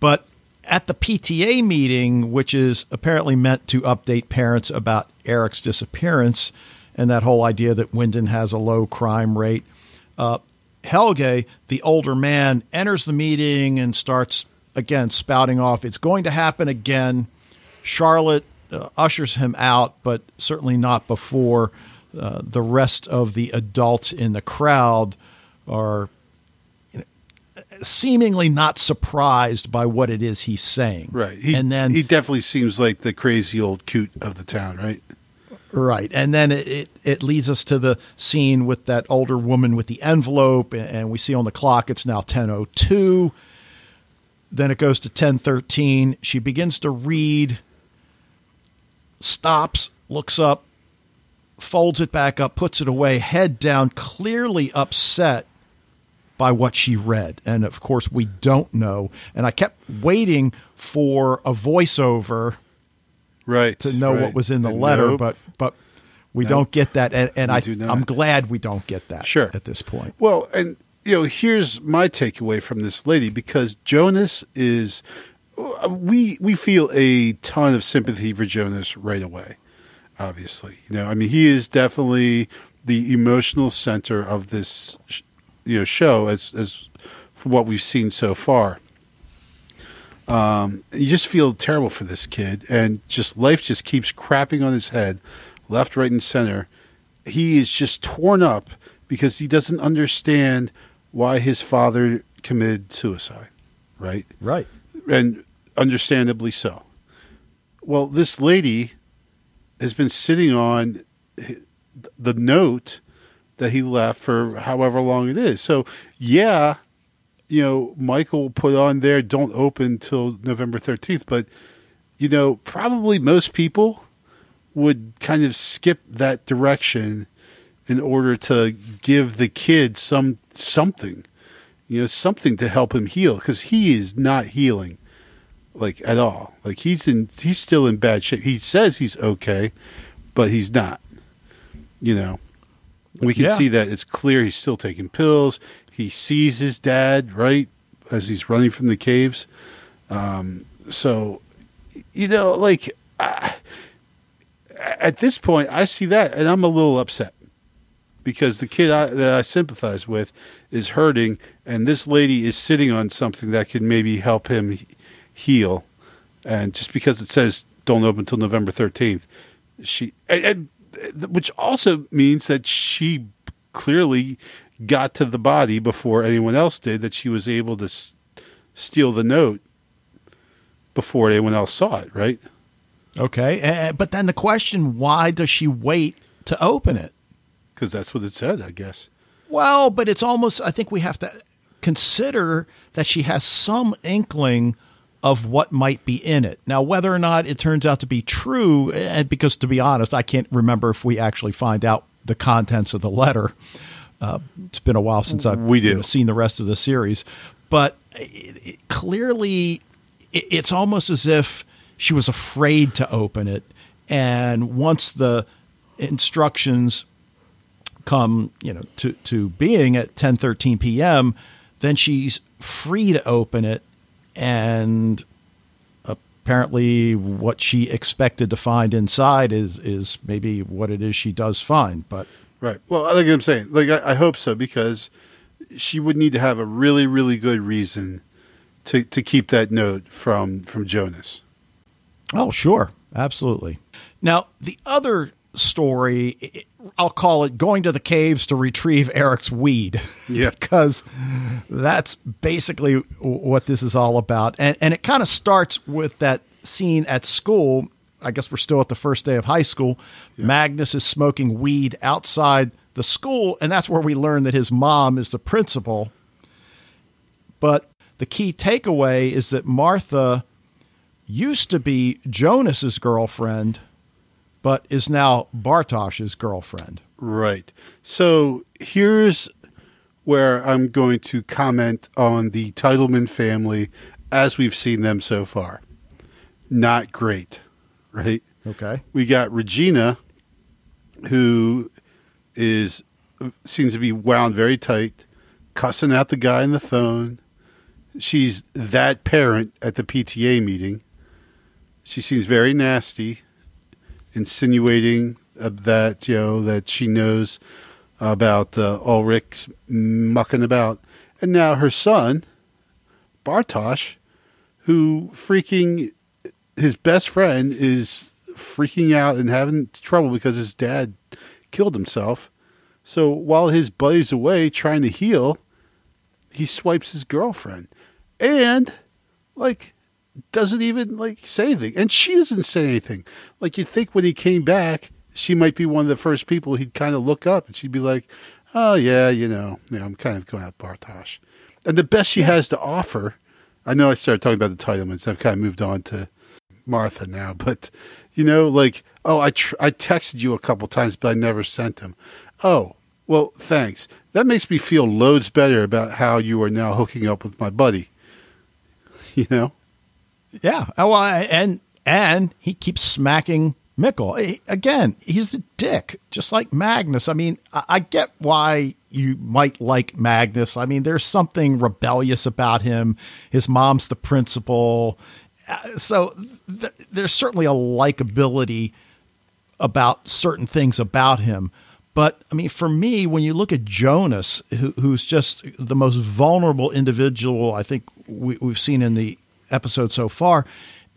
But 0.00 0.26
at 0.64 0.86
the 0.86 0.94
PTA 0.94 1.64
meeting, 1.64 2.32
which 2.32 2.54
is 2.54 2.86
apparently 2.90 3.36
meant 3.36 3.66
to 3.68 3.80
update 3.82 4.28
parents 4.28 4.70
about 4.70 5.10
Eric's 5.24 5.60
disappearance 5.60 6.52
and 6.94 7.08
that 7.10 7.22
whole 7.22 7.44
idea 7.44 7.74
that 7.74 7.92
Winden 7.92 8.28
has 8.28 8.52
a 8.52 8.58
low 8.58 8.86
crime 8.86 9.38
rate, 9.38 9.64
uh, 10.18 10.38
Helge, 10.84 11.46
the 11.68 11.82
older 11.82 12.14
man, 12.14 12.64
enters 12.72 13.04
the 13.04 13.12
meeting 13.12 13.78
and 13.78 13.94
starts 13.94 14.44
again 14.74 15.10
spouting 15.10 15.60
off, 15.60 15.84
it's 15.84 15.98
going 15.98 16.24
to 16.24 16.30
happen 16.30 16.68
again. 16.68 17.28
Charlotte 17.82 18.44
uh, 18.70 18.88
ushers 18.96 19.36
him 19.36 19.54
out, 19.58 19.94
but 20.02 20.22
certainly 20.38 20.76
not 20.76 21.06
before 21.06 21.70
uh, 22.18 22.40
the 22.42 22.62
rest 22.62 23.06
of 23.08 23.34
the 23.34 23.50
adults 23.52 24.12
in 24.12 24.32
the 24.32 24.40
crowd 24.40 25.16
are 25.66 26.08
seemingly 27.82 28.48
not 28.48 28.78
surprised 28.78 29.70
by 29.70 29.86
what 29.86 30.10
it 30.10 30.22
is 30.22 30.42
he's 30.42 30.62
saying. 30.62 31.10
Right. 31.12 31.38
He, 31.38 31.54
and 31.54 31.70
then 31.70 31.90
he 31.90 32.02
definitely 32.02 32.40
seems 32.40 32.78
like 32.78 33.00
the 33.00 33.12
crazy 33.12 33.60
old 33.60 33.86
coot 33.86 34.10
of 34.20 34.36
the 34.36 34.44
town, 34.44 34.76
right? 34.76 35.02
Right. 35.72 36.10
And 36.14 36.34
then 36.34 36.52
it, 36.52 36.68
it, 36.68 36.88
it, 37.02 37.22
leads 37.22 37.48
us 37.48 37.64
to 37.64 37.78
the 37.78 37.98
scene 38.14 38.66
with 38.66 38.84
that 38.86 39.06
older 39.08 39.38
woman 39.38 39.74
with 39.74 39.86
the 39.86 40.02
envelope, 40.02 40.74
and 40.74 41.10
we 41.10 41.16
see 41.16 41.34
on 41.34 41.46
the 41.46 41.50
clock 41.50 41.88
it's 41.88 42.04
now 42.04 42.20
10.02. 42.20 43.32
Then 44.50 44.70
it 44.70 44.76
goes 44.76 44.98
to 45.00 45.08
10.13. 45.08 46.18
She 46.20 46.38
begins 46.38 46.78
to 46.80 46.90
read, 46.90 47.60
stops, 49.18 49.88
looks 50.10 50.38
up, 50.38 50.64
folds 51.58 52.02
it 52.02 52.12
back 52.12 52.38
up, 52.38 52.54
puts 52.54 52.82
it 52.82 52.88
away, 52.88 53.18
head 53.18 53.58
down, 53.58 53.88
clearly 53.88 54.70
upset 54.72 55.46
by 56.42 56.50
what 56.50 56.74
she 56.74 56.96
read. 56.96 57.40
And 57.46 57.64
of 57.64 57.78
course, 57.78 58.10
we 58.10 58.24
don't 58.24 58.72
know. 58.74 59.10
And 59.32 59.46
I 59.46 59.52
kept 59.52 59.78
waiting 59.88 60.52
for 60.74 61.40
a 61.44 61.52
voiceover– 61.52 62.56
right 63.46 63.78
to 63.80 63.92
know 63.92 64.12
right. 64.12 64.22
what 64.22 64.34
was 64.34 64.50
in 64.50 64.62
the 64.62 64.70
letter, 64.70 65.08
nope. 65.08 65.18
but 65.18 65.36
but 65.58 65.74
we 66.32 66.44
nope. 66.44 66.50
don't 66.50 66.70
get 66.70 66.92
that, 66.94 67.12
and, 67.12 67.30
and 67.36 67.50
I 67.50 67.62
I'm 67.90 68.04
glad 68.04 68.50
we 68.50 68.58
don't 68.58 68.86
get 68.86 69.08
that. 69.08 69.26
Sure. 69.26 69.50
at 69.54 69.64
this 69.64 69.82
point. 69.82 70.14
Well, 70.18 70.48
and 70.52 70.76
you 71.04 71.14
know, 71.14 71.22
here's 71.24 71.80
my 71.80 72.08
takeaway 72.08 72.62
from 72.62 72.82
this 72.82 73.06
lady 73.06 73.30
because 73.30 73.76
Jonas 73.84 74.44
is 74.54 75.02
we 75.88 76.38
we 76.40 76.54
feel 76.54 76.90
a 76.92 77.34
ton 77.34 77.74
of 77.74 77.84
sympathy 77.84 78.32
for 78.32 78.44
Jonas 78.44 78.96
right 78.96 79.22
away. 79.22 79.56
Obviously, 80.18 80.78
you 80.88 80.96
know, 80.96 81.06
I 81.06 81.14
mean, 81.14 81.30
he 81.30 81.46
is 81.46 81.68
definitely 81.68 82.48
the 82.84 83.12
emotional 83.12 83.70
center 83.70 84.22
of 84.22 84.48
this 84.50 84.98
you 85.64 85.78
know 85.78 85.84
show 85.84 86.28
as 86.28 86.54
as 86.54 86.88
what 87.44 87.66
we've 87.66 87.82
seen 87.82 88.10
so 88.10 88.34
far. 88.34 88.78
Um, 90.28 90.84
you 90.92 91.08
just 91.08 91.26
feel 91.26 91.52
terrible 91.52 91.90
for 91.90 92.04
this 92.04 92.26
kid, 92.26 92.64
and 92.68 93.06
just 93.08 93.36
life 93.36 93.62
just 93.62 93.84
keeps 93.84 94.12
crapping 94.12 94.64
on 94.64 94.72
his 94.72 94.90
head, 94.90 95.18
left, 95.68 95.96
right, 95.96 96.10
and 96.10 96.22
center. 96.22 96.68
He 97.24 97.58
is 97.58 97.70
just 97.70 98.02
torn 98.02 98.42
up 98.42 98.70
because 99.08 99.38
he 99.38 99.46
doesn't 99.46 99.80
understand 99.80 100.72
why 101.10 101.38
his 101.38 101.60
father 101.60 102.24
committed 102.42 102.92
suicide, 102.92 103.48
right? 103.98 104.26
Right. 104.40 104.66
And 105.08 105.44
understandably 105.76 106.50
so. 106.50 106.84
Well, 107.82 108.06
this 108.06 108.40
lady 108.40 108.92
has 109.80 109.92
been 109.92 110.08
sitting 110.08 110.54
on 110.54 111.04
the 112.18 112.34
note 112.34 113.00
that 113.62 113.70
he 113.70 113.82
left 113.82 114.20
for 114.20 114.56
however 114.56 115.00
long 115.00 115.28
it 115.28 115.38
is. 115.38 115.60
So, 115.60 115.86
yeah, 116.18 116.76
you 117.48 117.62
know, 117.62 117.94
Michael 117.96 118.50
put 118.50 118.74
on 118.74 119.00
there, 119.00 119.22
don't 119.22 119.54
open 119.54 119.98
till 119.98 120.38
November 120.42 120.78
13th. 120.78 121.24
But, 121.26 121.46
you 122.18 122.28
know, 122.28 122.56
probably 122.56 123.18
most 123.18 123.52
people 123.52 124.04
would 124.74 125.12
kind 125.20 125.44
of 125.44 125.54
skip 125.54 126.00
that 126.08 126.46
direction 126.46 127.26
in 127.86 128.00
order 128.00 128.36
to 128.36 128.72
give 129.02 129.36
the 129.36 129.48
kid 129.48 129.98
some 129.98 130.38
something, 130.50 131.24
you 131.88 132.00
know, 132.00 132.06
something 132.06 132.56
to 132.56 132.68
help 132.68 132.94
him 132.94 133.06
heal 133.06 133.36
because 133.36 133.62
he 133.62 133.94
is 133.94 134.16
not 134.16 134.46
healing 134.46 134.98
like 135.74 136.00
at 136.06 136.18
all. 136.18 136.54
Like 136.64 136.80
he's 136.80 137.06
in, 137.06 137.28
he's 137.38 137.58
still 137.58 137.86
in 137.86 137.96
bad 137.96 138.24
shape. 138.24 138.40
He 138.40 138.58
says 138.58 138.98
he's 138.98 139.16
okay, 139.18 139.72
but 140.34 140.50
he's 140.50 140.72
not. 140.72 141.00
You 142.00 142.14
know, 142.14 142.40
we 143.22 143.34
can 143.34 143.44
yeah. 143.44 143.56
see 143.56 143.68
that 143.68 143.88
it's 143.88 144.04
clear 144.04 144.44
he's 144.44 144.56
still 144.56 144.76
taking 144.76 145.08
pills. 145.08 145.60
He 145.90 146.08
sees 146.08 146.58
his 146.58 146.78
dad 146.78 147.32
right 147.32 147.68
as 148.10 148.28
he's 148.28 148.48
running 148.48 148.70
from 148.70 148.88
the 148.88 148.96
caves. 148.96 149.46
Um, 150.10 150.66
so, 150.90 151.40
you 152.12 152.28
know, 152.28 152.52
like 152.52 152.90
uh, 153.20 153.50
at 154.78 155.18
this 155.18 155.38
point, 155.38 155.68
I 155.70 155.84
see 155.84 156.06
that, 156.06 156.34
and 156.34 156.48
I'm 156.48 156.64
a 156.64 156.68
little 156.68 156.98
upset 156.98 157.34
because 158.24 158.58
the 158.58 158.66
kid 158.66 158.90
I, 158.90 159.06
that 159.06 159.34
I 159.34 159.42
sympathize 159.42 160.06
with 160.06 160.32
is 160.70 160.90
hurting, 160.90 161.38
and 161.66 161.86
this 161.86 162.06
lady 162.06 162.46
is 162.46 162.56
sitting 162.56 162.90
on 162.90 163.10
something 163.10 163.50
that 163.50 163.68
could 163.70 163.82
maybe 163.82 164.18
help 164.18 164.48
him 164.48 164.78
heal. 165.32 165.84
And 166.44 166.74
just 166.74 166.92
because 166.92 167.20
it 167.20 167.28
says 167.28 167.64
don't 167.84 168.04
open 168.04 168.20
until 168.20 168.38
November 168.38 168.72
13th, 168.72 169.22
she, 169.82 170.12
and, 170.28 170.44
and, 170.44 170.68
which 171.28 171.50
also 171.58 172.06
means 172.10 172.46
that 172.46 172.66
she 172.66 173.26
clearly 173.72 174.38
got 174.86 175.14
to 175.14 175.24
the 175.24 175.38
body 175.38 175.78
before 175.78 176.22
anyone 176.22 176.54
else 176.54 176.78
did, 176.78 177.02
that 177.02 177.14
she 177.14 177.28
was 177.28 177.46
able 177.48 177.76
to 177.76 177.84
s- 177.84 178.14
steal 178.74 179.12
the 179.12 179.24
note 179.24 179.60
before 180.94 181.30
anyone 181.30 181.54
else 181.54 181.72
saw 181.72 182.00
it, 182.00 182.14
right? 182.14 182.40
Okay. 183.18 183.62
Uh, 183.62 183.92
but 183.92 184.10
then 184.10 184.26
the 184.26 184.32
question 184.32 184.98
why 184.98 185.30
does 185.30 185.50
she 185.50 185.66
wait 185.66 186.16
to 186.46 186.62
open 186.62 186.96
it? 186.96 187.12
Because 187.74 187.92
that's 187.92 188.14
what 188.14 188.22
it 188.24 188.32
said, 188.32 188.60
I 188.60 188.70
guess. 188.70 189.08
Well, 189.48 189.90
but 189.90 190.08
it's 190.08 190.22
almost, 190.22 190.60
I 190.60 190.70
think 190.70 190.90
we 190.90 191.00
have 191.00 191.18
to 191.20 191.30
consider 191.82 192.66
that 192.94 193.06
she 193.06 193.22
has 193.22 193.44
some 193.44 193.94
inkling 194.02 194.76
of 195.22 195.46
what 195.46 195.70
might 195.70 196.04
be 196.04 196.16
in 196.16 196.44
it. 196.44 196.58
Now, 196.66 196.82
whether 196.82 197.14
or 197.14 197.18
not 197.18 197.46
it 197.46 197.56
turns 197.56 197.86
out 197.86 198.00
to 198.00 198.06
be 198.06 198.22
true, 198.22 198.90
and 198.92 199.28
because 199.28 199.56
to 199.56 199.66
be 199.66 199.78
honest, 199.78 200.12
I 200.12 200.22
can't 200.22 200.48
remember 200.50 200.90
if 200.90 201.04
we 201.04 201.18
actually 201.18 201.52
find 201.52 201.84
out 201.84 202.04
the 202.24 202.34
contents 202.34 202.94
of 202.94 203.00
the 203.00 203.10
letter. 203.10 203.52
Uh, 204.20 204.38
it's 204.66 204.78
been 204.78 204.96
a 204.96 205.00
while 205.00 205.22
since 205.22 205.46
I've 205.46 205.60
we 205.60 205.80
do. 205.80 205.88
You 205.88 205.94
know, 205.96 206.02
seen 206.02 206.26
the 206.26 206.34
rest 206.34 206.60
of 206.60 206.66
the 206.66 206.76
series, 206.76 207.24
but 207.70 207.96
it, 208.12 208.66
it, 208.66 208.88
clearly, 208.88 209.80
it, 210.32 210.44
it's 210.50 210.72
almost 210.72 211.10
as 211.10 211.26
if 211.26 211.64
she 211.96 212.14
was 212.14 212.28
afraid 212.28 212.94
to 212.94 213.10
open 213.10 213.48
it, 213.48 213.64
and 214.08 214.76
once 214.76 215.12
the 215.12 215.46
instructions 215.98 217.04
come, 218.04 218.50
you 218.60 218.72
know, 218.72 218.82
to 218.96 219.12
to 219.12 219.50
being 219.50 219.96
at 219.96 220.16
ten 220.16 220.36
thirteen 220.36 220.78
p.m., 220.78 221.34
then 221.80 221.96
she's 221.96 222.40
free 222.58 223.12
to 223.12 223.24
open 223.26 223.64
it, 223.64 223.82
and 224.34 225.24
apparently 226.04 227.14
what 227.14 227.60
she 227.60 227.88
expected 227.88 228.50
to 228.50 228.56
find 228.56 228.94
inside 228.94 229.52
is 229.52 229.78
is 229.78 230.18
maybe 230.26 230.62
what 230.62 230.90
it 230.90 231.02
is 231.02 231.14
she 231.14 231.32
does 231.32 231.60
find, 231.60 232.08
but 232.08 232.26
Right. 232.62 232.78
Well, 232.88 233.02
like 233.02 233.26
I'm 233.26 233.40
saying, 233.40 233.72
like 233.72 233.88
I, 233.88 234.12
I, 234.12 234.14
hope 234.14 234.36
so 234.36 234.54
because 234.54 235.10
she 235.76 235.98
would 235.98 236.16
need 236.16 236.30
to 236.30 236.38
have 236.38 236.60
a 236.60 236.64
really, 236.64 237.08
really 237.08 237.36
good 237.36 237.60
reason 237.60 238.22
to 238.84 239.02
to 239.02 239.20
keep 239.20 239.48
that 239.48 239.72
note 239.72 240.06
from 240.06 240.62
from 240.62 240.86
Jonas. 240.86 241.42
Oh, 242.32 242.52
sure, 242.52 242.92
absolutely. 243.16 243.80
Now 244.22 244.46
the 244.60 244.78
other 244.86 245.32
story, 245.54 246.66
I'll 246.98 247.10
call 247.10 247.44
it 247.44 247.56
going 247.56 247.82
to 247.84 247.92
the 247.92 248.00
caves 248.00 248.46
to 248.46 248.56
retrieve 248.56 249.10
Eric's 249.14 249.50
weed. 249.50 250.00
Yeah, 250.28 250.50
because 250.60 251.04
that's 251.70 252.16
basically 252.16 252.96
what 253.20 253.66
this 253.66 253.82
is 253.82 253.94
all 253.94 254.18
about, 254.18 254.56
and 254.58 254.76
and 254.80 254.92
it 254.92 255.02
kind 255.02 255.22
of 255.22 255.28
starts 255.28 255.86
with 255.86 256.18
that 256.18 256.42
scene 256.62 257.04
at 257.06 257.24
school 257.24 257.88
I 258.24 258.30
guess 258.30 258.50
we're 258.50 258.56
still 258.56 258.80
at 258.80 258.88
the 258.88 258.94
first 258.94 259.24
day 259.24 259.36
of 259.36 259.46
high 259.46 259.62
school. 259.62 259.98
Magnus 260.36 260.94
is 260.94 261.04
smoking 261.04 261.58
weed 261.58 261.98
outside 262.02 262.70
the 262.94 263.02
school, 263.02 263.58
and 263.60 263.70
that's 263.70 263.88
where 263.88 264.00
we 264.00 264.14
learn 264.14 264.44
that 264.44 264.54
his 264.54 264.70
mom 264.70 265.18
is 265.18 265.30
the 265.30 265.38
principal. 265.38 266.12
But 267.60 267.90
the 268.18 268.26
key 268.26 268.52
takeaway 268.52 269.30
is 269.30 269.50
that 269.50 269.64
Martha 269.64 270.44
used 271.26 271.70
to 271.70 271.78
be 271.78 272.20
Jonas's 272.28 272.98
girlfriend, 272.98 273.80
but 274.62 274.86
is 274.88 275.08
now 275.08 275.48
Bartosz's 275.54 276.34
girlfriend. 276.34 277.00
Right. 277.18 277.72
So 278.02 278.64
here's 278.80 279.48
where 280.24 280.66
I'm 280.66 280.88
going 280.88 281.18
to 281.18 281.42
comment 281.42 282.08
on 282.16 282.50
the 282.50 282.70
Tiedemann 282.72 283.26
family 283.26 283.90
as 284.30 284.56
we've 284.56 284.74
seen 284.74 285.02
them 285.02 285.20
so 285.20 285.44
far. 285.44 285.82
Not 286.70 287.12
great, 287.12 287.60
right? 288.12 288.42
Okay. 288.66 289.02
We 289.12 289.26
got 289.26 289.52
Regina, 289.52 290.18
who 291.28 291.90
is 292.54 293.02
seems 293.64 293.92
to 293.92 293.98
be 293.98 294.12
wound 294.12 294.54
very 294.54 294.78
tight, 294.78 295.26
cussing 295.74 296.12
out 296.12 296.28
the 296.28 296.36
guy 296.36 296.62
on 296.62 296.70
the 296.70 296.80
phone. 296.80 297.40
She's 298.18 298.62
that 298.74 299.24
parent 299.24 299.74
at 299.82 299.96
the 299.96 300.04
PTA 300.04 300.62
meeting. 300.62 301.02
She 302.04 302.20
seems 302.20 302.46
very 302.46 302.74
nasty, 302.74 303.40
insinuating 304.34 305.36
that 305.54 306.28
you 306.28 306.36
know 306.36 306.62
that 306.62 306.88
she 306.88 307.06
knows 307.06 307.58
about 308.20 308.78
uh, 308.78 308.98
Ulrich's 309.04 309.68
mucking 309.88 310.62
about, 310.62 311.02
and 311.40 311.52
now 311.52 311.74
her 311.74 311.90
son, 311.90 312.44
Bartosz, 313.44 314.16
who 314.78 315.30
freaking 315.34 316.12
his 316.76 316.96
best 316.96 317.28
friend 317.28 317.72
is 317.72 318.30
freaking 318.54 319.14
out 319.14 319.36
and 319.36 319.50
having 319.50 319.88
trouble 319.92 320.30
because 320.30 320.56
his 320.56 320.74
dad 320.74 321.14
killed 321.70 321.94
himself. 321.94 322.50
So 323.04 323.30
while 323.30 323.68
his 323.68 323.90
buddy's 323.90 324.32
away 324.32 324.70
trying 324.70 325.02
to 325.02 325.08
heal, 325.08 325.58
he 326.50 326.66
swipes 326.66 327.12
his 327.12 327.24
girlfriend, 327.24 327.88
and 328.38 328.92
like 329.56 329.94
doesn't 330.52 330.82
even 330.82 331.16
like 331.16 331.46
say 331.46 331.66
anything, 331.66 331.92
and 331.96 332.10
she 332.10 332.34
doesn't 332.34 332.64
say 332.64 332.86
anything. 332.86 333.24
Like 333.60 333.76
you'd 333.76 333.88
think 333.88 334.14
when 334.14 334.24
he 334.24 334.32
came 334.32 334.62
back, 334.62 335.10
she 335.34 335.54
might 335.54 335.74
be 335.74 335.86
one 335.86 336.04
of 336.04 336.08
the 336.08 336.16
first 336.16 336.46
people 336.46 336.74
he'd 336.74 336.94
kind 336.94 337.14
of 337.14 337.24
look 337.24 337.46
up, 337.46 337.66
and 337.66 337.76
she'd 337.76 337.92
be 337.92 338.00
like, 338.00 338.28
"Oh 338.74 338.94
yeah, 338.94 339.28
you 339.28 339.48
know, 339.48 339.78
yeah, 339.90 340.04
I'm 340.04 340.14
kind 340.14 340.36
of 340.36 340.46
going 340.46 340.62
out 340.62 340.78
Bartosz." 340.78 341.38
And 341.84 341.98
the 341.98 342.04
best 342.04 342.30
she 342.30 342.42
has 342.42 342.68
to 342.68 342.78
offer, 342.78 343.34
I 343.84 343.94
know 343.94 344.10
I 344.10 344.14
started 344.14 344.40
talking 344.40 344.54
about 344.54 344.76
the 344.76 344.84
Tiedemanns. 344.84 345.26
I've 345.26 345.38
kind 345.38 345.54
of 345.54 345.60
moved 345.60 345.82
on 345.82 346.02
to 346.04 346.28
Martha 346.86 347.26
now, 347.26 347.52
but 347.56 347.90
you 348.34 348.44
know, 348.44 348.68
like, 348.68 349.04
oh, 349.24 349.40
I 349.40 349.50
tr- 349.50 349.76
I 349.80 349.90
texted 349.90 350.40
you 350.40 350.54
a 350.54 350.58
couple 350.58 350.88
times, 350.88 351.16
but 351.16 351.28
I 351.28 351.34
never 351.34 351.62
sent 351.62 351.96
them. 351.96 352.16
Oh, 352.64 352.96
well, 353.26 353.52
thanks. 353.56 354.08
That 354.32 354.46
makes 354.46 354.70
me 354.70 354.78
feel 354.78 355.04
loads 355.04 355.50
better 355.50 355.82
about 355.82 356.12
how 356.12 356.38
you 356.38 356.62
are 356.62 356.70
now 356.70 356.94
hooking 356.94 357.26
up 357.26 357.44
with 357.44 357.60
my 357.60 357.70
buddy. 357.70 358.08
You 359.34 359.46
know? 359.48 359.72
Yeah. 360.60 360.86
Oh, 360.98 361.08
well, 361.08 361.22
and 361.50 361.80
and 362.04 362.54
he 362.58 362.74
keeps 362.74 363.00
smacking 363.00 363.74
Mikkel. 363.98 364.38
He- 364.44 364.60
Again, 364.68 365.16
he's 365.20 365.54
a 365.54 365.62
dick, 365.76 366.20
just 366.30 366.52
like 366.52 366.72
Magnus. 366.72 367.28
I 367.28 367.32
mean, 367.32 367.58
I, 367.72 368.00
get 368.00 368.30
why 368.38 368.94
you 369.10 369.36
might 369.40 369.80
like 369.80 370.18
Magnus. 370.18 370.76
I 370.76 370.84
mean, 370.86 371.02
there's 371.04 371.24
something 371.24 371.78
rebellious 371.78 372.44
about 372.46 372.82
him. 372.82 373.16
His 373.50 373.68
mom's 373.68 374.08
the 374.08 374.16
principal. 374.16 375.18
Uh, 375.68 375.96
So 375.98 376.34
th- 376.80 376.92
there's 377.10 377.32
certainly 377.32 377.66
a 377.66 377.70
likability 377.70 378.92
about 379.80 380.28
certain 380.28 380.66
things 380.66 380.98
about 380.98 381.40
him. 381.40 381.70
But 382.14 382.42
I 382.52 382.54
mean, 382.54 382.68
for 382.68 382.88
me, 382.88 383.26
when 383.26 383.42
you 383.42 383.54
look 383.54 383.72
at 383.72 383.84
Jonas, 383.84 384.62
who, 384.70 384.92
who's 385.00 385.24
just 385.24 385.64
the 385.78 385.96
most 385.96 386.16
vulnerable 386.16 386.90
individual 386.90 387.74
I 387.74 387.82
think 387.82 388.04
we, 388.26 388.58
we've 388.60 388.78
seen 388.78 389.00
in 389.02 389.14
the 389.14 389.38
episode 389.72 390.12
so 390.12 390.28
far, 390.28 390.64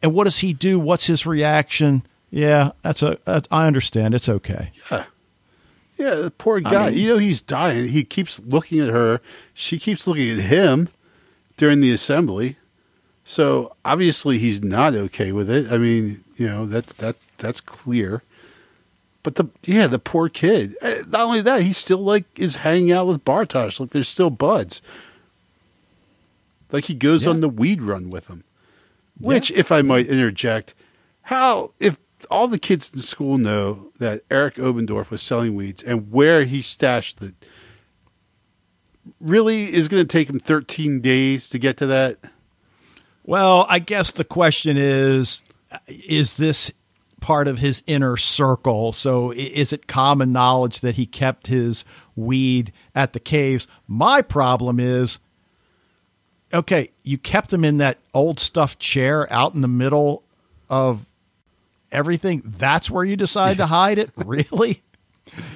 and 0.01 0.13
what 0.13 0.23
does 0.23 0.39
he 0.39 0.53
do? 0.53 0.79
What's 0.79 1.07
his 1.07 1.25
reaction? 1.25 2.03
Yeah, 2.31 2.71
that's 2.81 3.01
a. 3.01 3.17
That's, 3.25 3.47
I 3.51 3.67
understand. 3.67 4.13
It's 4.13 4.27
okay. 4.29 4.71
Yeah. 4.91 5.05
Yeah, 5.97 6.15
the 6.15 6.31
poor 6.31 6.59
guy. 6.59 6.89
mean- 6.89 6.99
you 6.99 7.07
know, 7.09 7.17
he's 7.17 7.41
dying. 7.41 7.87
He 7.87 8.03
keeps 8.03 8.39
looking 8.41 8.81
at 8.81 8.89
her. 8.89 9.21
She 9.53 9.79
keeps 9.79 10.05
looking 10.07 10.29
at 10.31 10.39
him 10.45 10.89
during 11.55 11.79
the 11.79 11.91
assembly. 11.93 12.57
So 13.23 13.75
obviously 13.85 14.37
he's 14.37 14.61
not 14.61 14.93
okay 14.93 15.31
with 15.31 15.49
it. 15.49 15.71
I 15.71 15.77
mean, 15.77 16.23
you 16.35 16.47
know, 16.47 16.65
that 16.65 16.87
that 16.97 17.15
that's 17.37 17.61
clear. 17.61 18.21
But 19.23 19.35
the 19.35 19.45
yeah, 19.65 19.87
the 19.87 19.97
poor 19.97 20.27
kid. 20.29 20.75
Eh, 20.81 21.03
Not 21.07 21.21
only 21.21 21.41
that, 21.41 21.61
he 21.63 21.71
still 21.73 21.97
like 21.99 22.25
is 22.37 22.57
hanging 22.57 22.91
out 22.91 23.07
with 23.07 23.23
Bartosz. 23.25 23.79
Like 23.79 23.91
they're 23.91 24.03
still 24.03 24.29
buds. 24.29 24.81
Like 26.71 26.85
he 26.85 26.93
goes 26.95 27.23
Yeah. 27.23 27.31
on 27.31 27.39
the 27.41 27.49
weed 27.49 27.81
run 27.81 28.09
with 28.09 28.27
him. 28.27 28.43
Which, 29.19 29.49
if 29.51 29.71
I 29.71 29.81
might 29.81 30.07
interject, 30.07 30.73
how 31.23 31.71
if 31.79 31.97
all 32.29 32.47
the 32.47 32.59
kids 32.59 32.91
in 32.93 32.99
school 32.99 33.37
know 33.37 33.91
that 33.99 34.23
Eric 34.29 34.55
Obendorf 34.55 35.09
was 35.09 35.21
selling 35.21 35.55
weeds 35.55 35.81
and 35.83 36.11
where 36.11 36.43
he 36.43 36.61
stashed 36.61 37.21
it, 37.21 37.33
really 39.19 39.73
is 39.73 39.87
going 39.87 40.03
to 40.03 40.07
take 40.07 40.29
him 40.29 40.39
13 40.39 40.99
days 41.01 41.49
to 41.49 41.57
get 41.59 41.77
to 41.77 41.85
that? 41.87 42.17
Well, 43.23 43.65
I 43.69 43.79
guess 43.79 44.11
the 44.11 44.23
question 44.23 44.77
is 44.77 45.41
is 45.87 46.35
this 46.35 46.71
part 47.21 47.47
of 47.47 47.59
his 47.59 47.83
inner 47.87 48.17
circle? 48.17 48.91
So 48.91 49.31
is 49.31 49.73
it 49.73 49.87
common 49.87 50.31
knowledge 50.31 50.81
that 50.81 50.95
he 50.95 51.05
kept 51.05 51.47
his 51.47 51.83
weed 52.15 52.71
at 52.93 53.13
the 53.13 53.19
caves? 53.19 53.67
My 53.87 54.21
problem 54.21 54.79
is 54.79 55.19
okay, 56.55 56.89
you 57.03 57.17
kept 57.17 57.51
him 57.53 57.63
in 57.63 57.77
that 57.77 57.97
old 58.13 58.39
stuffed 58.39 58.79
chair 58.79 59.31
out 59.31 59.53
in 59.53 59.61
the 59.61 59.67
middle 59.67 60.23
of 60.69 61.05
everything. 61.91 62.41
That's 62.57 62.89
where 62.89 63.03
you 63.03 63.15
decide 63.15 63.57
to 63.57 63.67
hide 63.67 63.97
it? 63.99 64.11
Really? 64.25 64.81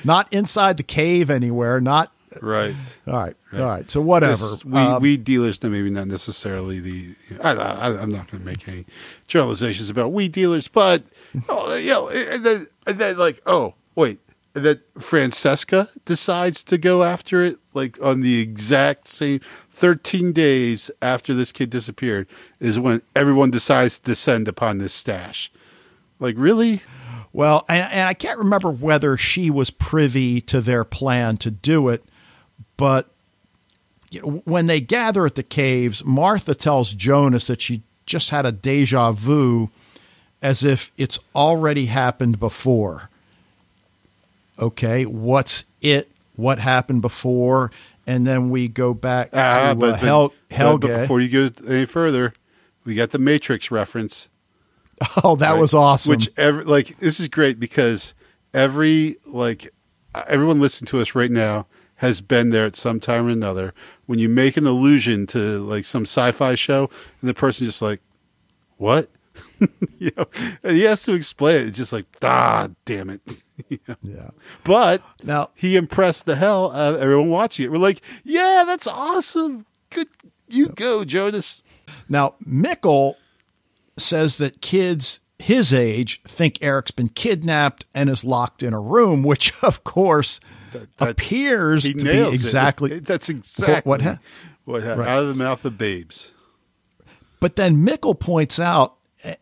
Not 0.04 0.32
inside 0.34 0.78
the 0.78 0.84
cave 0.84 1.30
anywhere, 1.30 1.80
not 1.80 2.12
Right. 2.42 2.76
all 3.08 3.14
right. 3.14 3.36
All 3.54 3.60
right. 3.60 3.90
So 3.90 4.02
whatever. 4.02 4.50
Yes, 4.52 4.66
weed, 4.66 4.76
Um, 4.78 5.02
weed 5.02 5.24
dealers, 5.24 5.62
maybe 5.64 5.90
not 5.90 6.08
necessarily 6.08 6.80
the. 6.80 7.16
I, 7.42 7.52
I'm 7.52 8.12
not 8.12 8.30
going 8.30 8.44
to 8.44 8.46
make 8.46 8.68
any 8.68 8.86
generalizations 9.28 9.90
about 9.90 10.12
weed 10.12 10.32
dealers, 10.32 10.68
but 10.68 11.04
oh, 11.48 11.74
you 11.76 11.90
know, 11.90 12.10
and 12.10 12.46
then, 12.46 12.68
and 12.86 13.00
then 13.00 13.18
like, 13.18 13.42
oh 13.48 13.74
wait, 13.96 14.20
then 14.54 14.80
Francesca 15.00 15.90
decides 16.06 16.64
to 16.66 16.78
go 16.78 17.04
after 17.04 17.44
it, 17.44 17.58
like 17.74 18.00
on 18.02 18.22
the 18.22 18.40
exact 18.42 19.08
same 19.08 19.40
13 19.80 20.34
days 20.34 20.92
after 21.02 21.34
this 21.34 21.54
kid 21.54 21.70
disappeared, 21.70 22.28
is 22.60 22.78
when 22.80 23.02
everyone 23.16 23.50
decides 23.50 23.98
to 23.98 24.06
descend 24.06 24.50
upon 24.50 24.78
this 24.78 24.94
stash. 24.94 25.50
Like, 26.20 26.36
really? 26.38 26.82
Well, 27.32 27.64
and, 27.70 27.90
and 27.92 28.10
I 28.10 28.14
can't 28.14 28.40
remember 28.40 28.70
whether 28.72 29.16
she 29.16 29.50
was 29.50 29.70
privy 29.70 30.42
to 30.42 30.60
their 30.60 30.84
plan 30.84 31.38
to 31.38 31.50
do 31.50 31.88
it, 31.88 32.04
but 32.76 33.10
you 34.12 34.22
know, 34.22 34.42
when 34.44 34.68
they 34.68 34.82
gather 34.82 35.26
at 35.26 35.36
the 35.36 35.44
caves, 35.44 36.04
Martha 36.04 36.56
tells 36.56 36.94
Jonas 36.94 37.48
that 37.48 37.62
she 37.62 37.84
just 38.06 38.32
had 38.32 38.46
a 38.46 38.52
deja 38.52 39.14
vu 39.14 39.70
as 40.42 40.64
if 40.64 40.92
it's 40.98 41.20
already 41.34 41.86
happened 41.86 42.40
before. 42.40 43.10
Okay, 44.60 45.06
what's 45.06 45.64
it? 45.82 46.12
What 46.40 46.60
happened 46.60 47.02
before? 47.02 47.72
And 48.08 48.26
then 48.26 48.50
we 48.50 48.68
go 48.68 48.94
back 48.94 49.32
to 49.32 49.38
Ah, 49.40 49.42
uh, 49.42 49.66
Hel- 49.66 49.76
but- 49.76 50.00
Helge. 50.52 50.82
but 50.82 51.02
before 51.02 51.20
you 51.22 51.50
go 51.50 51.68
any 51.72 51.86
further, 51.86 52.34
we 52.86 52.96
got 52.96 53.12
the 53.12 53.20
Matrix 53.20 53.70
reference. 53.70 54.30
oh, 55.24 55.36
that 55.36 55.52
Right. 55.52 55.60
was 55.60 55.74
awesome. 55.74 56.12
Which 56.12 56.30
every 56.38 56.64
like 56.64 56.98
this 57.00 57.20
is 57.20 57.28
great 57.28 57.60
because 57.60 58.14
every 58.54 59.18
like 59.26 59.70
everyone 60.28 60.60
listening 60.60 60.88
to 60.88 61.00
us 61.02 61.14
right 61.16 61.32
now 61.32 61.68
has 61.96 62.22
been 62.22 62.50
there 62.50 62.66
at 62.66 62.76
some 62.76 63.00
time 63.00 63.28
or 63.28 63.30
another. 63.30 63.74
When 64.08 64.18
you 64.20 64.28
make 64.30 64.58
an 64.58 64.66
allusion 64.66 65.28
to 65.28 65.60
like 65.60 65.86
some 65.86 66.04
sci-fi 66.04 66.56
show, 66.56 66.90
and 67.22 67.30
the 67.30 67.34
person 67.34 67.66
just 67.68 67.82
like, 67.82 68.02
"What?" 68.78 69.10
you 70.00 70.12
know, 70.18 70.26
and 70.64 70.76
he 70.78 70.84
has 70.84 71.04
to 71.04 71.14
explain 71.14 71.58
it. 71.58 71.68
It's 71.68 71.78
just 71.78 71.94
like, 71.94 72.06
ah, 72.24 72.70
damn 72.86 73.10
it. 73.10 73.22
Know? 73.88 73.96
yeah. 74.04 74.30
But 74.64 75.02
Now, 75.24 75.50
he 75.56 75.76
impressed 75.76 76.26
the 76.26 76.36
hell 76.36 76.72
out 76.72 76.96
of 76.96 77.02
everyone 77.02 77.30
watching 77.30 77.66
it. 77.66 77.72
We're 77.72 77.78
like, 77.78 78.02
yeah, 78.24 78.64
that's 78.66 78.88
awesome. 78.88 79.66
Good, 79.90 80.08
you 80.48 80.70
go, 80.70 81.04
Jonas. 81.04 81.64
Now, 82.08 82.36
Mikkel 82.48 83.16
says 83.98 84.38
that 84.38 84.62
kids 84.62 85.20
his 85.40 85.74
age 85.74 86.22
think 86.24 86.58
Eric's 86.62 86.92
been 86.92 87.10
kidnapped 87.10 87.86
and 87.96 88.10
is 88.10 88.24
locked 88.24 88.62
in 88.64 88.74
a 88.74 88.80
room, 88.80 89.24
which 89.24 89.54
of 89.64 89.84
course 89.84 90.40
that- 90.72 90.88
appears 91.10 91.84
to 91.84 91.94
be 91.96 92.10
it. 92.10 92.34
exactly. 92.34 93.00
That's 93.02 93.30
exactly 93.30 93.90
what 93.90 94.02
ha- 94.02 94.20
what 94.66 94.84
happened 94.84 95.00
Right. 95.02 95.10
out 95.10 95.24
of 95.24 95.28
the 95.30 95.34
mouth 95.44 95.64
of 95.66 95.78
babes. 95.78 96.32
But 97.40 97.56
then 97.56 97.86
Mikkel 97.86 98.20
points 98.20 98.60
out, 98.60 98.96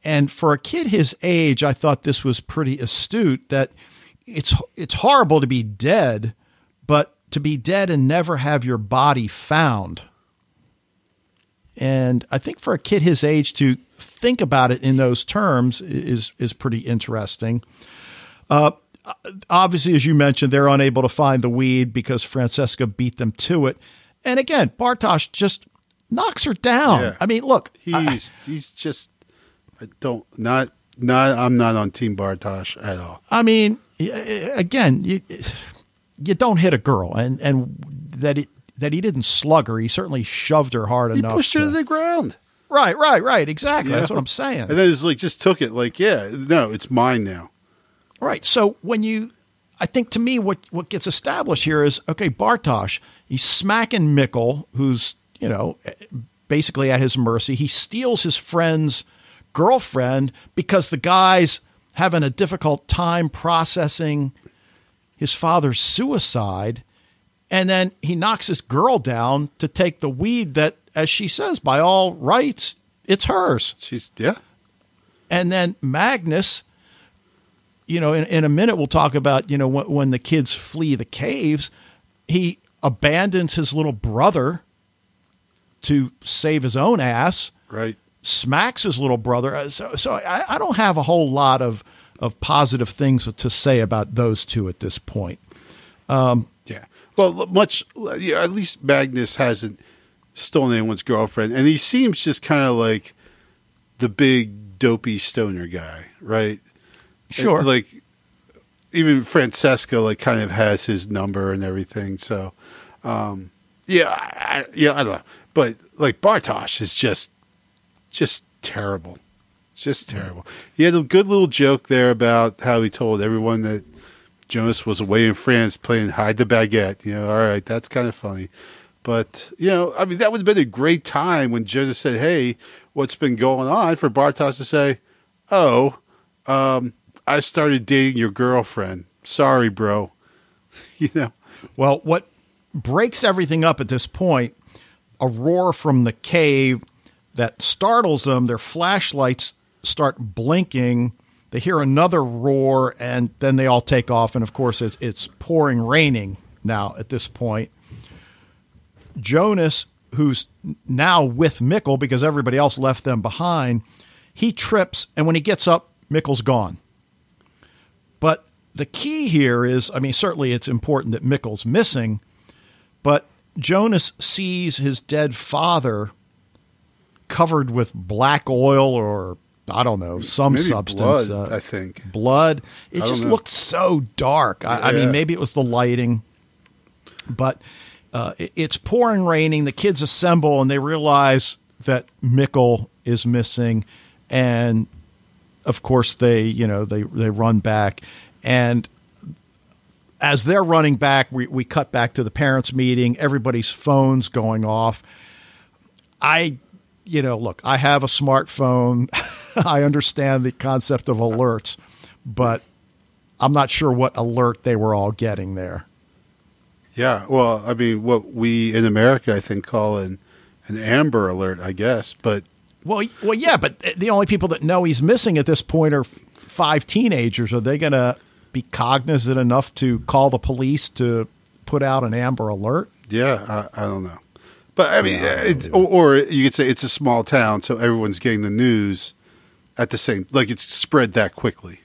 and 0.04 0.32
for 0.32 0.54
a 0.54 0.60
kid 0.60 0.88
his 0.88 1.16
age, 1.24 1.64
I 1.64 1.74
thought 1.74 2.04
this 2.04 2.24
was 2.24 2.40
pretty 2.40 2.78
astute. 2.80 3.50
That 3.50 3.72
it's 4.28 4.54
it's 4.76 4.96
horrible 4.96 5.42
to 5.42 5.48
be 5.48 5.64
dead, 5.64 6.36
but 6.86 7.16
to 7.32 7.40
be 7.40 7.58
dead 7.58 7.90
and 7.90 8.08
never 8.08 8.38
have 8.38 8.64
your 8.64 8.78
body 8.78 9.28
found. 9.28 10.04
And 11.76 12.26
I 12.32 12.38
think 12.38 12.60
for 12.60 12.74
a 12.74 12.80
kid 12.80 13.02
his 13.04 13.24
age 13.24 13.54
to 13.56 13.78
think 13.98 14.42
about 14.42 14.72
it 14.72 14.82
in 14.82 14.98
those 14.98 15.24
terms 15.24 15.82
is 15.82 16.32
is 16.40 16.54
pretty 16.54 16.80
interesting. 16.80 17.64
Uh, 18.50 18.72
obviously, 19.50 19.94
as 19.96 20.06
you 20.06 20.16
mentioned, 20.16 20.52
they're 20.52 20.68
unable 20.68 21.02
to 21.02 21.10
find 21.10 21.44
the 21.44 21.50
weed 21.50 21.94
because 21.94 22.24
Francesca 22.24 22.88
beat 22.88 23.18
them 23.18 23.32
to 23.32 23.68
it. 23.68 23.78
And 24.26 24.40
again, 24.40 24.72
Bartosz 24.80 25.32
just 25.32 25.66
knocks 26.10 26.46
her 26.46 26.54
down. 26.54 27.02
Yeah. 27.02 27.16
I 27.20 27.26
mean, 27.26 27.44
look, 27.44 27.72
He's 27.80 27.96
I- 27.96 28.22
he's 28.46 28.72
just 28.72 29.10
I 29.80 29.88
don't 30.00 30.26
not 30.38 30.72
not 30.98 31.38
I'm 31.38 31.58
not 31.58 31.76
on 31.76 31.92
Team 31.92 32.16
Bartosz 32.18 32.84
at 32.84 32.98
all. 32.98 33.22
I 33.30 33.44
mean, 33.44 33.78
again, 34.00 35.04
you 35.04 35.22
you 36.24 36.34
don't 36.34 36.58
hit 36.58 36.74
a 36.74 36.78
girl, 36.78 37.14
and 37.16 37.40
and 37.42 37.84
that 38.18 38.38
it 38.38 38.50
that 38.78 38.94
he 38.94 39.02
didn't 39.02 39.24
slug 39.24 39.68
her. 39.68 39.80
He 39.80 39.88
certainly 39.88 40.24
shoved 40.24 40.74
her 40.74 40.88
hard 40.88 41.12
enough. 41.12 41.16
He 41.16 41.20
enough. 41.20 41.36
pushed 41.38 41.54
her 41.54 41.60
to- 41.62 41.66
to 41.66 41.72
the 41.72 41.84
ground. 41.84 42.38
right, 42.70 42.96
right, 42.98 43.24
right. 43.24 43.48
Exactly. 43.50 43.94
That's 43.94 44.10
what 44.10 44.20
I'm 44.20 44.28
saying. 44.28 44.62
And 44.70 44.78
then 44.78 44.92
it's 44.92 45.04
like 45.04 45.18
just 45.18 45.42
took 45.42 45.62
it 45.62 45.72
like, 45.72 46.00
yeah, 46.00 46.30
no, 46.32 46.72
it's 46.72 46.92
mine 46.92 47.24
now. 47.24 47.50
Right. 48.20 48.44
So 48.44 48.76
when 48.82 49.04
you, 49.04 49.32
I 49.80 49.86
think 49.86 50.10
to 50.12 50.20
me, 50.20 50.38
what 50.40 50.60
what 50.72 50.90
gets 50.90 51.08
established 51.08 51.64
here 51.66 51.84
is 51.84 52.02
okay. 52.10 52.30
Bartosz, 52.30 53.00
he's 53.26 53.44
smacking 53.44 54.16
Mikkel, 54.16 54.66
who's 54.76 55.16
you 55.40 55.50
know 55.50 55.78
eh, 55.86 55.94
basically 56.48 56.92
at 56.92 57.00
his 57.00 57.18
mercy. 57.18 57.56
He 57.56 57.68
steals 57.68 58.24
his 58.24 58.38
friend's 58.38 59.04
girlfriend 59.54 60.32
because 60.56 60.90
the 60.90 60.98
guy's 60.98 61.62
having 61.98 62.22
a 62.22 62.30
difficult 62.30 62.88
time 62.88 63.28
processing 63.28 64.32
his 65.16 65.34
father's 65.34 65.80
suicide, 65.80 66.84
and 67.50 67.68
then 67.68 67.92
he 68.04 68.16
knocks 68.16 68.46
his 68.46 68.62
girl 68.62 69.00
down 69.00 69.50
to 69.58 69.68
take 69.68 70.00
the 70.00 70.10
weed 70.10 70.54
that, 70.54 70.78
as 70.94 71.10
she 71.10 71.28
says, 71.28 71.58
by 71.58 71.80
all 71.80 72.14
rights, 72.14 72.76
it's 73.06 73.26
hers. 73.26 73.74
She's 73.80 74.12
yeah. 74.16 74.36
And 75.32 75.52
then 75.52 75.76
Magnus, 75.82 76.62
you 77.88 78.00
know, 78.00 78.14
in, 78.14 78.26
in 78.26 78.44
a 78.44 78.50
minute 78.50 78.76
we'll 78.76 78.86
talk 78.86 79.16
about, 79.16 79.50
you 79.50 79.58
know, 79.58 79.68
when, 79.68 79.90
when 79.90 80.10
the 80.12 80.20
kids 80.20 80.54
flee 80.54 80.94
the 80.94 81.04
caves, 81.04 81.72
he 82.28 82.60
abandons 82.84 83.56
his 83.56 83.74
little 83.74 83.92
brother 83.92 84.62
to 85.82 86.12
save 86.22 86.62
his 86.62 86.78
own 86.78 87.00
ass, 87.00 87.52
Right. 87.70 87.98
Smacks 88.28 88.84
his 88.84 89.00
little 89.00 89.18
brother. 89.18 89.56
Uh, 89.56 89.70
So, 89.70 89.96
so 89.96 90.14
I, 90.14 90.44
I 90.56 90.58
don't 90.58 90.76
have 90.76 90.98
a 90.98 91.04
whole 91.04 91.32
lot 91.32 91.62
of, 91.62 91.84
of 92.20 92.40
positive 92.40 92.90
things 92.90 93.32
to 93.32 93.50
say 93.50 93.80
about 93.80 94.16
those 94.16 94.44
two 94.46 94.68
at 94.68 94.80
this 94.82 95.00
point. 95.00 95.40
Yeah. 96.66 96.86
Well, 97.18 97.48
much 97.48 97.86
yeah, 98.18 98.44
at 98.44 98.52
least 98.52 98.84
Magnus 98.84 99.38
hasn't 99.38 99.80
stolen 100.34 100.74
anyone's 100.74 101.04
girlfriend, 101.04 101.54
and 101.54 101.66
he 101.66 101.78
seems 101.78 102.20
just 102.20 102.42
kind 102.42 102.64
of 102.64 102.76
like 102.76 103.14
the 103.98 104.10
big 104.10 104.78
dopey 104.78 105.18
stoner 105.18 105.66
guy, 105.66 106.06
right? 106.22 106.60
Sure. 107.30 107.60
And, 107.60 107.68
like 107.68 107.88
even 108.92 109.24
Francesca, 109.24 110.00
like 110.00 110.20
kind 110.20 110.42
of 110.42 110.52
has 110.52 110.86
his 110.86 111.10
number 111.10 111.52
and 111.52 111.64
everything. 111.64 112.18
So, 112.18 112.54
um, 113.04 113.52
yeah, 113.88 114.10
I, 114.10 114.66
yeah, 114.76 114.94
I 114.94 115.04
don't 115.04 115.14
know, 115.14 115.22
but 115.54 115.76
like 115.98 116.22
Bartosz 116.22 116.82
is 116.82 116.94
just 116.94 117.32
just 118.18 118.44
terrible. 118.64 119.20
Just 119.76 120.10
terrible. 120.10 120.44
He 120.74 120.84
had 120.84 120.96
a 120.96 121.04
good 121.04 121.28
little 121.28 121.46
joke 121.46 121.88
there 121.88 122.10
about 122.10 122.62
how 122.62 122.82
he 122.82 122.90
told 122.90 123.22
everyone 123.22 123.62
that 123.62 123.84
Jonas 124.48 124.88
was 124.88 125.00
away 125.00 125.28
in 125.28 125.36
France 125.36 125.78
playing 125.78 126.10
hide 126.10 126.38
the 126.38 126.46
baguette. 126.46 127.06
You 127.06 127.14
know, 127.14 127.30
all 127.30 127.38
right, 127.38 127.64
that's 127.64 127.88
kind 127.88 128.08
of 128.08 128.16
funny. 128.16 128.50
But, 129.04 129.52
you 129.60 129.70
know, 129.70 129.94
I 129.98 130.06
mean, 130.06 130.18
that 130.18 130.32
would 130.32 130.40
have 130.40 130.46
been 130.46 130.58
a 130.58 130.66
great 130.66 131.06
time 131.06 131.52
when 131.52 131.66
Jonas 131.66 132.00
said, 132.00 132.20
hey, 132.20 132.58
what's 132.94 133.16
been 133.16 133.36
going 133.36 133.68
on 133.68 133.96
for 133.98 134.10
Bartosz 134.10 134.58
to 134.58 134.66
say, 134.66 135.00
oh, 135.52 136.00
um, 136.48 136.94
I 137.28 137.40
started 137.40 137.86
dating 137.86 138.18
your 138.18 138.32
girlfriend. 138.32 139.06
Sorry, 139.24 139.70
bro. 139.70 140.12
you 140.98 141.12
know, 141.14 141.34
Well, 141.76 142.02
what 142.04 142.28
breaks 142.74 143.24
everything 143.24 143.64
up 143.64 143.80
at 143.80 143.90
this 143.90 144.08
point, 144.08 144.56
a 145.22 145.28
roar 145.28 145.72
from 145.72 146.04
the 146.04 146.14
cave 146.14 146.84
that 147.38 147.62
startles 147.62 148.24
them. 148.24 148.48
Their 148.48 148.58
flashlights 148.58 149.54
start 149.84 150.18
blinking. 150.20 151.14
They 151.52 151.60
hear 151.60 151.80
another 151.80 152.24
roar, 152.24 152.96
and 153.00 153.30
then 153.40 153.56
they 153.56 153.68
all 153.68 153.82
take 153.82 154.12
off. 154.12 154.36
And 154.36 154.44
of 154.44 154.54
course, 154.54 154.82
it's, 154.82 154.98
it's 155.00 155.30
pouring 155.40 155.80
raining 155.80 156.38
now 156.64 156.94
at 157.00 157.10
this 157.10 157.28
point. 157.28 157.72
Jonas, 159.18 159.86
who's 160.16 160.48
now 160.88 161.24
with 161.24 161.60
Mikkel 161.60 161.98
because 161.98 162.24
everybody 162.24 162.58
else 162.58 162.78
left 162.78 163.04
them 163.04 163.22
behind, 163.22 163.82
he 164.34 164.52
trips, 164.52 165.08
and 165.16 165.26
when 165.26 165.36
he 165.36 165.42
gets 165.42 165.68
up, 165.68 165.92
Mikkel's 166.12 166.42
gone. 166.42 166.78
But 168.20 168.46
the 168.76 168.86
key 168.86 169.28
here 169.28 169.66
is 169.66 169.90
I 169.94 170.00
mean, 170.00 170.14
certainly 170.14 170.52
it's 170.52 170.68
important 170.68 171.14
that 171.14 171.24
Mikkel's 171.24 171.66
missing, 171.66 172.20
but 173.04 173.28
Jonas 173.58 174.14
sees 174.20 174.78
his 174.78 175.00
dead 175.00 175.36
father 175.36 176.12
covered 177.28 177.72
with 177.72 177.94
black 177.94 178.50
oil 178.50 178.94
or 178.94 179.38
I 179.70 179.84
don't 179.84 180.00
know, 180.00 180.22
some 180.22 180.54
maybe 180.54 180.64
substance. 180.64 181.28
blood, 181.28 181.32
uh, 181.32 181.56
I 181.56 181.60
think. 181.60 182.10
blood. 182.12 182.62
It 182.92 183.06
just 183.06 183.24
know. 183.24 183.32
looked 183.32 183.50
so 183.50 184.02
dark. 184.16 184.64
I, 184.66 184.90
I 184.90 184.92
mean, 184.94 185.12
maybe 185.12 185.34
it 185.34 185.40
was 185.40 185.52
the 185.52 185.62
lighting, 185.62 186.22
but 187.30 187.62
uh, 188.14 188.34
it's 188.38 188.78
pouring, 188.78 189.26
raining. 189.26 189.66
The 189.66 189.74
kids 189.74 190.02
assemble 190.02 190.62
and 190.62 190.72
they 190.72 190.80
realize 190.80 191.58
that 191.86 192.06
Mikkel 192.24 192.88
is 193.04 193.26
missing, 193.26 193.84
and 194.30 194.88
of 195.66 195.84
course 195.84 196.16
they, 196.16 196.44
you 196.44 196.66
know, 196.66 196.86
they 196.86 197.04
they 197.04 197.30
run 197.30 197.60
back, 197.60 198.02
and 198.44 198.88
as 200.22 200.46
they're 200.46 200.64
running 200.64 200.96
back, 200.96 201.28
we 201.32 201.48
we 201.48 201.64
cut 201.66 201.92
back 201.92 202.14
to 202.14 202.24
the 202.24 202.32
parents' 202.32 202.74
meeting. 202.74 203.18
Everybody's 203.18 203.70
phones 203.70 204.30
going 204.30 204.64
off. 204.64 205.04
I, 206.22 206.58
you 207.08 207.22
know, 207.22 207.38
look, 207.38 207.62
I 207.64 207.78
have 207.78 208.04
a 208.04 208.08
smartphone. 208.08 209.10
I 209.66 209.84
understand 209.84 210.44
the 210.44 210.52
concept 210.52 211.10
of 211.10 211.18
alerts, 211.18 211.78
but 212.26 212.62
I'm 213.40 213.54
not 213.54 213.72
sure 213.72 213.92
what 213.92 214.16
alert 214.18 214.64
they 214.64 214.76
were 214.76 214.94
all 214.94 215.12
getting 215.12 215.56
there. 215.56 215.86
Yeah, 216.96 217.26
well, 217.30 217.64
I 217.66 217.74
mean, 217.74 218.04
what 218.04 218.34
we 218.34 218.76
in 218.76 218.86
America, 218.86 219.36
I 219.36 219.40
think, 219.40 219.66
call 219.66 219.98
an 220.00 220.20
an 220.68 220.78
Amber 220.78 221.28
Alert, 221.30 221.60
I 221.60 221.72
guess. 221.72 222.14
But 222.14 222.44
Well, 222.84 223.04
well, 223.24 223.36
yeah, 223.36 223.56
but 223.58 223.76
eh, 223.84 223.94
the 223.96 224.10
only 224.10 224.26
people 224.26 224.48
that 224.50 224.64
know 224.64 224.84
he's 224.84 225.02
missing 225.02 225.38
at 225.38 225.46
this 225.46 225.62
point 225.62 225.94
are 225.94 226.02
f- 226.02 226.20
five 226.36 226.86
teenagers. 226.86 227.54
Are 227.54 227.62
they 227.62 227.78
going 227.78 227.94
to 227.94 228.18
be 228.52 228.64
cognizant 228.64 229.40
enough 229.40 229.74
to 229.76 230.00
call 230.02 230.30
the 230.30 230.40
police 230.40 230.90
to 230.90 231.28
put 231.66 231.84
out 231.84 232.04
an 232.04 232.14
Amber 232.14 232.48
Alert? 232.50 232.92
yeah, 233.10 233.68
I, 233.74 233.84
I 233.84 233.86
don't 233.86 234.04
know. 234.04 234.18
But 234.78 234.94
I 234.94 235.02
mean, 235.02 235.20
it, 235.22 235.74
or, 235.74 235.88
or 235.88 236.18
you 236.18 236.44
could 236.46 236.54
say 236.54 236.70
it's 236.70 236.84
a 236.84 236.90
small 236.90 237.24
town, 237.24 237.64
so 237.64 237.78
everyone's 237.78 238.20
getting 238.20 238.44
the 238.44 238.52
news 238.52 239.14
at 239.76 239.90
the 239.90 239.98
same. 239.98 240.28
Like 240.32 240.52
it's 240.52 240.72
spread 240.74 241.14
that 241.14 241.36
quickly. 241.36 241.82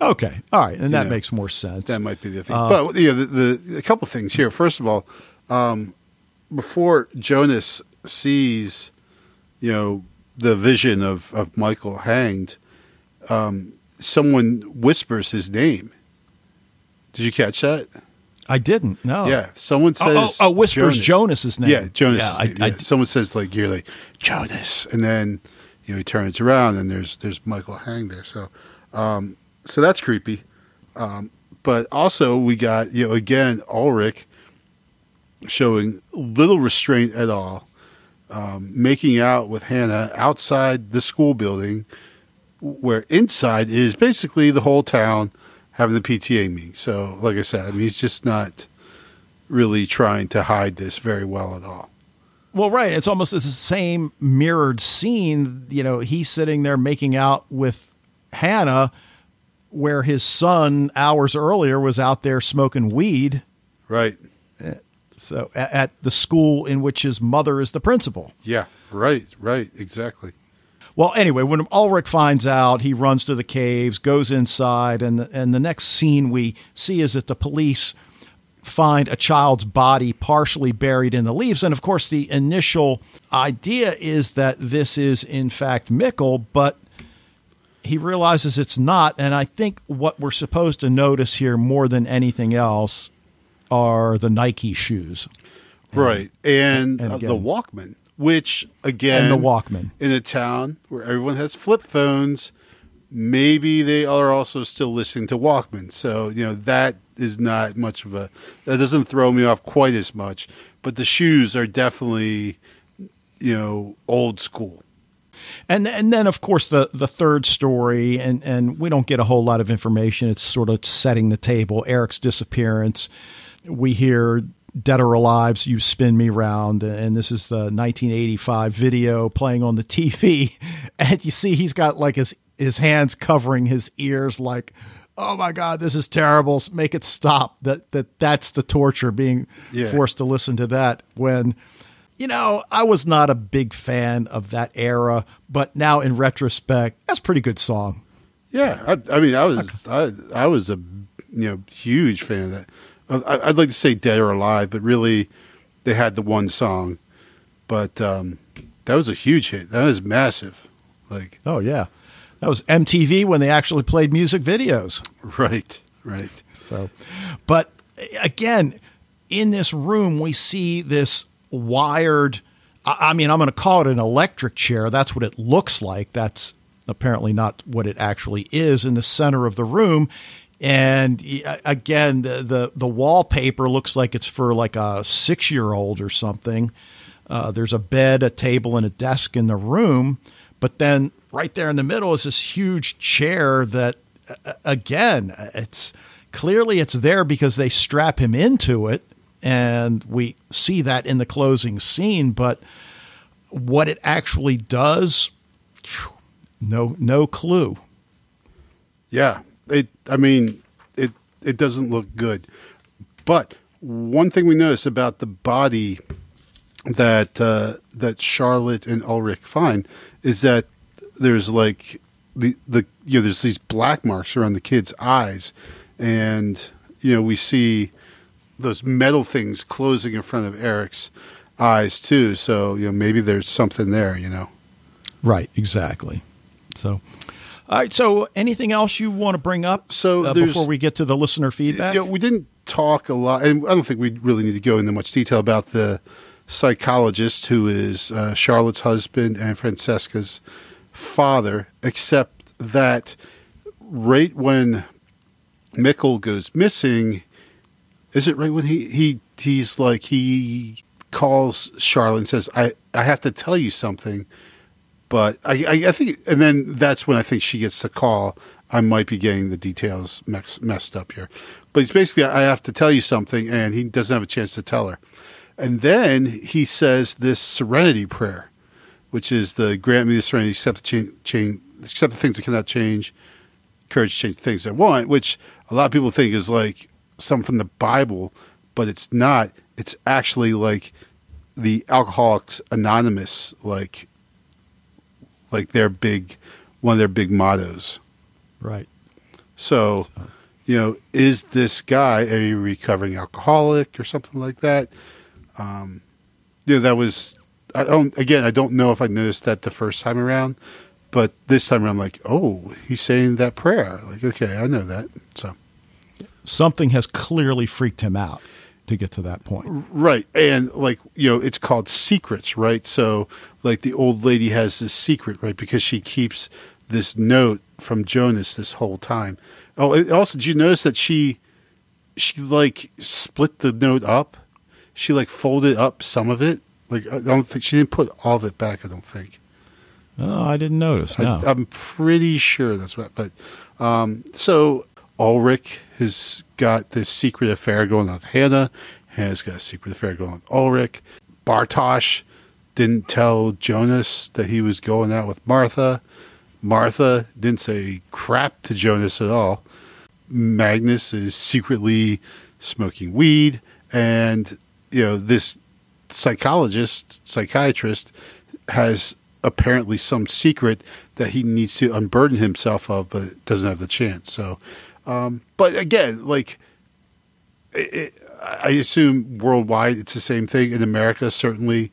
Okay, 0.00 0.40
all 0.50 0.62
right, 0.62 0.78
and 0.78 0.94
that 0.94 1.04
know, 1.04 1.10
makes 1.10 1.30
more 1.30 1.50
sense. 1.50 1.84
That 1.84 2.00
might 2.00 2.22
be 2.22 2.30
the 2.30 2.42
thing. 2.42 2.56
Uh, 2.56 2.68
but 2.70 2.94
you 2.96 3.08
know, 3.08 3.24
the, 3.24 3.56
the 3.56 3.76
a 3.78 3.82
couple 3.82 4.08
things 4.08 4.32
here. 4.32 4.50
First 4.50 4.80
of 4.80 4.86
all, 4.86 5.06
um, 5.50 5.92
before 6.54 7.08
Jonas 7.18 7.82
sees, 8.06 8.90
you 9.60 9.70
know, 9.70 10.02
the 10.38 10.56
vision 10.56 11.02
of 11.02 11.34
of 11.34 11.54
Michael 11.58 11.98
hanged, 11.98 12.56
um, 13.28 13.74
someone 13.98 14.62
whispers 14.74 15.30
his 15.32 15.50
name. 15.50 15.92
Did 17.12 17.26
you 17.26 17.32
catch 17.32 17.60
that? 17.60 17.88
I 18.50 18.58
didn't. 18.58 19.02
No. 19.04 19.26
Yeah, 19.26 19.50
someone 19.54 19.94
Oh, 20.00 20.04
says. 20.06 20.36
oh, 20.40 20.46
oh, 20.46 20.50
whispers 20.50 20.98
Jonas's 20.98 21.58
name. 21.60 21.70
Yeah, 21.70 21.88
Jonas. 21.92 22.20
Yeah, 22.20 22.36
I- 22.38 22.66
I- 22.66 22.70
someone 22.78 23.06
says 23.06 23.34
like 23.34 23.54
you're 23.54 23.68
like 23.68 23.86
Jonas, 24.18 24.86
and 24.92 25.02
then 25.04 25.40
you 25.84 25.94
know 25.94 25.98
he 25.98 26.04
turns 26.04 26.40
around 26.40 26.76
and 26.76 26.90
there's 26.90 27.16
there's 27.18 27.40
Michael 27.46 27.76
Hang 27.76 28.08
there. 28.08 28.24
So, 28.24 28.48
um, 28.92 29.36
so 29.64 29.80
that's 29.80 30.00
creepy. 30.00 30.42
Um, 30.96 31.30
but 31.62 31.86
also 31.92 32.36
we 32.36 32.56
got 32.56 32.92
you 32.92 33.06
know 33.08 33.14
again 33.14 33.62
Ulrich 33.72 34.26
showing 35.46 36.02
little 36.12 36.58
restraint 36.58 37.14
at 37.14 37.30
all, 37.30 37.68
um, 38.30 38.70
making 38.74 39.18
out 39.18 39.48
with 39.48 39.64
Hannah 39.64 40.10
outside 40.14 40.92
the 40.92 41.00
school 41.00 41.34
building, 41.34 41.86
where 42.60 43.04
inside 43.08 43.70
is 43.70 43.94
basically 43.96 44.50
the 44.50 44.60
whole 44.62 44.82
town 44.82 45.30
having 45.80 45.94
the 45.94 46.02
PTA 46.02 46.50
meeting. 46.50 46.74
So, 46.74 47.16
like 47.22 47.38
I 47.38 47.42
said, 47.42 47.64
I 47.64 47.70
mean, 47.70 47.80
he's 47.80 47.96
just 47.96 48.26
not 48.26 48.66
really 49.48 49.86
trying 49.86 50.28
to 50.28 50.42
hide 50.42 50.76
this 50.76 50.98
very 50.98 51.24
well 51.24 51.56
at 51.56 51.64
all. 51.64 51.88
Well, 52.52 52.70
right. 52.70 52.92
It's 52.92 53.08
almost 53.08 53.32
the 53.32 53.40
same 53.40 54.12
mirrored 54.20 54.80
scene. 54.80 55.66
You 55.70 55.82
know, 55.82 56.00
he's 56.00 56.28
sitting 56.28 56.64
there 56.64 56.76
making 56.76 57.16
out 57.16 57.46
with 57.50 57.90
Hannah, 58.34 58.92
where 59.70 60.02
his 60.02 60.22
son 60.22 60.90
hours 60.94 61.34
earlier 61.34 61.80
was 61.80 61.98
out 61.98 62.22
there 62.22 62.42
smoking 62.42 62.90
weed. 62.90 63.42
Right. 63.88 64.18
So 65.16 65.50
at, 65.54 65.72
at 65.72 66.02
the 66.02 66.10
school 66.10 66.66
in 66.66 66.82
which 66.82 67.02
his 67.02 67.22
mother 67.22 67.58
is 67.58 67.70
the 67.70 67.80
principal. 67.80 68.34
Yeah. 68.42 68.66
Right. 68.90 69.28
Right. 69.38 69.70
Exactly. 69.78 70.32
Well, 71.00 71.14
anyway, 71.16 71.44
when 71.44 71.66
Ulrich 71.72 72.06
finds 72.06 72.46
out, 72.46 72.82
he 72.82 72.92
runs 72.92 73.24
to 73.24 73.34
the 73.34 73.42
caves, 73.42 73.96
goes 73.96 74.30
inside, 74.30 75.00
and 75.00 75.18
the, 75.18 75.30
and 75.32 75.54
the 75.54 75.58
next 75.58 75.84
scene 75.84 76.28
we 76.28 76.54
see 76.74 77.00
is 77.00 77.14
that 77.14 77.26
the 77.26 77.34
police 77.34 77.94
find 78.62 79.08
a 79.08 79.16
child's 79.16 79.64
body 79.64 80.12
partially 80.12 80.72
buried 80.72 81.14
in 81.14 81.24
the 81.24 81.32
leaves. 81.32 81.62
And 81.62 81.72
of 81.72 81.80
course, 81.80 82.06
the 82.06 82.30
initial 82.30 83.00
idea 83.32 83.94
is 83.94 84.34
that 84.34 84.56
this 84.60 84.98
is 84.98 85.24
in 85.24 85.48
fact 85.48 85.90
Mikkel, 85.90 86.44
but 86.52 86.78
he 87.82 87.96
realizes 87.96 88.58
it's 88.58 88.76
not. 88.76 89.14
And 89.16 89.34
I 89.34 89.46
think 89.46 89.80
what 89.86 90.20
we're 90.20 90.30
supposed 90.30 90.80
to 90.80 90.90
notice 90.90 91.36
here 91.36 91.56
more 91.56 91.88
than 91.88 92.06
anything 92.06 92.52
else 92.52 93.08
are 93.70 94.18
the 94.18 94.28
Nike 94.28 94.74
shoes. 94.74 95.28
Right. 95.94 96.30
And, 96.44 97.00
and 97.00 97.12
uh, 97.12 97.16
again- 97.16 97.28
the 97.30 97.36
Walkman, 97.36 97.94
which 98.20 98.68
again, 98.84 99.24
And 99.24 99.32
the 99.32 99.38
Walkman. 99.48 99.90
in 99.98 100.10
a 100.12 100.20
town 100.20 100.76
where 100.90 101.02
everyone 101.02 101.36
has 101.36 101.54
flip 101.54 101.82
phones, 101.82 102.52
maybe 103.10 103.80
they 103.82 104.04
are 104.04 104.30
also 104.30 104.62
still 104.62 104.92
listening 104.92 105.26
to 105.28 105.38
Walkman. 105.38 105.90
So, 105.90 106.28
you 106.28 106.44
know, 106.44 106.54
that 106.54 106.96
is 107.16 107.40
not 107.40 107.76
much 107.76 108.04
of 108.04 108.14
a, 108.14 108.28
that 108.66 108.76
doesn't 108.76 109.06
throw 109.06 109.32
me 109.32 109.44
off 109.44 109.62
quite 109.62 109.94
as 109.94 110.14
much. 110.14 110.46
But 110.82 110.96
the 110.96 111.04
shoes 111.04 111.56
are 111.56 111.66
definitely, 111.66 112.58
you 113.38 113.56
know, 113.58 113.96
old 114.06 114.38
school. 114.38 114.82
And 115.68 115.88
and 115.88 116.12
then 116.12 116.26
of 116.26 116.40
course 116.42 116.66
the 116.68 116.90
the 116.92 117.08
third 117.08 117.46
story 117.46 118.20
and 118.20 118.44
and 118.44 118.78
we 118.78 118.90
don't 118.90 119.06
get 119.06 119.20
a 119.20 119.24
whole 119.24 119.42
lot 119.42 119.60
of 119.60 119.70
information. 119.70 120.28
It's 120.28 120.42
sort 120.42 120.68
of 120.68 120.84
setting 120.84 121.30
the 121.30 121.38
table. 121.38 121.82
Eric's 121.88 122.18
disappearance. 122.18 123.08
We 123.66 123.94
hear 123.94 124.42
Dead 124.80 125.00
or 125.00 125.12
Alive's 125.14 125.66
You 125.66 125.80
Spin 125.80 126.16
Me 126.16 126.30
Round 126.30 126.82
and 126.82 127.16
this 127.16 127.32
is 127.32 127.48
the 127.48 127.56
1985 127.70 128.72
video 128.72 129.28
playing 129.28 129.62
on 129.62 129.74
the 129.76 129.84
TV 129.84 130.56
and 130.98 131.24
you 131.24 131.30
see 131.30 131.54
he's 131.54 131.72
got 131.72 131.96
like 131.98 132.16
his 132.16 132.34
his 132.58 132.78
hands 132.78 133.14
covering 133.14 133.66
his 133.66 133.90
ears 133.96 134.38
like 134.38 134.72
oh 135.18 135.36
my 135.36 135.50
god 135.52 135.80
this 135.80 135.94
is 135.94 136.06
terrible 136.08 136.62
make 136.72 136.94
it 136.94 137.02
stop 137.04 137.56
that 137.62 137.90
that 137.92 138.18
that's 138.18 138.52
the 138.52 138.62
torture 138.62 139.10
being 139.10 139.46
Yeah. 139.72 139.90
forced 139.90 140.18
to 140.18 140.24
listen 140.24 140.56
to 140.58 140.66
that 140.68 141.02
when 141.14 141.54
you 142.16 142.26
know, 142.26 142.62
I 142.70 142.82
was 142.82 143.06
not 143.06 143.30
a 143.30 143.34
big 143.34 143.72
fan 143.72 144.26
of 144.26 144.50
that 144.50 144.72
era, 144.74 145.24
but 145.48 145.74
now 145.74 146.00
in 146.00 146.18
retrospect, 146.18 147.00
that's 147.06 147.18
a 147.18 147.22
pretty 147.22 147.40
good 147.40 147.58
song. 147.58 148.02
Yeah, 148.50 148.78
I, 148.86 149.16
I 149.16 149.20
mean, 149.20 149.34
I 149.34 149.46
was 149.46 149.86
I, 149.86 150.12
I 150.34 150.46
was 150.46 150.68
a 150.68 150.74
you 150.74 151.48
know 151.48 151.62
huge 151.72 152.22
fan 152.22 152.42
of 152.42 152.50
that. 152.50 152.68
I, 153.10 153.48
I'd 153.48 153.58
like 153.58 153.68
to 153.68 153.74
say 153.74 153.94
Dead 153.94 154.20
or 154.20 154.30
Alive, 154.30 154.70
but 154.70 154.82
really, 154.82 155.28
they 155.84 155.94
had 155.94 156.14
the 156.16 156.22
one 156.22 156.48
song, 156.48 156.98
but 157.68 158.00
um, 158.00 158.38
that 158.84 158.94
was 158.94 159.08
a 159.08 159.14
huge 159.14 159.50
hit. 159.50 159.70
That 159.70 159.84
was 159.84 160.00
massive. 160.02 160.68
Like 161.08 161.40
Oh 161.44 161.58
yeah, 161.58 161.86
that 162.38 162.48
was 162.48 162.62
MTV 162.62 163.24
when 163.24 163.40
they 163.40 163.50
actually 163.50 163.82
played 163.82 164.12
music 164.12 164.42
videos. 164.42 165.06
right, 165.38 165.82
right. 166.04 166.42
So, 166.54 166.90
but 167.46 167.72
again, 168.20 168.78
in 169.28 169.50
this 169.50 169.72
room, 169.74 170.20
we 170.20 170.32
see 170.32 170.82
this 170.82 171.24
wired. 171.50 172.40
I 172.84 173.12
mean, 173.12 173.30
I'm 173.30 173.38
going 173.38 173.48
to 173.48 173.52
call 173.52 173.82
it 173.82 173.86
an 173.88 173.98
electric 173.98 174.54
chair. 174.54 174.88
That's 174.88 175.14
what 175.14 175.22
it 175.22 175.38
looks 175.38 175.82
like. 175.82 176.12
That's 176.12 176.54
apparently 176.88 177.32
not 177.32 177.62
what 177.66 177.86
it 177.86 177.98
actually 177.98 178.48
is 178.50 178.84
in 178.84 178.94
the 178.94 179.02
center 179.02 179.46
of 179.46 179.56
the 179.56 179.64
room. 179.64 180.08
And 180.60 181.24
again, 181.64 182.22
the 182.22 182.42
the, 182.42 182.72
the 182.76 182.86
wallpaper 182.86 183.68
looks 183.68 183.96
like 183.96 184.14
it's 184.14 184.26
for 184.26 184.54
like 184.54 184.76
a 184.76 185.02
six 185.02 185.50
year 185.50 185.72
old 185.72 186.00
or 186.00 186.10
something. 186.10 186.70
Uh, 187.28 187.50
there's 187.50 187.72
a 187.72 187.78
bed, 187.78 188.22
a 188.22 188.28
table, 188.30 188.76
and 188.76 188.84
a 188.84 188.90
desk 188.90 189.36
in 189.36 189.46
the 189.46 189.56
room, 189.56 190.18
but 190.58 190.78
then 190.78 191.12
right 191.32 191.54
there 191.54 191.70
in 191.70 191.76
the 191.76 191.82
middle 191.82 192.12
is 192.12 192.24
this 192.24 192.56
huge 192.56 192.98
chair 192.98 193.64
that, 193.64 193.94
again, 194.64 195.32
it's 195.54 195.92
clearly 196.32 196.80
it's 196.80 196.94
there 196.94 197.24
because 197.24 197.54
they 197.54 197.68
strap 197.68 198.18
him 198.18 198.34
into 198.34 198.88
it, 198.88 199.04
and 199.42 200.02
we 200.04 200.34
see 200.50 200.82
that 200.82 201.06
in 201.06 201.18
the 201.18 201.26
closing 201.26 201.78
scene. 201.78 202.32
But 202.32 202.60
what 203.50 203.88
it 203.88 203.98
actually 204.02 204.56
does, 204.56 205.30
no, 206.60 206.96
no 206.98 207.28
clue. 207.28 207.76
Yeah, 209.08 209.40
it. 209.70 209.88
I 210.08 210.16
mean, 210.16 210.62
it 210.96 211.12
it 211.42 211.56
doesn't 211.56 211.90
look 211.90 212.06
good. 212.16 212.46
But 213.24 213.54
one 213.80 214.30
thing 214.30 214.46
we 214.46 214.54
notice 214.54 214.86
about 214.86 215.18
the 215.18 215.26
body 215.26 215.98
that 216.84 217.40
uh, 217.40 217.74
that 217.94 218.20
Charlotte 218.20 218.86
and 218.86 219.02
Ulrich 219.04 219.40
find 219.40 219.86
is 220.22 220.40
that 220.42 220.66
there's 221.18 221.48
like 221.48 222.00
the 222.36 222.56
the 222.66 222.86
you 223.04 223.20
know 223.20 223.24
there's 223.24 223.42
these 223.42 223.58
black 223.58 224.04
marks 224.04 224.36
around 224.36 224.54
the 224.54 224.60
kid's 224.60 224.94
eyes, 224.98 225.52
and 225.98 226.70
you 227.00 227.14
know 227.14 227.22
we 227.22 227.36
see 227.36 227.90
those 228.58 228.82
metal 228.82 229.24
things 229.24 229.64
closing 229.64 230.14
in 230.14 230.22
front 230.22 230.46
of 230.46 230.62
Eric's 230.62 231.10
eyes 231.58 232.00
too. 232.00 232.34
So 232.34 232.74
you 232.74 232.86
know 232.86 232.92
maybe 232.92 233.20
there's 233.20 233.48
something 233.48 233.90
there. 233.90 234.16
You 234.16 234.28
know. 234.28 234.48
Right, 235.22 235.50
exactly. 235.54 236.22
So, 236.76 237.00
all 237.70 237.78
right. 237.78 237.92
So, 237.92 238.26
anything 238.34 238.72
else 238.72 238.98
you 238.98 239.12
want 239.12 239.34
to 239.34 239.38
bring 239.38 239.64
up? 239.64 239.92
So 239.92 240.26
uh, 240.26 240.34
before 240.34 240.66
we 240.66 240.76
get 240.76 240.96
to 240.96 241.04
the 241.04 241.16
listener 241.16 241.52
feedback, 241.52 241.94
Yeah, 241.94 242.02
we 242.02 242.18
didn't 242.18 242.48
talk 242.66 243.08
a 243.08 243.14
lot, 243.14 243.44
and 243.44 243.64
I 243.64 243.70
don't 243.70 243.84
think 243.84 244.00
we 244.00 244.10
really 244.18 244.42
need 244.42 244.54
to 244.54 244.60
go 244.60 244.78
into 244.78 244.90
much 244.90 245.12
detail 245.12 245.38
about 245.38 245.66
the 245.66 246.00
psychologist 246.48 247.46
who 247.46 247.68
is 247.68 248.10
uh, 248.10 248.34
Charlotte's 248.34 248.80
husband 248.80 249.36
and 249.36 249.56
Francesca's 249.56 250.40
father, 250.90 251.68
except 251.84 252.52
that 252.58 253.14
right 253.78 254.34
when 254.34 254.84
Mikkel 255.74 256.20
goes 256.20 256.52
missing, 256.52 257.22
is 258.12 258.26
it 258.26 258.36
right 258.36 258.52
when 258.52 258.66
he, 258.66 258.86
he 258.86 259.20
he's 259.38 259.78
like 259.78 260.02
he 260.02 260.82
calls 261.12 261.70
Charlotte 261.78 262.18
and 262.18 262.28
says, 262.28 262.48
"I 262.56 262.72
I 262.92 263.04
have 263.04 263.20
to 263.20 263.30
tell 263.30 263.56
you 263.56 263.70
something." 263.70 264.26
But 265.10 265.38
I, 265.44 265.64
I, 265.64 265.88
I 265.88 265.92
think, 265.92 266.18
and 266.26 266.40
then 266.40 266.76
that's 266.76 267.06
when 267.06 267.18
I 267.18 267.22
think 267.22 267.42
she 267.42 267.58
gets 267.58 267.82
the 267.82 267.90
call. 267.90 268.38
I 268.72 268.80
might 268.80 269.08
be 269.08 269.18
getting 269.18 269.50
the 269.50 269.56
details 269.56 270.22
mix, 270.26 270.62
messed 270.62 270.96
up 270.96 271.12
here, 271.12 271.28
but 271.72 271.82
it's 271.82 271.92
basically 271.92 272.24
I 272.24 272.42
have 272.42 272.62
to 272.62 272.72
tell 272.72 272.92
you 272.92 273.00
something, 273.00 273.50
and 273.50 273.74
he 273.74 273.84
doesn't 273.84 274.14
have 274.14 274.22
a 274.22 274.26
chance 274.26 274.54
to 274.54 274.62
tell 274.62 274.88
her. 274.88 274.98
And 275.58 275.80
then 275.80 276.26
he 276.26 276.64
says 276.64 277.16
this 277.16 277.40
serenity 277.40 278.06
prayer, 278.06 278.50
which 279.10 279.32
is 279.32 279.54
the 279.54 279.76
grant 279.76 280.08
me 280.08 280.14
the 280.14 280.22
serenity, 280.22 280.52
accept 280.52 280.88
the 280.88 281.12
change 281.24 281.60
accept 281.82 282.12
the 282.12 282.18
things 282.18 282.36
that 282.36 282.44
cannot 282.44 282.66
change, 282.66 283.12
courage 283.88 284.14
to 284.14 284.20
change 284.20 284.36
the 284.36 284.42
things 284.42 284.66
I 284.66 284.70
want, 284.70 285.08
which 285.08 285.38
a 285.70 285.74
lot 285.74 285.86
of 285.86 285.92
people 285.92 286.12
think 286.12 286.32
is 286.32 286.48
like 286.48 286.88
something 287.18 287.44
from 287.44 287.58
the 287.58 287.64
Bible, 287.64 288.32
but 288.76 288.86
it's 288.86 289.12
not. 289.12 289.50
It's 289.76 289.96
actually 290.06 290.54
like 290.54 290.92
the 291.56 291.84
Alcoholics 291.88 292.60
Anonymous, 292.70 293.52
like 293.64 294.06
like 295.50 295.72
their 295.72 295.88
big 295.88 296.36
one 296.80 296.94
of 296.94 296.98
their 296.98 297.08
big 297.08 297.30
mottos. 297.30 298.00
right. 298.60 298.88
So, 299.56 300.06
you 300.64 300.78
know, 300.78 300.96
is 301.12 301.42
this 301.44 301.82
guy 301.82 302.22
a 302.22 302.54
recovering 302.54 303.16
alcoholic 303.16 304.00
or 304.00 304.04
something 304.04 304.40
like 304.40 304.60
that? 304.60 304.88
Um, 305.58 306.00
you 306.64 306.76
know, 306.76 306.80
that 306.80 306.96
was 306.96 307.38
I 307.74 307.84
don't 307.84 308.16
again 308.16 308.44
I 308.44 308.50
don't 308.50 308.72
know 308.72 308.90
if 308.90 309.02
I 309.02 309.06
noticed 309.06 309.44
that 309.44 309.62
the 309.62 309.70
first 309.70 310.02
time 310.02 310.18
around, 310.18 310.56
but 311.10 311.32
this 311.48 311.68
time 311.68 311.84
around, 311.84 311.90
I'm 311.92 311.98
like, 311.98 312.20
oh, 312.24 312.74
he's 312.88 313.00
saying 313.00 313.36
that 313.36 313.54
prayer. 313.54 314.00
Like, 314.04 314.24
okay, 314.24 314.56
I 314.56 314.66
know 314.66 314.82
that. 314.82 315.08
So 315.34 315.56
Something 316.44 316.90
has 316.90 317.06
clearly 317.06 317.66
freaked 317.66 318.00
him 318.00 318.16
out 318.16 318.40
to 318.90 318.96
get 318.96 319.10
to 319.12 319.22
that 319.22 319.44
point. 319.44 319.86
Right. 319.90 320.26
And 320.34 320.72
like, 320.74 321.00
you 321.14 321.30
know, 321.30 321.40
it's 321.40 321.58
called 321.58 321.88
secrets, 321.88 322.56
right? 322.56 322.86
So 322.86 323.26
like 323.62 323.80
the 323.80 323.94
old 323.94 324.24
lady 324.24 324.50
has 324.50 324.78
this 324.78 324.92
secret, 324.92 325.38
right? 325.40 325.56
Because 325.56 325.82
she 325.82 326.00
keeps 326.00 326.50
this 326.88 327.16
note 327.16 327.60
from 327.78 328.04
Jonas 328.04 328.54
this 328.54 328.74
whole 328.74 328.98
time. 328.98 329.38
Oh, 329.78 330.10
also 330.12 330.36
did 330.36 330.46
you 330.46 330.54
notice 330.54 330.82
that 330.82 330.96
she 330.96 331.38
she 332.16 332.40
like 332.42 332.90
split 332.98 333.60
the 333.60 333.72
note 333.72 334.04
up? 334.04 334.36
She 334.92 335.12
like 335.12 335.28
folded 335.28 335.76
up 335.76 336.02
some 336.02 336.28
of 336.28 336.42
it. 336.42 336.60
Like 336.90 337.10
I 337.10 337.20
don't 337.20 337.44
think 337.48 337.64
she 337.64 337.78
didn't 337.78 337.90
put 337.90 338.10
all 338.24 338.36
of 338.36 338.44
it 338.44 338.58
back, 338.58 338.84
I 338.84 338.88
don't 338.88 339.04
think. 339.04 339.40
Oh, 340.18 340.42
I 340.42 340.58
didn't 340.58 340.78
notice. 340.78 341.18
No. 341.18 341.40
I, 341.44 341.50
I'm 341.50 341.66
pretty 341.66 342.36
sure 342.36 342.76
that's 342.76 342.98
what. 342.98 343.14
But 343.14 343.30
um, 343.78 344.24
so 344.34 344.84
Ulrich 345.20 345.80
has 345.98 346.42
got 346.56 346.90
this 346.90 347.10
secret 347.10 347.50
affair 347.50 347.86
going 347.86 348.08
on 348.08 348.14
with 348.14 348.24
Hannah. 348.24 348.70
Hannah's 349.08 349.42
got 349.42 349.56
a 349.56 349.60
secret 349.60 349.92
affair 349.92 350.14
going 350.14 350.30
on 350.30 350.36
with 350.36 350.50
Ulrich. 350.50 351.02
Bartosz 351.46 352.22
didn't 352.74 353.06
tell 353.06 353.52
Jonas 353.52 354.30
that 354.30 354.46
he 354.46 354.62
was 354.62 354.80
going 354.80 355.12
out 355.12 355.28
with 355.28 355.46
Martha. 355.46 356.00
Martha 356.62 357.26
didn't 357.38 357.60
say 357.60 358.00
crap 358.10 358.62
to 358.62 358.74
Jonas 358.74 359.20
at 359.20 359.28
all. 359.30 359.62
Magnus 360.28 361.12
is 361.12 361.34
secretly 361.34 362.20
smoking 362.58 363.12
weed, 363.12 363.60
and 363.92 364.56
you 364.90 365.02
know 365.02 365.16
this 365.16 365.58
psychologist, 366.08 367.26
psychiatrist, 367.28 368.12
has 368.68 369.16
apparently 369.42 369.96
some 369.96 370.26
secret 370.26 370.82
that 371.16 371.30
he 371.30 371.42
needs 371.42 371.76
to 371.76 371.92
unburden 371.94 372.38
himself 372.38 372.90
of, 372.90 373.10
but 373.10 373.44
doesn't 373.44 373.68
have 373.68 373.78
the 373.78 373.86
chance. 373.86 374.32
So, 374.32 374.58
um, 375.10 375.40
but 375.56 375.74
again, 375.74 376.24
like 376.24 376.58
it, 377.72 377.94
it, 377.94 378.28
I 378.40 378.70
assume 378.70 379.38
worldwide 379.38 379.96
it's 379.96 380.14
the 380.14 380.20
same 380.20 380.46
thing. 380.46 380.70
In 380.70 380.82
America, 380.82 381.30
certainly, 381.32 381.90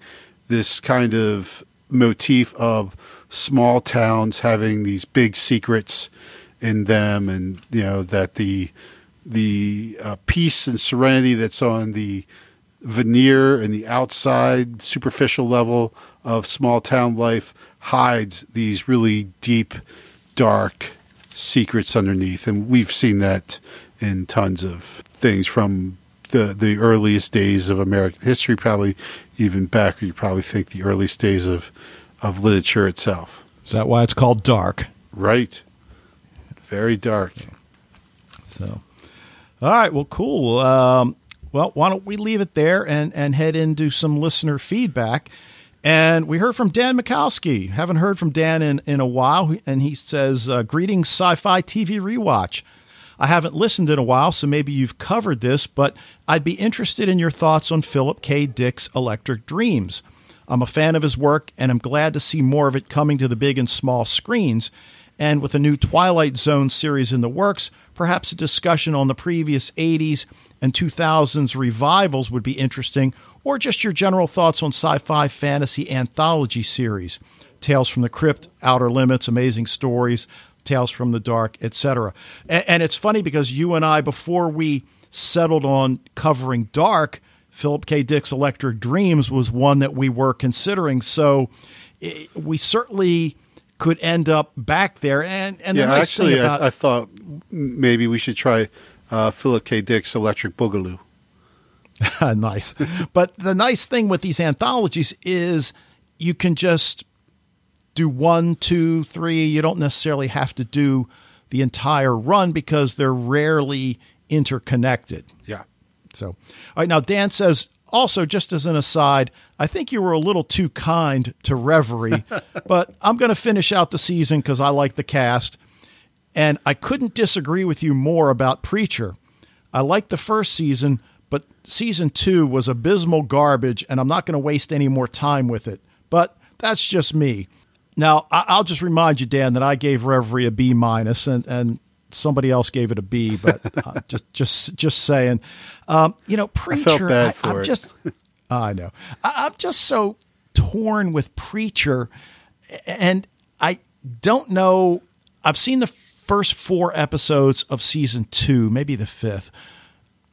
this 0.50 0.80
kind 0.80 1.16
of 1.16 1.66
motif 1.90 2.54
of 2.56 2.96
small 3.30 3.82
towns 3.82 4.42
having 4.42 4.84
these 4.84 5.04
big 5.04 5.36
secrets 5.36 6.12
in 6.62 6.84
them, 6.84 7.28
and 7.28 7.60
you 7.72 7.82
know 7.82 8.04
that 8.04 8.36
the 8.36 8.70
the 9.26 9.98
uh, 10.02 10.16
peace 10.28 10.68
and 10.68 10.80
serenity 10.80 11.34
that's 11.34 11.62
on 11.62 11.94
the 11.94 12.24
veneer 12.82 13.60
and 13.60 13.74
the 13.74 13.88
outside 13.88 14.82
superficial 14.84 15.48
level 15.48 15.92
of 16.24 16.46
small 16.46 16.80
town 16.82 17.16
life 17.16 17.52
hides 17.80 18.46
these 18.54 18.88
really 18.88 19.24
deep, 19.42 19.74
dark 20.36 20.92
secrets 21.38 21.96
underneath, 21.96 22.48
and 22.48 22.70
we've 22.70 22.92
seen 22.92 23.20
that 23.20 23.60
in 24.00 24.26
tons 24.26 24.64
of 24.64 24.84
things 25.14 25.48
from 25.48 25.98
the 26.30 26.54
the 26.58 26.78
earliest 26.78 27.32
days 27.32 27.70
of 27.70 27.80
American 27.80 28.22
history, 28.22 28.56
probably 28.56 28.96
even 29.38 29.66
back. 29.66 30.02
You 30.02 30.14
probably 30.14 30.42
think 30.42 30.70
the 30.70 30.84
earliest 30.84 31.20
days 31.20 31.46
of 31.46 31.72
of 32.22 32.44
literature 32.44 32.88
itself. 32.88 33.44
Is 33.66 33.72
that 33.72 33.88
why 33.88 34.04
it's 34.04 34.14
called 34.14 34.44
dark? 34.44 34.88
Right. 35.14 35.62
Very 36.64 36.98
dark. 36.98 37.34
So, 38.52 38.82
all 39.62 39.70
right. 39.70 39.94
Well, 39.94 40.06
cool. 40.06 40.60
Um, 40.60 41.16
well, 41.52 41.72
why 41.76 41.90
don't 41.90 42.06
we 42.06 42.18
leave 42.18 42.42
it 42.42 42.56
there 42.56 42.88
and 42.88 43.14
and 43.14 43.36
head 43.36 43.56
into 43.56 43.90
some 43.90 44.20
listener 44.20 44.58
feedback. 44.58 45.30
And 45.88 46.28
we 46.28 46.40
heard 46.40 46.54
from 46.54 46.68
Dan 46.68 46.98
Mikowski. 46.98 47.70
Haven't 47.70 47.96
heard 47.96 48.20
from 48.20 48.32
Dan 48.32 48.62
in, 48.62 48.82
in 48.86 49.00
a 49.00 49.06
while. 49.06 49.56
And 49.66 49.82
he 49.82 49.96
says, 49.96 50.50
uh, 50.50 50.64
Greetings, 50.64 51.08
Sci 51.08 51.36
Fi 51.36 51.62
TV 51.62 52.02
Rewatch. 52.02 52.62
I 53.18 53.28
haven't 53.28 53.54
listened 53.54 53.90
in 53.90 53.98
a 53.98 54.04
while, 54.04 54.34
so 54.34 54.48
maybe 54.48 54.74
you've 54.74 54.98
covered 54.98 55.40
this, 55.40 55.66
but 55.66 55.96
I'd 56.28 56.44
be 56.44 56.56
interested 56.56 57.08
in 57.08 57.20
your 57.20 57.32
thoughts 57.32 57.72
on 57.72 57.84
Philip 57.84 58.22
K. 58.22 58.46
Dick's 58.46 58.90
Electric 58.94 59.46
Dreams. 59.46 60.04
I'm 60.50 60.62
a 60.62 60.66
fan 60.66 60.98
of 60.98 61.04
his 61.04 61.18
work, 61.18 61.54
and 61.58 61.72
I'm 61.72 61.78
glad 61.78 62.12
to 62.16 62.20
see 62.20 62.42
more 62.42 62.68
of 62.68 62.76
it 62.76 62.90
coming 62.90 63.18
to 63.20 63.30
the 63.30 63.38
big 63.38 63.58
and 63.58 63.70
small 63.70 64.04
screens. 64.04 64.72
And 65.20 65.42
with 65.42 65.56
a 65.56 65.60
new 65.60 65.76
Twilight 65.76 66.38
Zone 66.38 66.70
series 66.70 67.12
in 67.12 67.22
the 67.22 67.30
works, 67.30 67.72
perhaps 67.96 68.32
a 68.32 68.36
discussion 68.36 68.94
on 68.94 69.08
the 69.08 69.16
previous 69.16 69.72
80s 69.72 70.26
and 70.62 70.74
2000s 70.74 71.56
revivals 71.56 72.30
would 72.30 72.44
be 72.44 72.54
interesting, 72.54 73.14
or 73.44 73.58
just 73.58 73.84
your 73.84 73.94
general 73.94 74.28
thoughts 74.28 74.62
on 74.62 74.70
sci 74.70 74.98
fi 75.00 75.28
fantasy 75.28 75.90
anthology 75.90 76.64
series. 76.64 77.20
Tales 77.62 77.90
from 77.90 78.04
the 78.04 78.10
Crypt, 78.10 78.50
Outer 78.62 78.92
Limits, 78.92 79.28
Amazing 79.28 79.66
Stories, 79.66 80.28
Tales 80.64 80.92
from 80.92 81.12
the 81.12 81.20
Dark, 81.20 81.58
etc. 81.62 82.14
And, 82.48 82.64
and, 82.68 82.84
it's 82.84 82.96
funny 82.96 83.22
because 83.24 83.52
you 83.52 83.74
and 83.74 83.84
I, 83.84 84.02
before 84.02 84.50
we 84.50 84.84
settled 85.10 85.66
on 85.66 86.00
covering 86.14 86.66
Dark, 86.66 87.22
Philip 87.50 87.88
K. 87.88 88.04
Dick's 88.04 88.32
Electric 88.32 88.80
Dreams 88.80 89.32
was 89.32 89.52
one 89.52 89.80
that 89.80 89.96
we 89.96 90.10
were 90.10 90.34
considering. 90.34 91.02
So 91.02 91.50
it, 92.00 92.30
we 92.36 92.58
certainly 92.58 93.38
could 93.78 94.00
end 94.00 94.30
up 94.30 94.52
back 94.56 95.00
there. 95.00 95.24
And, 95.24 95.62
and 95.62 95.78
yeah, 95.78 95.86
the 95.86 95.92
nice 95.92 96.02
actually, 96.02 96.34
thing 96.34 96.44
about 96.44 96.62
I, 96.62 96.68
I 96.68 96.70
thought 96.70 97.10
maybe 97.52 98.08
we 98.08 98.20
should 98.20 98.36
try 98.36 98.70
uh, 99.12 99.32
Philip 99.32 99.66
K. 99.66 99.82
Dick's 99.82 100.16
Electric 100.16 100.58
Boogaloo. 100.58 101.00
nice. 102.36 102.74
But 103.14 103.36
the 103.38 103.56
nice 103.56 103.86
thing 103.86 104.08
with 104.08 104.22
these 104.22 104.40
anthologies 104.40 105.14
is 105.24 105.74
you 106.18 106.34
can 106.34 106.56
just 106.56 107.04
do 107.96 108.08
one, 108.08 108.56
two, 108.56 109.04
three. 109.06 109.46
You 109.46 109.62
don't 109.62 109.80
necessarily 109.80 110.28
have 110.28 110.54
to 110.56 110.64
do 110.64 111.08
the 111.50 111.62
entire 111.62 112.16
run 112.16 112.52
because 112.52 112.96
they're 112.96 113.14
rarely 113.14 114.00
interconnected. 114.30 115.26
Yeah. 115.46 115.64
So, 116.14 116.28
all 116.28 116.36
right. 116.78 116.90
Now, 116.90 117.00
Dan 117.00 117.32
says 117.32 117.70
also, 117.90 118.26
just 118.26 118.52
as 118.52 118.66
an 118.66 118.76
aside, 118.76 119.32
I 119.60 119.68
think 119.68 119.92
you 119.92 120.02
were 120.02 120.12
a 120.12 120.20
little 120.20 120.44
too 120.44 120.70
kind 120.70 121.34
to 121.44 121.56
Reverie, 121.56 122.24
but 122.68 122.94
I'm 123.02 123.18
going 123.18 123.30
to 123.30 123.36
finish 123.36 123.72
out 123.72 123.92
the 123.92 123.98
season 123.98 124.40
because 124.40 124.60
I 124.60 124.70
like 124.70 124.96
the 124.96 125.04
cast. 125.04 125.58
And 126.36 126.60
I 126.66 126.74
couldn't 126.74 127.14
disagree 127.14 127.66
with 127.66 127.82
you 127.82 127.94
more 127.94 128.30
about 128.30 128.62
Preacher. 128.62 129.16
I 129.74 129.82
liked 129.82 130.10
the 130.10 130.18
first 130.18 130.54
season, 130.54 131.02
but 131.30 131.46
season 131.64 132.10
two 132.10 132.46
was 132.46 132.68
abysmal 132.68 133.24
garbage, 133.24 133.86
and 133.90 134.00
I'm 134.00 134.08
not 134.08 134.26
going 134.26 134.34
to 134.34 134.40
waste 134.40 134.72
any 134.72 134.88
more 134.88 135.08
time 135.08 135.48
with 135.48 135.68
it. 135.68 135.82
But 136.10 136.38
that's 136.60 136.86
just 136.86 137.14
me. 137.14 137.48
Now, 137.96 138.28
I'll 138.32 138.64
just 138.64 138.84
remind 138.84 139.20
you, 139.20 139.26
Dan, 139.26 139.54
that 139.54 139.64
I 139.64 139.76
gave 139.76 140.06
Reverie 140.06 140.46
a 140.46 140.52
B 140.52 140.74
minus, 140.76 141.26
and 141.26 141.48
and 141.48 141.80
somebody 142.12 142.52
else 142.52 142.70
gave 142.70 142.92
it 142.92 143.00
a 143.00 143.02
B. 143.02 143.38
But 143.38 143.62
uh, 143.86 144.02
just 144.08 144.32
just 144.34 144.76
just 144.76 145.00
saying, 145.00 145.42
um, 145.88 146.16
you 146.28 146.38
know, 146.38 146.48
preacher. 146.48 146.90
I 146.90 146.98
felt 146.98 147.10
bad 147.10 147.36
for 147.36 147.60
am 147.60 147.64
just, 147.64 147.94
I 148.50 148.74
know. 148.74 148.92
I, 149.24 149.34
I'm 149.46 149.54
just 149.58 149.82
so 149.82 150.18
torn 150.54 151.14
with 151.14 151.36
preacher, 151.36 152.10
and 152.86 153.28
I 153.60 153.80
don't 154.22 154.50
know. 154.50 155.04
I've 155.44 155.58
seen 155.58 155.80
the 155.80 155.88
first 155.88 156.54
four 156.54 156.92
episodes 156.96 157.64
of 157.64 157.82
season 157.82 158.26
two, 158.32 158.70
maybe 158.70 158.96
the 158.96 159.06
fifth. 159.06 159.52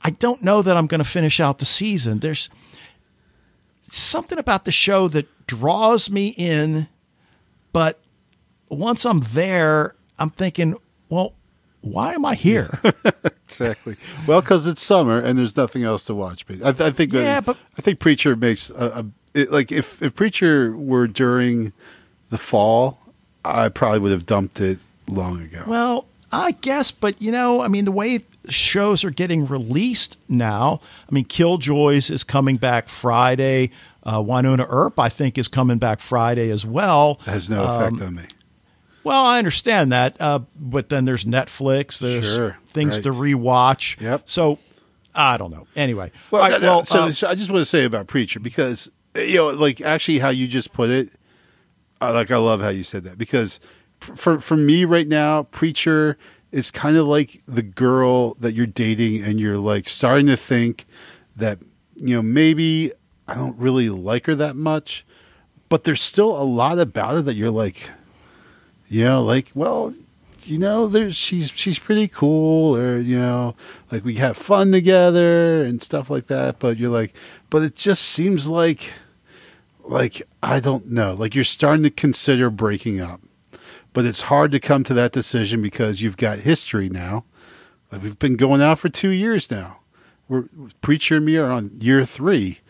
I 0.02 0.10
don't 0.10 0.42
know 0.42 0.60
that 0.60 0.76
I'm 0.76 0.86
going 0.86 1.02
to 1.02 1.08
finish 1.08 1.40
out 1.40 1.58
the 1.58 1.64
season. 1.64 2.18
There's 2.18 2.50
something 3.82 4.38
about 4.38 4.64
the 4.66 4.72
show 4.72 5.08
that 5.08 5.26
draws 5.46 6.10
me 6.10 6.28
in 6.28 6.88
but 7.74 8.00
once 8.70 9.04
I'm 9.04 9.18
there, 9.18 9.96
I'm 10.16 10.30
thinking, 10.30 10.76
well, 11.08 11.34
why 11.84 12.14
am 12.14 12.24
I 12.24 12.34
here? 12.34 12.80
exactly. 13.46 13.96
Well, 14.26 14.40
because 14.40 14.66
it's 14.66 14.82
summer 14.82 15.18
and 15.18 15.38
there's 15.38 15.56
nothing 15.56 15.84
else 15.84 16.04
to 16.04 16.14
watch. 16.14 16.44
I, 16.62 16.68
I 16.68 16.72
think 16.90 17.12
that, 17.12 17.22
Yeah, 17.22 17.40
but- 17.40 17.56
I 17.78 17.82
think 17.82 17.98
Preacher 18.00 18.34
makes 18.36 18.70
a, 18.70 18.74
a 18.86 19.06
it, 19.34 19.52
like 19.52 19.70
if 19.72 20.00
if 20.02 20.14
Preacher 20.14 20.76
were 20.76 21.06
during 21.06 21.72
the 22.30 22.38
fall, 22.38 22.98
I 23.44 23.68
probably 23.68 23.98
would 24.00 24.12
have 24.12 24.26
dumped 24.26 24.60
it 24.60 24.78
long 25.08 25.42
ago. 25.42 25.64
well, 25.66 26.06
I 26.32 26.52
guess, 26.52 26.90
but 26.90 27.20
you 27.20 27.30
know, 27.30 27.60
I 27.60 27.68
mean, 27.68 27.84
the 27.84 27.92
way 27.92 28.20
shows 28.48 29.04
are 29.04 29.10
getting 29.10 29.46
released 29.46 30.18
now, 30.28 30.80
I 31.08 31.12
mean, 31.14 31.24
Killjoys 31.26 32.10
is 32.10 32.24
coming 32.24 32.56
back 32.56 32.88
Friday. 32.88 33.70
Uh, 34.02 34.18
Wynonna 34.22 34.66
Earp, 34.68 34.98
I 34.98 35.08
think, 35.08 35.38
is 35.38 35.48
coming 35.48 35.78
back 35.78 35.98
Friday 36.00 36.50
as 36.50 36.66
well. 36.66 37.18
It 37.26 37.30
has 37.30 37.48
no 37.48 37.62
effect 37.64 37.96
Um, 38.00 38.02
on 38.02 38.14
me. 38.16 38.22
Well, 39.04 39.24
I 39.24 39.38
understand 39.38 39.92
that, 39.92 40.20
uh, 40.20 40.40
but 40.58 40.88
then 40.88 41.04
there's 41.04 41.24
Netflix. 41.24 42.00
There's 42.00 42.24
Sure, 42.24 42.58
things 42.66 42.96
right. 42.96 43.04
to 43.04 43.10
rewatch. 43.10 44.00
Yep. 44.00 44.22
So 44.26 44.58
I 45.14 45.36
don't 45.36 45.50
know. 45.50 45.66
Anyway, 45.76 46.10
Well, 46.30 46.42
right, 46.42 46.60
no, 46.60 46.76
well, 46.78 46.84
so, 46.84 47.02
um, 47.04 47.08
I 47.08 47.34
just 47.34 47.50
want 47.50 47.60
to 47.60 47.64
say 47.66 47.84
about 47.84 48.06
Preacher 48.06 48.40
because 48.40 48.90
you 49.14 49.36
know, 49.36 49.48
like 49.48 49.80
actually 49.80 50.18
how 50.18 50.30
you 50.30 50.48
just 50.48 50.72
put 50.72 50.90
it, 50.90 51.10
I 52.00 52.10
like 52.10 52.30
I 52.30 52.36
love 52.36 52.60
how 52.60 52.70
you 52.70 52.82
said 52.82 53.04
that 53.04 53.16
because 53.18 53.60
for 54.00 54.40
for 54.40 54.56
me 54.56 54.84
right 54.84 55.06
now, 55.06 55.44
Preacher 55.44 56.18
is 56.50 56.70
kind 56.70 56.96
of 56.96 57.06
like 57.06 57.42
the 57.46 57.62
girl 57.62 58.34
that 58.34 58.54
you're 58.54 58.66
dating 58.66 59.22
and 59.22 59.38
you're 59.40 59.58
like 59.58 59.88
starting 59.88 60.26
to 60.26 60.36
think 60.36 60.86
that 61.36 61.58
you 61.96 62.16
know 62.16 62.22
maybe 62.22 62.92
I 63.26 63.34
don't 63.34 63.56
really 63.58 63.88
like 63.88 64.26
her 64.26 64.34
that 64.34 64.56
much, 64.56 65.06
but 65.68 65.84
there's 65.84 66.02
still 66.02 66.36
a 66.40 66.44
lot 66.44 66.78
about 66.78 67.14
her 67.14 67.22
that 67.22 67.34
you're 67.34 67.50
like, 67.50 67.90
you 68.94 69.02
know, 69.02 69.24
like 69.24 69.50
well, 69.56 69.92
you 70.44 70.56
know, 70.56 70.86
there's 70.86 71.16
she's 71.16 71.50
she's 71.50 71.80
pretty 71.80 72.06
cool, 72.06 72.76
or 72.76 72.96
you 72.96 73.18
know, 73.18 73.56
like 73.90 74.04
we 74.04 74.14
have 74.16 74.36
fun 74.36 74.70
together 74.70 75.64
and 75.64 75.82
stuff 75.82 76.10
like 76.10 76.28
that. 76.28 76.60
But 76.60 76.76
you're 76.76 76.92
like, 76.92 77.12
but 77.50 77.64
it 77.64 77.74
just 77.74 78.04
seems 78.04 78.46
like, 78.46 78.92
like 79.82 80.22
I 80.44 80.60
don't 80.60 80.92
know, 80.92 81.12
like 81.12 81.34
you're 81.34 81.42
starting 81.42 81.82
to 81.82 81.90
consider 81.90 82.50
breaking 82.50 83.00
up, 83.00 83.20
but 83.92 84.04
it's 84.04 84.22
hard 84.22 84.52
to 84.52 84.60
come 84.60 84.84
to 84.84 84.94
that 84.94 85.10
decision 85.10 85.60
because 85.60 86.00
you've 86.00 86.16
got 86.16 86.38
history 86.38 86.88
now. 86.88 87.24
Like 87.90 88.00
we've 88.00 88.18
been 88.20 88.36
going 88.36 88.62
out 88.62 88.78
for 88.78 88.88
two 88.88 89.10
years 89.10 89.50
now. 89.50 89.78
We're 90.28 90.44
preacher 90.82 91.16
and 91.16 91.26
me 91.26 91.36
are 91.36 91.50
on 91.50 91.72
year 91.80 92.04
three. 92.04 92.60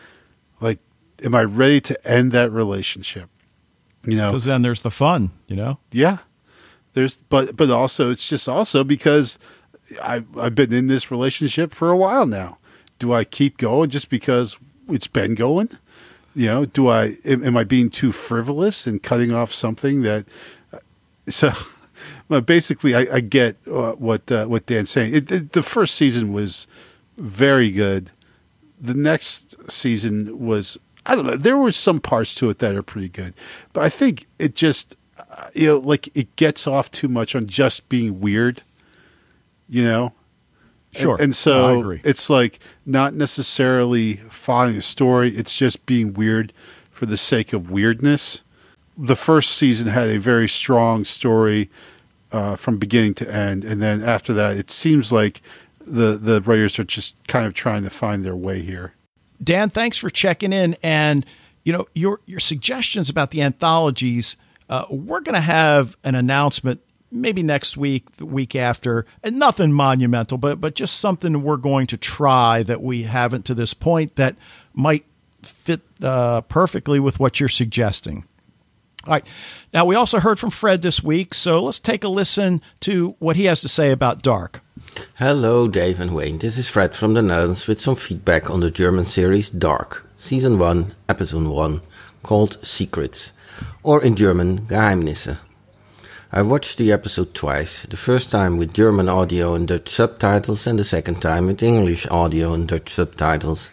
Like, 0.59 0.79
am 1.23 1.35
I 1.35 1.45
ready 1.45 1.83
to 1.83 2.09
end 2.09 2.33
that 2.33 2.51
relationship? 2.51 3.29
You 4.07 4.17
know, 4.17 4.31
because 4.31 4.45
then 4.45 4.63
there's 4.63 4.83
the 4.83 4.91
fun, 4.91 5.31
you 5.47 5.57
know. 5.57 5.79
yeah. 5.91 6.19
There's 6.95 7.17
but 7.29 7.57
but 7.57 7.71
also 7.71 8.11
it's 8.13 8.29
just 8.29 8.49
also 8.49 8.85
because 8.85 9.39
I 10.01 10.25
I've 10.39 10.55
been 10.55 10.73
in 10.73 10.87
this 10.87 11.11
relationship 11.11 11.73
for 11.73 11.91
a 11.91 11.97
while 11.97 12.25
now. 12.25 12.59
Do 12.99 13.13
I 13.13 13.25
keep 13.25 13.59
going 13.59 13.91
just 13.91 14.09
because 14.09 14.57
it's 14.89 15.09
been 15.09 15.35
going? 15.35 15.71
You 16.37 16.47
know, 16.47 16.65
do 16.65 16.89
I 16.89 17.17
am, 17.25 17.45
am 17.45 17.57
I 17.57 17.65
being 17.65 17.91
too 17.91 18.13
frivolous 18.13 18.87
and 18.87 19.03
cutting 19.03 19.33
off 19.33 19.53
something 19.53 20.03
that? 20.03 20.27
So, 21.27 21.53
well, 22.29 22.43
basically, 22.43 22.95
I, 22.95 23.07
I 23.15 23.21
get 23.21 23.57
uh, 23.67 23.93
what 23.93 24.31
uh, 24.31 24.45
what 24.45 24.67
Dan's 24.67 24.91
saying. 24.91 25.15
It, 25.15 25.33
it, 25.33 25.53
the 25.53 25.63
first 25.63 25.95
season 25.95 26.35
was 26.35 26.67
very 27.17 27.71
good. 27.71 28.11
The 28.79 28.93
next 28.93 29.71
season 29.71 30.39
was 30.39 30.77
I 31.07 31.15
don't 31.15 31.27
know. 31.27 31.37
There 31.37 31.57
were 31.59 31.73
some 31.73 32.01
parts 32.01 32.35
to 32.37 32.49
it 32.51 32.59
that 32.61 32.75
are 32.75 32.83
pretty 32.83 33.09
good, 33.09 33.35
but 33.73 33.83
I 33.85 33.89
think 33.89 34.27
it 34.39 34.55
just 34.55 34.97
uh, 35.19 35.49
you 35.55 35.67
know 35.69 35.79
like 35.79 36.09
it 36.17 36.35
gets 36.37 36.67
off 36.67 36.91
too 36.91 37.09
much 37.09 37.35
on 37.35 37.47
just 37.47 37.89
being 37.89 38.21
weird. 38.21 38.63
You 39.69 39.85
know, 39.85 40.13
Sure. 40.93 41.15
and, 41.15 41.23
and 41.25 41.37
so 41.37 41.91
it's 42.05 42.31
like 42.31 42.59
not 42.87 43.15
necessarily 43.15 44.17
following 44.31 44.77
a 44.77 44.83
story, 44.83 45.31
it's 45.31 45.57
just 45.57 45.85
being 45.87 46.15
weird 46.15 46.53
for 46.91 47.07
the 47.07 47.17
sake 47.17 47.53
of 47.53 47.71
weirdness. 47.71 48.41
The 48.97 49.17
first 49.17 49.53
season 49.53 49.89
had 49.89 50.09
a 50.09 50.19
very 50.19 50.49
strong 50.49 51.05
story 51.05 51.69
uh, 52.31 52.57
from 52.57 52.79
beginning 52.79 53.15
to 53.15 53.31
end, 53.35 53.65
and 53.65 53.83
then 53.83 54.03
after 54.05 54.33
that, 54.35 54.57
it 54.57 54.71
seems 54.71 55.11
like 55.11 55.41
the 55.81 56.13
the 56.17 56.41
writers 56.43 56.79
are 56.79 56.85
just 56.85 57.15
kind 57.27 57.47
of 57.47 57.55
trying 57.55 57.83
to 57.85 57.91
find 57.91 58.25
their 58.25 58.37
way 58.37 58.61
here. 58.61 58.95
Dan, 59.43 59.69
thanks 59.69 59.97
for 59.97 60.11
checking 60.11 60.53
in, 60.53 60.77
and 60.83 61.27
you 61.65 61.73
know 61.73 61.87
your 61.95 62.21
your 62.27 62.41
suggestions 62.41 63.09
about 63.09 63.31
the 63.31 63.43
anthologies. 63.43 64.37
Uh, 64.69 64.87
we're 64.91 65.21
going 65.21 65.35
to 65.35 65.41
have 65.41 65.97
an 66.05 66.15
announcement 66.15 66.81
maybe 67.11 67.43
next 67.43 67.77
week, 67.77 68.17
the 68.17 68.27
week 68.27 68.57
after, 68.57 69.07
and 69.23 69.39
nothing 69.39 69.73
monumental, 69.73 70.39
but 70.39 70.61
but 70.61 70.75
just 70.75 70.99
something 70.99 71.43
we're 71.43 71.57
going 71.57 71.87
to 71.89 71.97
try 71.97 72.63
that 72.63 72.83
we 72.83 73.05
haven't 73.05 73.45
to 73.47 73.55
this 73.55 73.75
point 73.75 74.17
that 74.17 74.37
might 74.73 75.05
fit 75.43 75.83
uh, 76.03 76.41
perfectly 76.43 76.99
with 76.99 77.21
what 77.21 77.39
you're 77.41 77.49
suggesting. 77.49 78.25
All 79.07 79.13
right. 79.13 79.25
Now 79.73 79.85
we 79.85 79.95
also 79.95 80.19
heard 80.19 80.39
from 80.39 80.51
Fred 80.51 80.83
this 80.83 81.03
week, 81.03 81.35
so 81.35 81.63
let's 81.63 81.81
take 81.81 82.05
a 82.05 82.09
listen 82.09 82.63
to 82.81 83.17
what 83.19 83.37
he 83.37 83.45
has 83.45 83.61
to 83.61 83.69
say 83.69 83.91
about 83.91 84.23
Dark. 84.23 84.64
Hello, 85.17 85.69
Dave 85.69 85.99
and 85.99 86.15
Wayne. 86.15 86.39
This 86.39 86.57
is 86.57 86.69
Fred 86.69 86.95
from 86.95 87.15
the 87.15 87.23
Netherlands 87.23 87.67
with 87.67 87.81
some 87.81 87.97
feedback 87.97 88.49
on 88.49 88.61
the 88.61 88.71
German 88.71 89.07
series 89.07 89.51
Dark, 89.51 90.07
Season 90.19 90.59
1, 90.59 90.95
Episode 91.09 91.49
1, 91.49 91.81
called 92.23 92.65
Secrets, 92.65 93.33
or 93.83 94.03
in 94.03 94.15
German 94.15 94.67
Geheimnisse. 94.67 95.39
I 96.33 96.43
watched 96.43 96.79
the 96.79 96.93
episode 96.93 97.35
twice, 97.35 97.83
the 97.83 97.97
first 97.97 98.31
time 98.31 98.57
with 98.57 98.75
German 98.75 99.09
audio 99.09 99.55
and 99.55 99.67
Dutch 99.67 99.89
subtitles, 99.89 100.67
and 100.67 100.79
the 100.79 100.85
second 100.85 101.21
time 101.21 101.47
with 101.47 101.63
English 101.63 102.07
audio 102.09 102.53
and 102.53 102.69
Dutch 102.69 102.91
subtitles. 102.91 103.71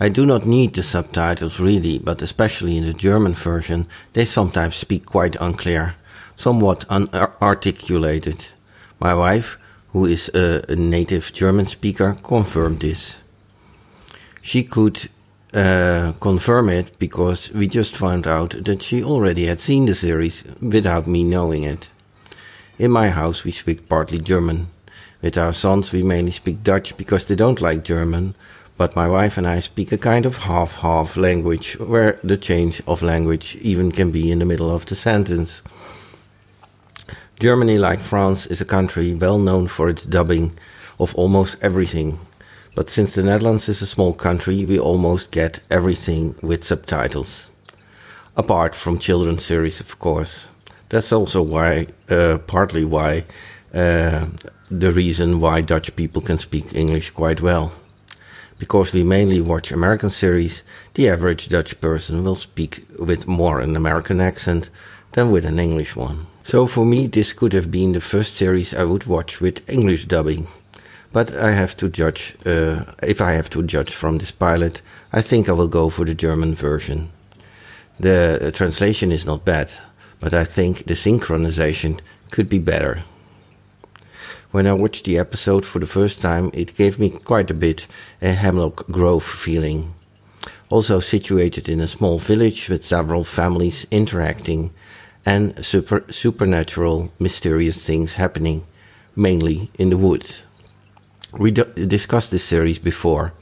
I 0.00 0.08
do 0.08 0.24
not 0.24 0.46
need 0.46 0.74
the 0.74 0.82
subtitles 0.82 1.60
really, 1.60 1.98
but 1.98 2.22
especially 2.22 2.76
in 2.76 2.86
the 2.86 2.92
German 2.92 3.34
version, 3.34 3.86
they 4.12 4.24
sometimes 4.24 4.76
speak 4.76 5.06
quite 5.06 5.36
unclear, 5.40 5.96
somewhat 6.36 6.86
unarticulated. 6.88 8.52
My 9.00 9.14
wife, 9.14 9.58
who 9.98 10.06
is 10.06 10.28
a, 10.28 10.76
native 10.76 11.32
German 11.32 11.66
speaker, 11.66 12.16
confirmed 12.22 12.80
this. 12.80 13.16
She 14.42 14.62
could 14.62 15.08
uh, 15.52 16.12
confirm 16.20 16.68
it 16.68 16.96
because 16.98 17.50
we 17.50 17.66
just 17.66 17.96
found 17.96 18.26
out 18.26 18.50
that 18.64 18.82
she 18.82 19.02
already 19.02 19.46
had 19.46 19.60
seen 19.60 19.86
the 19.86 19.94
series 19.94 20.44
without 20.62 21.08
me 21.08 21.24
knowing 21.24 21.64
it. 21.64 21.90
In 22.78 22.92
my 22.92 23.08
house, 23.10 23.42
we 23.42 23.50
speak 23.50 23.88
partly 23.88 24.18
German. 24.18 24.68
With 25.20 25.36
our 25.36 25.52
sons, 25.52 25.90
we 25.90 26.02
mainly 26.04 26.30
speak 26.30 26.62
Dutch 26.62 26.96
because 26.96 27.24
they 27.24 27.34
don't 27.34 27.60
like 27.60 27.82
German, 27.82 28.34
but 28.76 28.94
my 28.94 29.08
wife 29.08 29.36
and 29.36 29.48
I 29.48 29.58
speak 29.58 29.90
a 29.90 29.98
kind 29.98 30.24
of 30.26 30.36
half 30.36 30.76
half 30.76 31.16
language 31.16 31.76
where 31.80 32.20
the 32.22 32.36
change 32.36 32.80
of 32.86 33.02
language 33.02 33.56
even 33.62 33.90
can 33.90 34.12
be 34.12 34.30
in 34.30 34.38
the 34.38 34.46
middle 34.46 34.70
of 34.70 34.86
the 34.86 34.94
sentence. 34.94 35.60
Germany, 37.38 37.78
like 37.78 38.00
France, 38.00 38.46
is 38.46 38.60
a 38.60 38.64
country 38.64 39.14
well 39.14 39.38
known 39.38 39.68
for 39.68 39.88
its 39.88 40.04
dubbing 40.04 40.52
of 40.98 41.14
almost 41.14 41.56
everything 41.62 42.18
but 42.78 42.90
since 42.90 43.12
the 43.12 43.24
Netherlands 43.24 43.68
is 43.68 43.82
a 43.82 43.88
small 43.88 44.12
country, 44.12 44.64
we 44.64 44.78
almost 44.78 45.32
get 45.32 45.58
everything 45.68 46.36
with 46.42 46.62
subtitles. 46.62 47.48
Apart 48.36 48.72
from 48.76 49.00
children's 49.00 49.44
series, 49.44 49.80
of 49.80 49.98
course. 49.98 50.48
That's 50.88 51.12
also 51.12 51.42
why, 51.42 51.88
uh, 52.08 52.38
partly 52.46 52.84
why, 52.84 53.24
uh, 53.74 54.26
the 54.70 54.92
reason 54.92 55.40
why 55.40 55.60
Dutch 55.60 55.96
people 55.96 56.22
can 56.22 56.38
speak 56.38 56.72
English 56.72 57.10
quite 57.10 57.40
well. 57.40 57.72
Because 58.60 58.92
we 58.92 59.02
mainly 59.02 59.40
watch 59.40 59.72
American 59.72 60.10
series, 60.10 60.62
the 60.94 61.08
average 61.08 61.48
Dutch 61.48 61.80
person 61.80 62.22
will 62.22 62.36
speak 62.36 62.86
with 62.96 63.26
more 63.26 63.58
an 63.58 63.74
American 63.74 64.20
accent 64.20 64.70
than 65.14 65.32
with 65.32 65.44
an 65.44 65.58
English 65.58 65.96
one. 65.96 66.28
So 66.50 66.66
for 66.66 66.86
me, 66.86 67.08
this 67.08 67.34
could 67.34 67.52
have 67.52 67.70
been 67.70 67.92
the 67.92 68.00
first 68.00 68.34
series 68.36 68.72
I 68.72 68.84
would 68.84 69.04
watch 69.04 69.38
with 69.38 69.68
English 69.68 70.06
dubbing. 70.06 70.46
But 71.12 71.36
I 71.36 71.50
have 71.50 71.76
to 71.76 71.90
judge, 71.90 72.36
uh, 72.46 72.84
if 73.02 73.20
I 73.20 73.32
have 73.32 73.50
to 73.50 73.62
judge 73.62 73.92
from 73.92 74.16
this 74.16 74.30
pilot, 74.30 74.80
I 75.12 75.20
think 75.20 75.46
I 75.46 75.52
will 75.52 75.68
go 75.68 75.90
for 75.90 76.06
the 76.06 76.14
German 76.14 76.54
version. 76.54 77.10
The 78.00 78.50
translation 78.54 79.12
is 79.12 79.26
not 79.26 79.44
bad, 79.44 79.72
but 80.20 80.32
I 80.32 80.44
think 80.44 80.86
the 80.86 80.94
synchronization 80.94 82.00
could 82.30 82.48
be 82.48 82.58
better. 82.58 83.02
When 84.50 84.66
I 84.66 84.72
watched 84.72 85.04
the 85.04 85.18
episode 85.18 85.66
for 85.66 85.80
the 85.80 85.86
first 85.98 86.22
time, 86.22 86.50
it 86.54 86.76
gave 86.76 86.98
me 86.98 87.10
quite 87.10 87.50
a 87.50 87.60
bit 87.66 87.86
a 88.22 88.32
Hemlock 88.32 88.86
Grove 88.90 89.22
feeling. 89.22 89.92
Also 90.70 91.00
situated 91.00 91.68
in 91.68 91.80
a 91.80 91.86
small 91.86 92.18
village 92.18 92.70
with 92.70 92.86
several 92.86 93.24
families 93.24 93.86
interacting 93.90 94.72
and 95.28 95.62
super, 95.62 96.02
supernatural, 96.10 97.12
mysterious 97.18 97.76
things 97.84 98.14
happening, 98.14 98.64
mainly 99.14 99.70
in 99.78 99.90
the 99.90 99.98
woods. 99.98 100.42
We 101.38 101.50
discussed 101.50 102.30
this 102.30 102.44
series 102.44 102.78
before, 102.78 103.34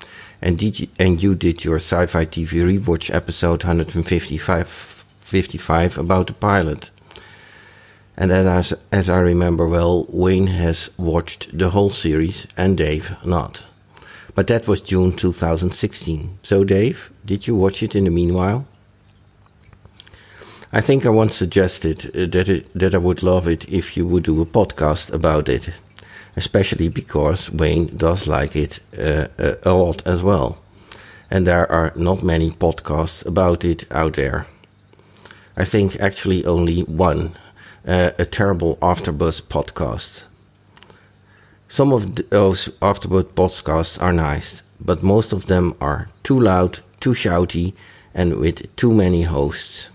and 0.43 0.61
you, 0.61 0.89
and 0.99 1.23
you 1.23 1.37
did 1.37 1.65
your 1.65 1.77
sci-fi 1.77 2.27
TV 2.27 2.81
rewatch 2.81 3.15
episode 3.15 3.63
155 3.63 5.05
55 5.21 5.99
about 5.99 6.27
the 6.27 6.33
pilot. 6.33 6.91
And 8.17 8.33
as 8.33 8.75
as 8.91 9.09
I 9.09 9.21
remember 9.21 9.69
well, 9.69 10.07
Wayne 10.09 10.49
has 10.49 10.91
watched 10.99 11.57
the 11.57 11.71
whole 11.71 11.91
series 11.91 12.49
and 12.57 12.77
Dave 12.77 13.15
not. 13.25 13.65
But 14.35 14.49
that 14.49 14.67
was 14.67 14.83
June 14.83 15.13
2016. 15.13 16.39
So 16.43 16.65
Dave, 16.65 17.13
did 17.25 17.47
you 17.47 17.55
watch 17.55 17.81
it 17.85 17.95
in 17.95 18.05
the 18.05 18.11
meanwhile? 18.11 18.67
I 20.77 20.81
think 20.83 21.05
I 21.05 21.09
once 21.09 21.35
suggested 21.35 21.99
uh, 22.07 22.27
that 22.35 22.49
it, 22.49 22.63
that 22.75 22.95
I 22.95 22.99
would 22.99 23.23
love 23.23 23.49
it 23.49 23.69
if 23.69 23.97
you 23.97 24.07
would 24.07 24.25
do 24.25 24.43
a 24.43 24.47
podcast 24.47 25.13
about 25.13 25.49
it 25.49 25.71
especially 26.37 26.89
because 26.89 27.51
Wayne 27.51 27.97
does 27.97 28.27
like 28.27 28.55
it 28.55 28.79
uh, 28.97 29.27
a 29.65 29.73
lot 29.73 30.07
as 30.07 30.23
well. 30.23 30.59
And 31.31 31.47
there 31.47 31.71
are 31.73 31.93
not 31.97 32.23
many 32.23 32.51
podcasts 32.51 33.25
about 33.27 33.65
it 33.65 33.91
out 33.91 34.15
there. 34.15 34.47
I 35.57 35.65
think 35.65 35.99
actually 35.99 36.45
only 36.45 36.83
one, 36.83 37.35
uh, 37.89 38.11
a 38.19 38.27
terrible 38.27 38.77
Afterbuzz 38.77 39.43
podcast. 39.43 40.25
Some 41.69 41.93
of 41.93 42.31
those 42.31 42.69
Afterbuzz 42.81 43.25
podcasts 43.35 44.01
are 44.01 44.13
nice, 44.13 44.63
but 44.79 45.03
most 45.03 45.33
of 45.33 45.47
them 45.47 45.75
are 45.81 46.09
too 46.23 46.39
loud, 46.39 46.81
too 47.01 47.15
shouty, 47.15 47.73
and 48.15 48.37
with 48.37 48.75
too 48.77 48.93
many 48.93 49.23
hosts. 49.23 49.89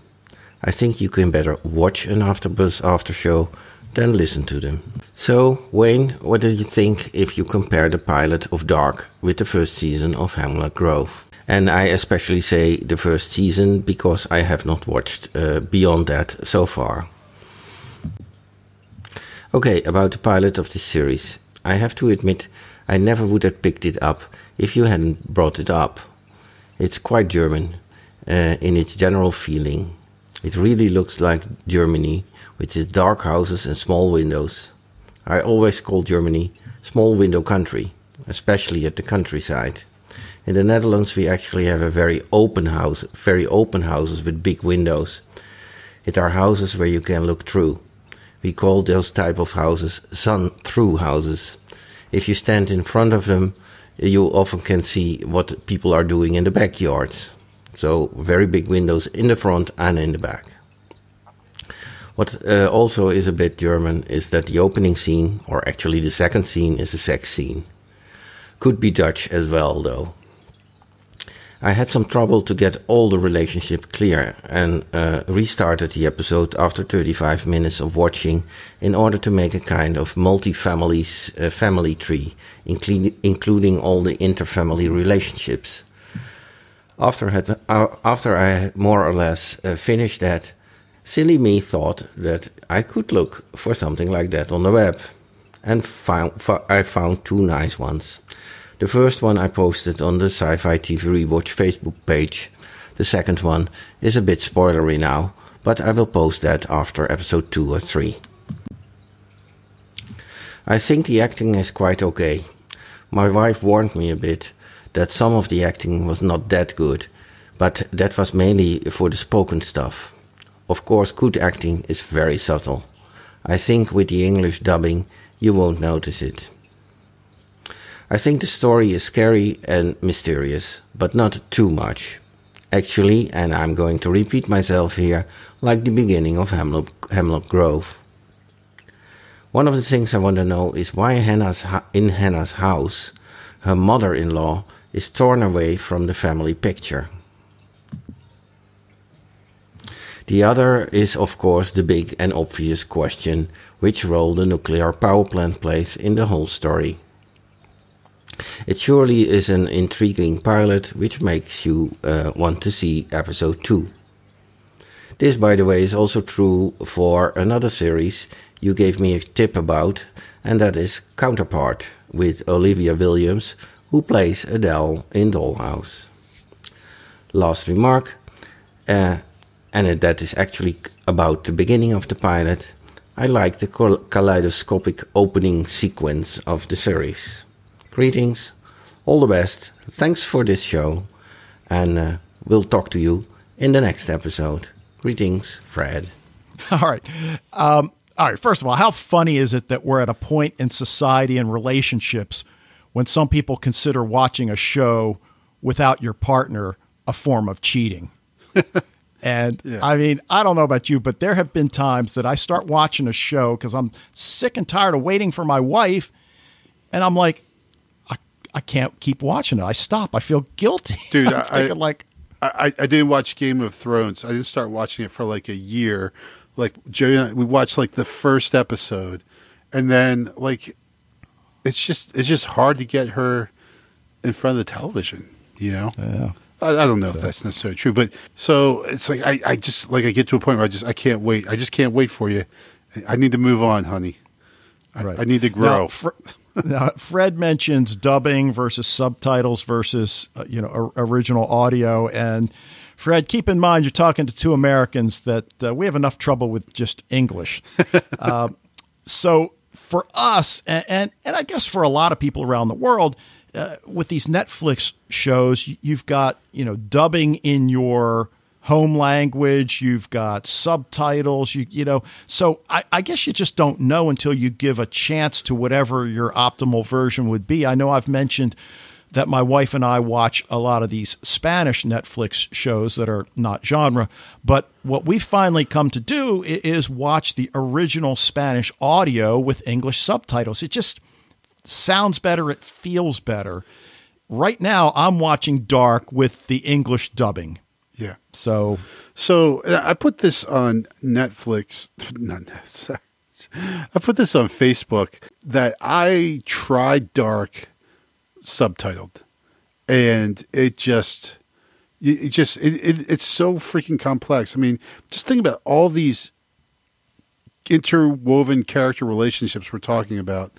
I 0.64 0.70
think 0.70 1.00
you 1.00 1.08
can 1.08 1.30
better 1.30 1.58
watch 1.64 2.06
an 2.06 2.20
Afterbuzz 2.20 2.84
after 2.84 3.12
show 3.12 3.48
than 3.94 4.16
listen 4.16 4.44
to 4.44 4.60
them. 4.60 4.82
So, 5.14 5.62
Wayne, 5.72 6.10
what 6.20 6.40
do 6.40 6.48
you 6.48 6.64
think 6.64 7.10
if 7.12 7.36
you 7.36 7.44
compare 7.44 7.88
the 7.88 7.98
pilot 7.98 8.46
of 8.52 8.66
Dark 8.66 9.08
with 9.20 9.36
the 9.36 9.44
first 9.44 9.74
season 9.74 10.14
of 10.14 10.34
Hemlock 10.34 10.74
Grove? 10.74 11.24
And 11.48 11.68
I 11.68 11.82
especially 11.84 12.40
say 12.40 12.76
the 12.76 12.96
first 12.96 13.32
season 13.32 13.80
because 13.80 14.26
I 14.30 14.42
have 14.42 14.64
not 14.64 14.86
watched 14.86 15.28
uh, 15.34 15.60
beyond 15.60 16.06
that 16.06 16.36
so 16.46 16.66
far. 16.66 17.08
Okay, 19.52 19.82
about 19.82 20.12
the 20.12 20.18
pilot 20.18 20.58
of 20.58 20.72
this 20.72 20.82
series. 20.82 21.38
I 21.64 21.74
have 21.74 21.94
to 21.96 22.08
admit, 22.08 22.48
I 22.88 22.98
never 22.98 23.26
would 23.26 23.42
have 23.42 23.62
picked 23.62 23.84
it 23.84 24.02
up 24.02 24.22
if 24.56 24.76
you 24.76 24.84
hadn't 24.84 25.28
brought 25.28 25.58
it 25.58 25.68
up. 25.68 26.00
It's 26.78 26.98
quite 26.98 27.28
German 27.28 27.76
uh, 28.26 28.56
in 28.60 28.76
its 28.76 28.96
general 28.96 29.32
feeling. 29.32 29.94
It 30.42 30.56
really 30.56 30.88
looks 30.88 31.20
like 31.20 31.66
Germany 31.68 32.24
with 32.58 32.76
its 32.76 32.90
dark 32.90 33.22
houses 33.22 33.64
and 33.64 33.76
small 33.76 34.10
windows. 34.10 34.68
I 35.24 35.40
always 35.40 35.80
call 35.80 36.02
Germany 36.02 36.52
small 36.82 37.14
window 37.14 37.42
country, 37.42 37.92
especially 38.26 38.84
at 38.84 38.96
the 38.96 39.02
countryside. 39.02 39.82
In 40.44 40.54
the 40.54 40.64
Netherlands, 40.64 41.14
we 41.14 41.28
actually 41.28 41.66
have 41.66 41.80
a 41.80 41.90
very 41.90 42.22
open 42.32 42.66
house, 42.66 43.04
very 43.14 43.46
open 43.46 43.82
houses 43.82 44.24
with 44.24 44.42
big 44.42 44.64
windows. 44.64 45.20
It 46.04 46.18
are 46.18 46.30
houses 46.30 46.76
where 46.76 46.88
you 46.88 47.00
can 47.00 47.24
look 47.24 47.48
through. 47.48 47.78
We 48.42 48.52
call 48.52 48.82
those 48.82 49.12
type 49.12 49.38
of 49.38 49.52
houses 49.52 50.00
sun-through 50.10 50.96
houses. 50.96 51.56
If 52.10 52.28
you 52.28 52.34
stand 52.34 52.68
in 52.68 52.82
front 52.82 53.12
of 53.12 53.26
them, 53.26 53.54
you 53.96 54.24
often 54.24 54.60
can 54.60 54.82
see 54.82 55.18
what 55.18 55.66
people 55.66 55.94
are 55.94 56.02
doing 56.02 56.34
in 56.34 56.42
the 56.42 56.50
backyards. 56.50 57.30
So 57.76 58.10
very 58.16 58.46
big 58.46 58.68
windows 58.68 59.06
in 59.08 59.28
the 59.28 59.36
front 59.36 59.70
and 59.78 59.98
in 59.98 60.12
the 60.12 60.18
back. 60.18 60.46
What 62.14 62.46
uh, 62.46 62.66
also 62.66 63.08
is 63.08 63.26
a 63.26 63.32
bit 63.32 63.56
German 63.56 64.02
is 64.04 64.30
that 64.30 64.46
the 64.46 64.58
opening 64.58 64.96
scene, 64.96 65.40
or 65.46 65.66
actually 65.66 66.00
the 66.00 66.10
second 66.10 66.46
scene, 66.46 66.78
is 66.78 66.92
a 66.92 66.98
sex 66.98 67.30
scene. 67.30 67.64
Could 68.60 68.78
be 68.78 68.90
Dutch 68.90 69.28
as 69.32 69.48
well, 69.48 69.82
though. 69.82 70.12
I 71.64 71.72
had 71.72 71.90
some 71.90 72.04
trouble 72.04 72.42
to 72.42 72.54
get 72.54 72.82
all 72.88 73.08
the 73.08 73.20
relationship 73.20 73.92
clear 73.92 74.34
and 74.44 74.84
uh, 74.92 75.22
restarted 75.28 75.92
the 75.92 76.06
episode 76.06 76.56
after 76.56 76.82
35 76.82 77.46
minutes 77.46 77.80
of 77.80 77.94
watching 77.94 78.42
in 78.80 78.96
order 78.96 79.16
to 79.18 79.30
make 79.30 79.54
a 79.54 79.60
kind 79.60 79.96
of 79.96 80.16
multi-family 80.16 81.02
uh, 81.40 81.50
family 81.50 81.94
tree, 81.94 82.34
including, 82.66 83.16
including 83.22 83.78
all 83.78 84.02
the 84.02 84.16
interfamily 84.16 84.92
relationships. 84.92 85.84
After, 87.02 87.30
had, 87.30 87.58
uh, 87.68 87.88
after 88.04 88.36
I 88.36 88.70
more 88.76 89.04
or 89.04 89.12
less 89.12 89.58
uh, 89.64 89.74
finished 89.74 90.20
that, 90.20 90.52
silly 91.02 91.36
me 91.36 91.58
thought 91.58 92.04
that 92.16 92.48
I 92.70 92.82
could 92.82 93.10
look 93.10 93.44
for 93.56 93.74
something 93.74 94.08
like 94.08 94.30
that 94.30 94.52
on 94.52 94.62
the 94.62 94.70
web, 94.70 95.00
and 95.64 95.84
found, 95.84 96.40
I 96.68 96.84
found 96.84 97.24
two 97.24 97.42
nice 97.42 97.76
ones. 97.76 98.20
The 98.78 98.86
first 98.86 99.20
one 99.20 99.36
I 99.36 99.48
posted 99.48 100.00
on 100.00 100.18
the 100.18 100.26
Sci 100.26 100.56
Fi 100.58 100.78
TV 100.78 101.00
Rewatch 101.00 101.56
Facebook 101.56 101.94
page. 102.06 102.52
The 102.94 103.04
second 103.04 103.40
one 103.40 103.68
is 104.00 104.14
a 104.14 104.22
bit 104.22 104.38
spoilery 104.38 105.00
now, 105.00 105.32
but 105.64 105.80
I 105.80 105.90
will 105.90 106.06
post 106.06 106.42
that 106.42 106.70
after 106.70 107.10
episode 107.10 107.50
2 107.50 107.74
or 107.74 107.80
3. 107.80 108.16
I 110.68 110.78
think 110.78 111.06
the 111.06 111.20
acting 111.20 111.56
is 111.56 111.72
quite 111.72 112.00
okay. 112.00 112.44
My 113.10 113.28
wife 113.28 113.60
warned 113.60 113.96
me 113.96 114.08
a 114.10 114.16
bit 114.16 114.52
that 114.92 115.10
some 115.10 115.32
of 115.32 115.48
the 115.48 115.64
acting 115.64 116.06
was 116.06 116.22
not 116.22 116.48
that 116.48 116.76
good, 116.76 117.06
but 117.58 117.82
that 117.92 118.16
was 118.16 118.34
mainly 118.34 118.80
for 118.90 119.08
the 119.10 119.16
spoken 119.16 119.60
stuff. 119.60 120.12
Of 120.68 120.84
course, 120.84 121.12
good 121.12 121.36
acting 121.36 121.84
is 121.88 122.00
very 122.00 122.38
subtle. 122.38 122.84
I 123.44 123.58
think 123.58 123.92
with 123.92 124.08
the 124.08 124.24
English 124.24 124.60
dubbing, 124.60 125.06
you 125.40 125.52
won't 125.52 125.80
notice 125.80 126.22
it. 126.22 126.48
I 128.10 128.18
think 128.18 128.40
the 128.40 128.46
story 128.46 128.92
is 128.92 129.02
scary 129.02 129.58
and 129.64 130.00
mysterious, 130.02 130.80
but 130.94 131.14
not 131.14 131.40
too 131.50 131.70
much. 131.70 132.20
Actually, 132.70 133.30
and 133.32 133.54
I'm 133.54 133.74
going 133.74 133.98
to 134.00 134.10
repeat 134.10 134.48
myself 134.48 134.96
here, 134.96 135.26
like 135.60 135.84
the 135.84 135.90
beginning 135.90 136.38
of 136.38 136.50
Hemlock, 136.50 137.10
Hemlock 137.10 137.48
Grove. 137.48 137.96
One 139.50 139.68
of 139.68 139.76
the 139.76 139.82
things 139.82 140.14
I 140.14 140.18
want 140.18 140.36
to 140.36 140.44
know 140.44 140.72
is 140.72 140.94
why 140.94 141.14
Hannah's 141.14 141.64
in 141.92 142.10
Hannah's 142.10 142.52
house, 142.52 143.12
her 143.60 143.76
mother-in-law 143.76 144.64
is 144.92 145.08
torn 145.08 145.42
away 145.42 145.76
from 145.76 146.06
the 146.06 146.14
family 146.14 146.54
picture. 146.54 147.08
The 150.26 150.42
other 150.42 150.84
is, 150.92 151.16
of 151.16 151.36
course, 151.38 151.70
the 151.70 151.82
big 151.82 152.14
and 152.18 152.32
obvious 152.32 152.84
question 152.84 153.48
which 153.80 154.04
role 154.04 154.34
the 154.34 154.46
nuclear 154.46 154.92
power 154.92 155.24
plant 155.24 155.60
plays 155.60 155.96
in 155.96 156.14
the 156.14 156.26
whole 156.26 156.46
story. 156.46 156.98
It 158.66 158.78
surely 158.78 159.28
is 159.28 159.48
an 159.48 159.68
intriguing 159.68 160.40
pilot 160.40 160.94
which 160.96 161.20
makes 161.20 161.66
you 161.66 161.96
uh, 162.02 162.32
want 162.34 162.62
to 162.62 162.70
see 162.70 163.08
episode 163.12 163.62
2. 163.64 163.88
This, 165.18 165.36
by 165.36 165.56
the 165.56 165.64
way, 165.64 165.82
is 165.82 165.94
also 165.94 166.20
true 166.20 166.74
for 166.84 167.32
another 167.36 167.68
series 167.68 168.26
you 168.60 168.74
gave 168.74 169.00
me 169.00 169.14
a 169.14 169.20
tip 169.20 169.56
about, 169.56 170.06
and 170.44 170.60
that 170.60 170.76
is 170.76 171.00
Counterpart 171.16 171.88
with 172.12 172.48
Olivia 172.48 172.94
Williams, 172.94 173.56
who 173.92 174.02
plays 174.02 174.44
Adele 174.44 175.04
in 175.12 175.30
Dollhouse. 175.30 176.06
Last 177.34 177.68
remark, 177.68 178.16
uh, 178.88 179.18
and 179.72 180.00
that 180.00 180.22
is 180.22 180.34
actually 180.36 180.76
about 181.06 181.44
the 181.44 181.52
beginning 181.52 181.92
of 181.92 182.08
the 182.08 182.14
pilot. 182.14 182.72
I 183.16 183.26
like 183.26 183.58
the 183.58 183.66
kaleidoscopic 184.10 185.04
opening 185.14 185.66
sequence 185.66 186.38
of 186.46 186.66
the 186.68 186.76
series. 186.76 187.44
Greetings, 187.90 188.52
all 189.04 189.20
the 189.20 189.26
best. 189.26 189.70
Thanks 189.90 190.24
for 190.24 190.42
this 190.42 190.62
show, 190.62 191.04
and 191.68 191.98
uh, 191.98 192.16
we'll 192.46 192.64
talk 192.64 192.88
to 192.90 192.98
you 192.98 193.26
in 193.58 193.72
the 193.72 193.80
next 193.82 194.08
episode. 194.08 194.68
Greetings, 195.00 195.60
Fred. 195.66 196.08
All 196.70 196.78
right. 196.78 197.04
Um, 197.52 197.92
all 198.16 198.28
right. 198.28 198.38
First 198.38 198.62
of 198.62 198.68
all, 198.68 198.76
how 198.76 198.92
funny 198.92 199.36
is 199.36 199.52
it 199.52 199.68
that 199.68 199.84
we're 199.84 200.00
at 200.00 200.08
a 200.08 200.14
point 200.14 200.54
in 200.58 200.70
society 200.70 201.38
and 201.38 201.52
relationships 201.52 202.44
when 202.92 203.06
some 203.06 203.28
people 203.28 203.56
consider 203.56 204.04
watching 204.04 204.50
a 204.50 204.56
show 204.56 205.18
without 205.60 206.02
your 206.02 206.12
partner 206.12 206.76
a 207.06 207.12
form 207.12 207.48
of 207.48 207.60
cheating? 207.60 208.10
And 209.22 209.62
yeah. 209.64 209.78
I 209.82 209.96
mean, 209.96 210.20
I 210.28 210.42
don't 210.42 210.56
know 210.56 210.64
about 210.64 210.90
you, 210.90 210.98
but 210.98 211.20
there 211.20 211.36
have 211.36 211.52
been 211.52 211.68
times 211.68 212.14
that 212.14 212.26
I 212.26 212.34
start 212.34 212.66
watching 212.66 213.06
a 213.06 213.12
show 213.12 213.56
because 213.56 213.72
I'm 213.72 213.92
sick 214.12 214.56
and 214.56 214.68
tired 214.68 214.94
of 214.94 215.02
waiting 215.02 215.30
for 215.30 215.44
my 215.44 215.60
wife. 215.60 216.10
And 216.92 217.04
I'm 217.04 217.14
like, 217.14 217.44
I 218.10 218.16
I 218.52 218.60
can't 218.60 218.98
keep 218.98 219.22
watching 219.22 219.60
it. 219.60 219.62
I 219.62 219.72
stop. 219.72 220.16
I 220.16 220.20
feel 220.20 220.46
guilty. 220.56 220.96
Dude, 221.12 221.32
I, 221.32 221.68
like 221.68 222.04
I, 222.42 222.72
I 222.76 222.86
didn't 222.86 223.08
watch 223.08 223.36
Game 223.36 223.60
of 223.60 223.74
Thrones. 223.74 224.24
I 224.24 224.28
didn't 224.28 224.46
start 224.46 224.70
watching 224.70 225.04
it 225.04 225.12
for 225.12 225.24
like 225.24 225.48
a 225.48 225.54
year. 225.54 226.12
Like 226.56 226.74
I, 227.00 227.32
we 227.32 227.44
watched 227.44 227.78
like 227.78 227.92
the 227.92 228.04
first 228.04 228.56
episode, 228.56 229.22
and 229.72 229.88
then 229.88 230.32
like 230.36 230.76
it's 231.64 231.84
just 231.84 232.14
it's 232.16 232.28
just 232.28 232.46
hard 232.46 232.78
to 232.78 232.84
get 232.84 233.10
her 233.10 233.50
in 234.24 234.32
front 234.32 234.58
of 234.58 234.66
the 234.66 234.70
television. 234.72 235.28
You 235.58 235.72
know. 235.72 235.90
Yeah. 235.98 236.32
I, 236.60 236.70
I 236.70 236.86
don't 236.86 237.00
know 237.00 237.10
so. 237.10 237.18
if 237.18 237.22
that's 237.22 237.44
necessarily 237.44 237.76
true, 237.76 237.92
but 237.92 238.12
so 238.36 238.82
it's 238.84 239.08
like 239.08 239.20
I, 239.22 239.40
I 239.44 239.56
just 239.56 239.90
like 239.90 240.04
I 240.04 240.12
get 240.12 240.28
to 240.28 240.36
a 240.36 240.40
point 240.40 240.58
where 240.58 240.64
I 240.64 240.68
just 240.68 240.84
I 240.84 240.92
can't 240.92 241.20
wait. 241.20 241.48
I 241.48 241.56
just 241.56 241.72
can't 241.72 241.92
wait 241.92 242.10
for 242.10 242.30
you. 242.30 242.44
I 243.08 243.16
need 243.16 243.32
to 243.32 243.38
move 243.38 243.62
on, 243.62 243.84
honey. 243.84 244.18
I, 244.94 245.04
right. 245.04 245.20
I 245.20 245.24
need 245.24 245.40
to 245.40 245.48
grow. 245.48 245.82
Now, 245.82 245.86
for, 245.88 246.14
now, 246.64 246.90
Fred 246.98 247.38
mentions 247.38 247.96
dubbing 247.96 248.52
versus 248.52 248.86
subtitles 248.86 249.62
versus 249.62 250.28
uh, 250.36 250.44
you 250.48 250.60
know 250.60 250.92
original 250.96 251.46
audio, 251.46 252.08
and 252.08 252.52
Fred, 252.96 253.28
keep 253.28 253.48
in 253.48 253.58
mind 253.58 253.84
you're 253.84 253.90
talking 253.90 254.26
to 254.26 254.34
two 254.34 254.52
Americans 254.52 255.22
that 255.22 255.46
uh, 255.62 255.74
we 255.74 255.86
have 255.86 255.96
enough 255.96 256.18
trouble 256.18 256.50
with 256.50 256.72
just 256.72 257.04
English. 257.10 257.62
uh, 258.18 258.48
so 259.04 259.54
for 259.72 260.06
us, 260.14 260.62
and, 260.66 260.84
and, 260.88 261.10
and 261.24 261.36
I 261.36 261.42
guess 261.42 261.66
for 261.66 261.82
a 261.82 261.88
lot 261.88 262.12
of 262.12 262.18
people 262.18 262.42
around 262.42 262.68
the 262.68 262.74
world, 262.74 263.16
uh, 263.54 263.76
with 263.86 264.08
these 264.08 264.26
Netflix 264.26 264.92
shows, 265.08 265.68
you've 265.80 266.06
got 266.06 266.38
you 266.52 266.64
know 266.64 266.76
dubbing 266.76 267.36
in 267.36 267.68
your 267.68 268.30
home 268.62 268.96
language, 268.96 269.82
you've 269.82 270.08
got 270.10 270.46
subtitles, 270.46 271.54
you 271.54 271.66
you 271.68 271.84
know. 271.84 272.02
So 272.26 272.60
I, 272.70 272.84
I, 272.92 273.00
guess 273.02 273.26
you 273.26 273.32
just 273.32 273.56
don't 273.56 273.80
know 273.80 274.08
until 274.08 274.32
you 274.32 274.50
give 274.50 274.78
a 274.78 274.86
chance 274.86 275.42
to 275.42 275.54
whatever 275.54 276.06
your 276.06 276.32
optimal 276.32 276.86
version 276.86 277.28
would 277.28 277.46
be. 277.46 277.66
I 277.66 277.74
know 277.74 277.90
I've 277.90 278.08
mentioned 278.08 278.56
that 279.12 279.28
my 279.28 279.42
wife 279.42 279.74
and 279.74 279.84
I 279.84 280.00
watch 280.00 280.44
a 280.50 280.58
lot 280.58 280.82
of 280.82 280.90
these 280.90 281.16
Spanish 281.22 281.84
Netflix 281.84 282.48
shows 282.52 282.96
that 282.96 283.08
are 283.08 283.26
not 283.36 283.64
genre, 283.64 284.08
but 284.44 284.70
what 284.82 285.04
we 285.04 285.18
finally 285.18 285.64
come 285.64 285.90
to 285.90 286.00
do 286.00 286.42
is 286.42 286.90
watch 286.90 287.34
the 287.34 287.50
original 287.54 288.16
Spanish 288.16 288.72
audio 288.80 289.38
with 289.38 289.66
English 289.66 290.00
subtitles. 290.00 290.62
It 290.62 290.70
just 290.70 291.00
sounds 291.64 292.18
better, 292.18 292.50
it 292.50 292.64
feels 292.64 293.20
better. 293.20 293.64
Right 294.28 294.60
now, 294.60 294.92
I'm 294.96 295.18
watching 295.18 295.60
Dark 295.60 296.10
with 296.10 296.46
the 296.46 296.58
English 296.58 297.10
dubbing 297.10 297.58
yeah. 298.02 298.16
So, 298.32 298.78
so 299.14 299.60
uh, 299.60 299.80
I 299.84 299.94
put 299.94 300.18
this 300.18 300.44
on 300.44 300.86
Netflix. 301.02 301.88
Not 302.18 302.42
Netflix. 302.42 302.98
I 303.94 303.98
put 303.98 304.16
this 304.16 304.34
on 304.34 304.48
Facebook 304.48 305.22
that 305.44 305.76
I 305.80 306.42
tried 306.44 307.12
Dark 307.12 307.68
subtitled, 308.44 309.22
and 309.88 310.46
it 310.52 310.76
just, 310.76 311.38
it 312.00 312.28
just, 312.28 312.56
it, 312.58 312.74
it, 312.74 313.10
it's 313.10 313.26
so 313.26 313.54
freaking 313.54 313.98
complex. 313.98 314.56
I 314.56 314.60
mean, 314.60 314.78
just 315.10 315.26
think 315.26 315.40
about 315.40 315.60
all 315.64 315.88
these 315.88 316.32
interwoven 317.70 318.64
character 318.64 319.04
relationships 319.04 319.72
we're 319.72 319.78
talking 319.78 320.18
about. 320.18 320.52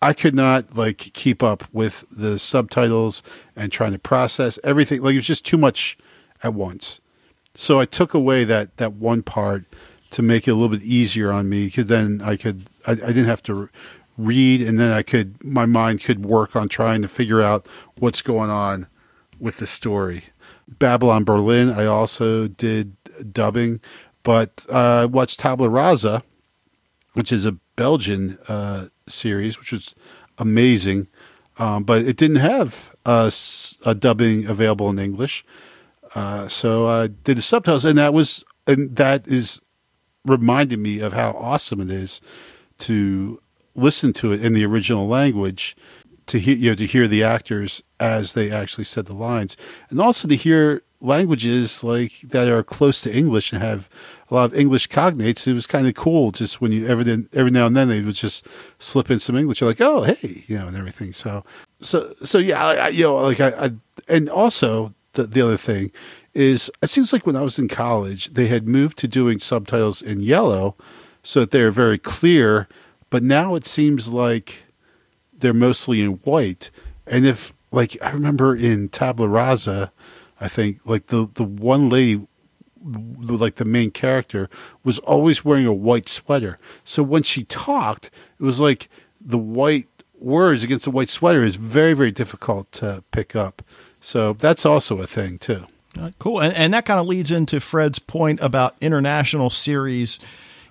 I 0.00 0.12
could 0.12 0.34
not 0.34 0.76
like 0.76 0.98
keep 0.98 1.42
up 1.42 1.64
with 1.72 2.04
the 2.10 2.38
subtitles 2.38 3.22
and 3.56 3.72
trying 3.72 3.92
to 3.92 3.98
process 3.98 4.58
everything. 4.62 5.02
Like 5.02 5.14
it 5.14 5.18
was 5.18 5.26
just 5.26 5.44
too 5.44 5.58
much 5.58 5.98
at 6.42 6.54
once. 6.54 7.00
So 7.54 7.80
I 7.80 7.84
took 7.84 8.14
away 8.14 8.44
that 8.44 8.76
that 8.76 8.92
one 8.92 9.22
part 9.22 9.64
to 10.10 10.22
make 10.22 10.46
it 10.46 10.52
a 10.52 10.54
little 10.54 10.68
bit 10.68 10.82
easier 10.82 11.32
on 11.32 11.48
me 11.48 11.66
because 11.66 11.86
then 11.86 12.20
I 12.22 12.36
could 12.36 12.68
I, 12.86 12.92
I 12.92 12.94
didn't 12.94 13.26
have 13.26 13.42
to 13.44 13.68
read 14.18 14.60
and 14.60 14.78
then 14.78 14.92
I 14.92 15.02
could 15.02 15.42
my 15.42 15.64
mind 15.64 16.02
could 16.02 16.26
work 16.26 16.56
on 16.56 16.68
trying 16.68 17.00
to 17.02 17.08
figure 17.08 17.40
out 17.40 17.66
what's 17.98 18.20
going 18.20 18.50
on 18.50 18.88
with 19.38 19.58
the 19.58 19.66
story. 19.66 20.24
Babylon 20.78 21.24
Berlin 21.24 21.70
I 21.70 21.86
also 21.86 22.48
did 22.48 22.96
dubbing, 23.32 23.80
but 24.22 24.66
uh, 24.68 25.02
I 25.02 25.04
watched 25.06 25.40
Tabula 25.40 25.70
Rasa, 25.70 26.22
which 27.14 27.32
is 27.32 27.44
a 27.44 27.52
Belgian 27.76 28.38
uh, 28.48 28.88
series, 29.06 29.58
which 29.58 29.72
was 29.72 29.94
amazing, 30.36 31.06
um, 31.58 31.84
but 31.84 32.02
it 32.02 32.16
didn't 32.16 32.36
have 32.36 32.94
a, 33.06 33.32
a 33.86 33.94
dubbing 33.94 34.46
available 34.46 34.90
in 34.90 34.98
English. 34.98 35.44
Uh, 36.14 36.48
so 36.48 36.86
I 36.86 37.06
did 37.06 37.38
the 37.38 37.42
subtitles, 37.42 37.84
and 37.84 37.98
that 37.98 38.12
was 38.12 38.44
and 38.66 38.96
that 38.96 39.26
is 39.28 39.60
reminded 40.24 40.78
me 40.78 41.00
of 41.00 41.12
how 41.12 41.30
awesome 41.32 41.80
it 41.80 41.90
is 41.90 42.20
to 42.78 43.40
listen 43.78 44.12
to 44.12 44.32
it 44.32 44.44
in 44.44 44.52
the 44.52 44.64
original 44.64 45.06
language 45.06 45.76
to 46.26 46.38
hear 46.38 46.56
you 46.56 46.70
know 46.70 46.74
to 46.74 46.86
hear 46.86 47.08
the 47.08 47.22
actors 47.22 47.82
as 47.98 48.34
they 48.34 48.50
actually 48.50 48.84
said 48.84 49.06
the 49.06 49.14
lines 49.14 49.56
and 49.90 50.00
also 50.00 50.28
to 50.28 50.36
hear 50.36 50.82
languages 51.00 51.84
like 51.84 52.20
that 52.22 52.48
are 52.48 52.62
close 52.62 53.00
to 53.02 53.14
English 53.14 53.52
and 53.52 53.62
have 53.62 53.88
a 54.30 54.34
lot 54.34 54.46
of 54.46 54.54
English 54.54 54.88
cognates. 54.88 55.46
It 55.46 55.54
was 55.54 55.66
kind 55.66 55.86
of 55.86 55.94
cool 55.94 56.32
just 56.32 56.60
when 56.60 56.72
you 56.72 56.86
every 56.86 57.28
every 57.32 57.50
now 57.50 57.66
and 57.66 57.76
then 57.76 57.88
they 57.88 58.00
would 58.00 58.14
just 58.14 58.46
slip 58.78 59.10
in 59.10 59.18
some 59.18 59.36
English. 59.36 59.60
You're 59.60 59.70
like, 59.70 59.80
oh 59.80 60.02
hey, 60.02 60.44
you 60.46 60.58
know, 60.58 60.66
and 60.66 60.76
everything. 60.76 61.12
So 61.12 61.44
so 61.80 62.14
so 62.24 62.38
yeah, 62.38 62.64
I, 62.64 62.88
you 62.88 63.04
know, 63.04 63.16
like 63.16 63.40
I, 63.40 63.48
I 63.48 63.70
and 64.08 64.28
also 64.28 64.94
the 65.12 65.24
the 65.24 65.40
other 65.40 65.56
thing 65.56 65.90
is 66.34 66.70
it 66.82 66.90
seems 66.90 67.12
like 67.12 67.26
when 67.26 67.36
I 67.36 67.42
was 67.42 67.58
in 67.58 67.68
college 67.68 68.34
they 68.34 68.48
had 68.48 68.68
moved 68.68 68.98
to 68.98 69.08
doing 69.08 69.38
subtitles 69.38 70.02
in 70.02 70.20
yellow 70.20 70.76
so 71.22 71.40
that 71.40 71.50
they're 71.50 71.70
very 71.70 71.98
clear, 71.98 72.68
but 73.10 73.22
now 73.22 73.54
it 73.54 73.66
seems 73.66 74.08
like 74.08 74.64
they're 75.32 75.54
mostly 75.54 76.02
in 76.02 76.12
white. 76.24 76.70
And 77.06 77.26
if 77.26 77.52
like 77.70 77.96
I 78.02 78.10
remember 78.10 78.54
in 78.54 78.88
Tabula 78.88 79.28
Rasa, 79.28 79.92
I 80.40 80.48
think 80.48 80.80
like 80.84 81.06
the 81.06 81.28
the 81.32 81.44
one 81.44 81.88
lady 81.88 82.26
like 82.84 83.56
the 83.56 83.64
main 83.64 83.90
character 83.90 84.48
was 84.84 84.98
always 85.00 85.44
wearing 85.44 85.66
a 85.66 85.72
white 85.72 86.08
sweater. 86.08 86.58
So 86.84 87.02
when 87.02 87.22
she 87.22 87.44
talked, 87.44 88.06
it 88.38 88.42
was 88.42 88.60
like 88.60 88.88
the 89.20 89.38
white 89.38 89.88
words 90.18 90.64
against 90.64 90.84
the 90.84 90.90
white 90.90 91.08
sweater 91.08 91.42
is 91.42 91.56
very 91.56 91.94
very 91.94 92.12
difficult 92.12 92.70
to 92.72 93.02
pick 93.10 93.34
up. 93.34 93.62
So 94.00 94.32
that's 94.34 94.64
also 94.64 95.00
a 95.00 95.06
thing 95.06 95.38
too. 95.38 95.66
Uh, 95.98 96.10
cool, 96.18 96.40
and 96.40 96.54
and 96.54 96.74
that 96.74 96.84
kind 96.84 97.00
of 97.00 97.06
leads 97.06 97.30
into 97.30 97.60
Fred's 97.60 97.98
point 97.98 98.40
about 98.40 98.76
international 98.80 99.50
series 99.50 100.18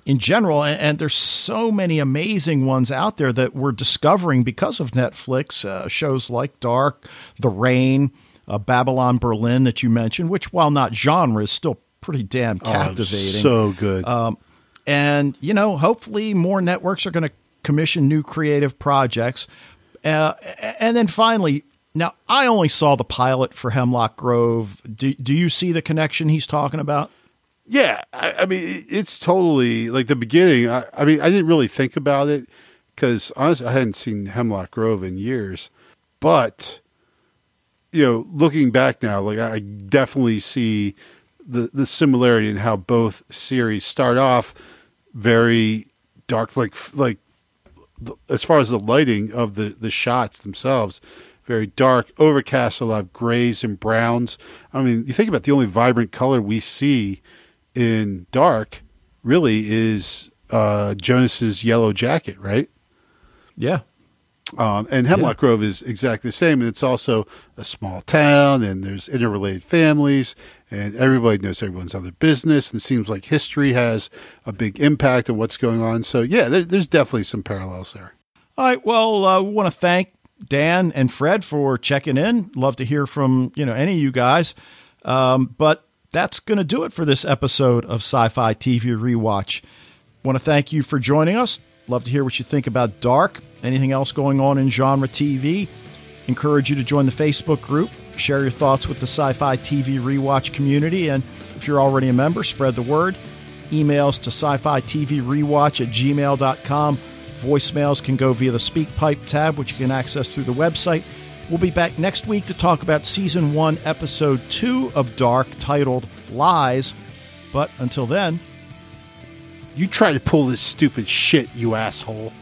in 0.07 0.19
general. 0.19 0.63
And, 0.63 0.79
and, 0.79 0.99
there's 0.99 1.13
so 1.13 1.69
many 1.69 1.99
amazing 1.99 2.65
ones 2.65 2.91
out 2.91 3.17
there 3.17 3.33
that 3.33 3.53
we're 3.53 3.73
discovering 3.73 4.41
because 4.43 4.79
of 4.79 4.91
Netflix. 4.91 5.65
Uh, 5.65 5.89
shows 5.89 6.29
like 6.29 6.59
Dark, 6.61 7.05
The 7.39 7.49
Rain, 7.49 8.11
uh, 8.47 8.57
Babylon 8.57 9.17
Berlin 9.17 9.65
that 9.65 9.83
you 9.83 9.89
mentioned, 9.89 10.29
which 10.29 10.53
while 10.53 10.71
not 10.71 10.95
genre 10.95 11.43
is 11.43 11.51
still 11.51 11.79
pretty 11.99 12.23
damn 12.23 12.59
oh, 12.63 12.71
captivating. 12.71 13.39
Oh, 13.39 13.71
so 13.71 13.71
good. 13.73 14.07
Um, 14.07 14.37
and 14.87 15.37
you 15.41 15.53
know, 15.53 15.75
hopefully 15.75 16.33
more 16.33 16.61
networks 16.61 17.05
are 17.05 17.11
going 17.11 17.27
to 17.27 17.31
commission 17.63 18.07
new 18.07 18.23
creative 18.23 18.79
projects. 18.79 19.45
Uh, 20.05 20.33
and 20.79 20.95
then 20.95 21.07
finally, 21.07 21.65
now 21.93 22.13
I 22.29 22.47
only 22.47 22.69
saw 22.69 22.95
the 22.95 23.03
pilot 23.03 23.53
for 23.53 23.71
Hemlock 23.71 24.15
Grove. 24.15 24.81
Do, 24.83 25.13
do 25.15 25.33
you 25.33 25.49
see 25.49 25.73
the 25.73 25.81
connection 25.81 26.29
he's 26.29 26.47
talking 26.47 26.79
about? 26.79 27.11
Yeah, 27.67 28.01
I, 28.13 28.31
I 28.39 28.45
mean, 28.45 28.85
it's 28.89 29.19
totally 29.19 29.89
like 29.89 30.07
the 30.07 30.15
beginning. 30.15 30.69
I, 30.69 30.85
I 30.93 31.03
mean, 31.03 31.19
I 31.19 31.29
didn't 31.29 31.47
really 31.47 31.67
think 31.67 31.97
about 31.97 32.29
it 32.29 32.47
because 32.95 33.31
honestly, 33.35 33.67
I 33.67 33.73
hadn't 33.73 33.97
seen 33.97 34.27
Hemlock 34.27 34.71
Grove 34.71 35.03
in 35.03 35.17
years. 35.17 35.69
But 36.21 36.79
you 37.91 38.05
know, 38.05 38.27
looking 38.31 38.71
back 38.71 39.03
now, 39.03 39.19
like 39.21 39.37
I 39.37 39.59
definitely 39.59 40.39
see 40.39 40.95
the 41.45 41.69
the 41.73 41.85
similarity 41.85 42.49
in 42.49 42.57
how 42.57 42.77
both 42.77 43.23
series 43.29 43.83
start 43.83 44.17
off 44.17 44.53
very 45.13 45.87
dark, 46.27 46.55
like 46.55 46.73
like 46.95 47.17
as 48.29 48.43
far 48.43 48.59
as 48.59 48.69
the 48.69 48.79
lighting 48.79 49.31
of 49.33 49.55
the 49.55 49.75
the 49.77 49.91
shots 49.91 50.39
themselves, 50.39 51.01
very 51.43 51.67
dark, 51.67 52.11
overcast, 52.17 52.79
a 52.79 52.85
lot 52.85 53.01
of 53.01 53.13
grays 53.13 53.63
and 53.63 53.79
browns. 53.79 54.37
I 54.73 54.81
mean, 54.81 55.03
you 55.05 55.13
think 55.13 55.29
about 55.29 55.43
the 55.43 55.51
only 55.51 55.65
vibrant 55.65 56.11
color 56.13 56.41
we 56.41 56.59
see 56.61 57.21
in 57.77 58.25
Dark 58.31 58.81
really 59.23 59.69
is 59.69 60.31
uh, 60.49 60.95
Jonas's 60.95 61.63
yellow 61.63 61.93
jacket, 61.93 62.39
right? 62.39 62.69
Yeah. 63.55 63.81
Um, 64.57 64.87
and 64.89 65.05
Hemlock 65.05 65.35
yeah. 65.37 65.41
Grove 65.41 65.61
is 65.63 65.81
exactly 65.81 66.29
the 66.29 66.33
same, 66.33 66.61
and 66.61 66.69
it's 66.69 66.83
also 66.83 67.27
a 67.57 67.65
small 67.65 67.99
town, 68.01 68.63
and 68.63 68.81
there's 68.81 69.09
interrelated 69.09 69.63
families, 69.63 70.37
and 70.71 70.95
everybody 70.95 71.37
knows 71.39 71.61
everyone's 71.61 71.93
other 71.93 72.13
business, 72.13 72.71
and 72.71 72.79
it 72.79 72.83
seems 72.83 73.09
like 73.09 73.25
history 73.25 73.73
has 73.73 74.09
a 74.45 74.53
big 74.53 74.79
impact 74.79 75.29
on 75.29 75.37
what's 75.37 75.57
going 75.57 75.81
on. 75.81 76.03
So, 76.03 76.21
yeah, 76.21 76.47
there, 76.47 76.63
there's 76.63 76.87
definitely 76.87 77.25
some 77.25 77.43
parallels 77.43 77.91
there. 77.91 78.13
All 78.57 78.65
right. 78.65 78.85
Well, 78.85 79.25
I 79.25 79.35
uh, 79.35 79.41
want 79.41 79.67
to 79.67 79.77
thank 79.77 80.13
Dan 80.47 80.91
and 80.93 81.11
Fred 81.11 81.43
for 81.43 81.77
checking 81.77 82.17
in. 82.17 82.51
Love 82.55 82.77
to 82.77 82.85
hear 82.85 83.05
from 83.05 83.51
you 83.55 83.65
know 83.65 83.73
any 83.73 83.93
of 83.93 83.99
you 83.99 84.11
guys. 84.11 84.55
Um, 85.03 85.53
but 85.57 85.86
that's 86.11 86.39
going 86.39 86.57
to 86.57 86.63
do 86.63 86.83
it 86.83 86.93
for 86.93 87.05
this 87.05 87.25
episode 87.25 87.85
of 87.85 87.97
Sci 87.97 88.27
Fi 88.29 88.53
TV 88.53 88.97
Rewatch. 88.97 89.61
Want 90.23 90.37
to 90.37 90.43
thank 90.43 90.71
you 90.71 90.83
for 90.83 90.99
joining 90.99 91.35
us. 91.35 91.59
Love 91.87 92.03
to 92.05 92.11
hear 92.11 92.23
what 92.23 92.37
you 92.39 92.45
think 92.45 92.67
about 92.67 92.99
Dark, 92.99 93.39
anything 93.63 93.91
else 93.91 94.11
going 94.11 94.39
on 94.39 94.57
in 94.57 94.69
genre 94.69 95.07
TV. 95.07 95.67
Encourage 96.27 96.69
you 96.69 96.75
to 96.75 96.83
join 96.83 97.05
the 97.05 97.11
Facebook 97.11 97.61
group, 97.61 97.89
share 98.17 98.41
your 98.41 98.51
thoughts 98.51 98.87
with 98.87 98.99
the 98.99 99.07
Sci 99.07 99.33
Fi 99.33 99.55
TV 99.57 99.99
Rewatch 99.99 100.53
community, 100.53 101.09
and 101.09 101.23
if 101.55 101.67
you're 101.67 101.79
already 101.79 102.09
a 102.09 102.13
member, 102.13 102.43
spread 102.43 102.75
the 102.75 102.81
word. 102.81 103.15
Emails 103.69 104.21
to 104.21 104.31
sci 104.31 104.57
fi 104.57 104.79
TV 104.81 105.21
rewatch 105.21 105.81
at 105.81 105.91
gmail.com. 105.91 106.97
Voicemails 107.37 108.01
can 108.01 108.15
go 108.15 108.33
via 108.33 108.51
the 108.51 108.57
SpeakPipe 108.57 109.25
tab, 109.27 109.57
which 109.57 109.73
you 109.73 109.77
can 109.77 109.91
access 109.91 110.27
through 110.27 110.43
the 110.43 110.53
website. 110.53 111.03
We'll 111.49 111.59
be 111.59 111.71
back 111.71 111.97
next 111.97 112.27
week 112.27 112.45
to 112.47 112.53
talk 112.53 112.83
about 112.83 113.05
season 113.05 113.53
one, 113.53 113.77
episode 113.85 114.41
two 114.49 114.91
of 114.95 115.15
Dark, 115.15 115.47
titled 115.59 116.05
Lies. 116.29 116.93
But 117.53 117.71
until 117.79 118.05
then, 118.05 118.41
you 119.73 119.87
try 119.87 120.11
to 120.11 120.19
pull 120.19 120.47
this 120.47 120.59
stupid 120.59 121.07
shit, 121.07 121.49
you 121.55 121.75
asshole. 121.75 122.33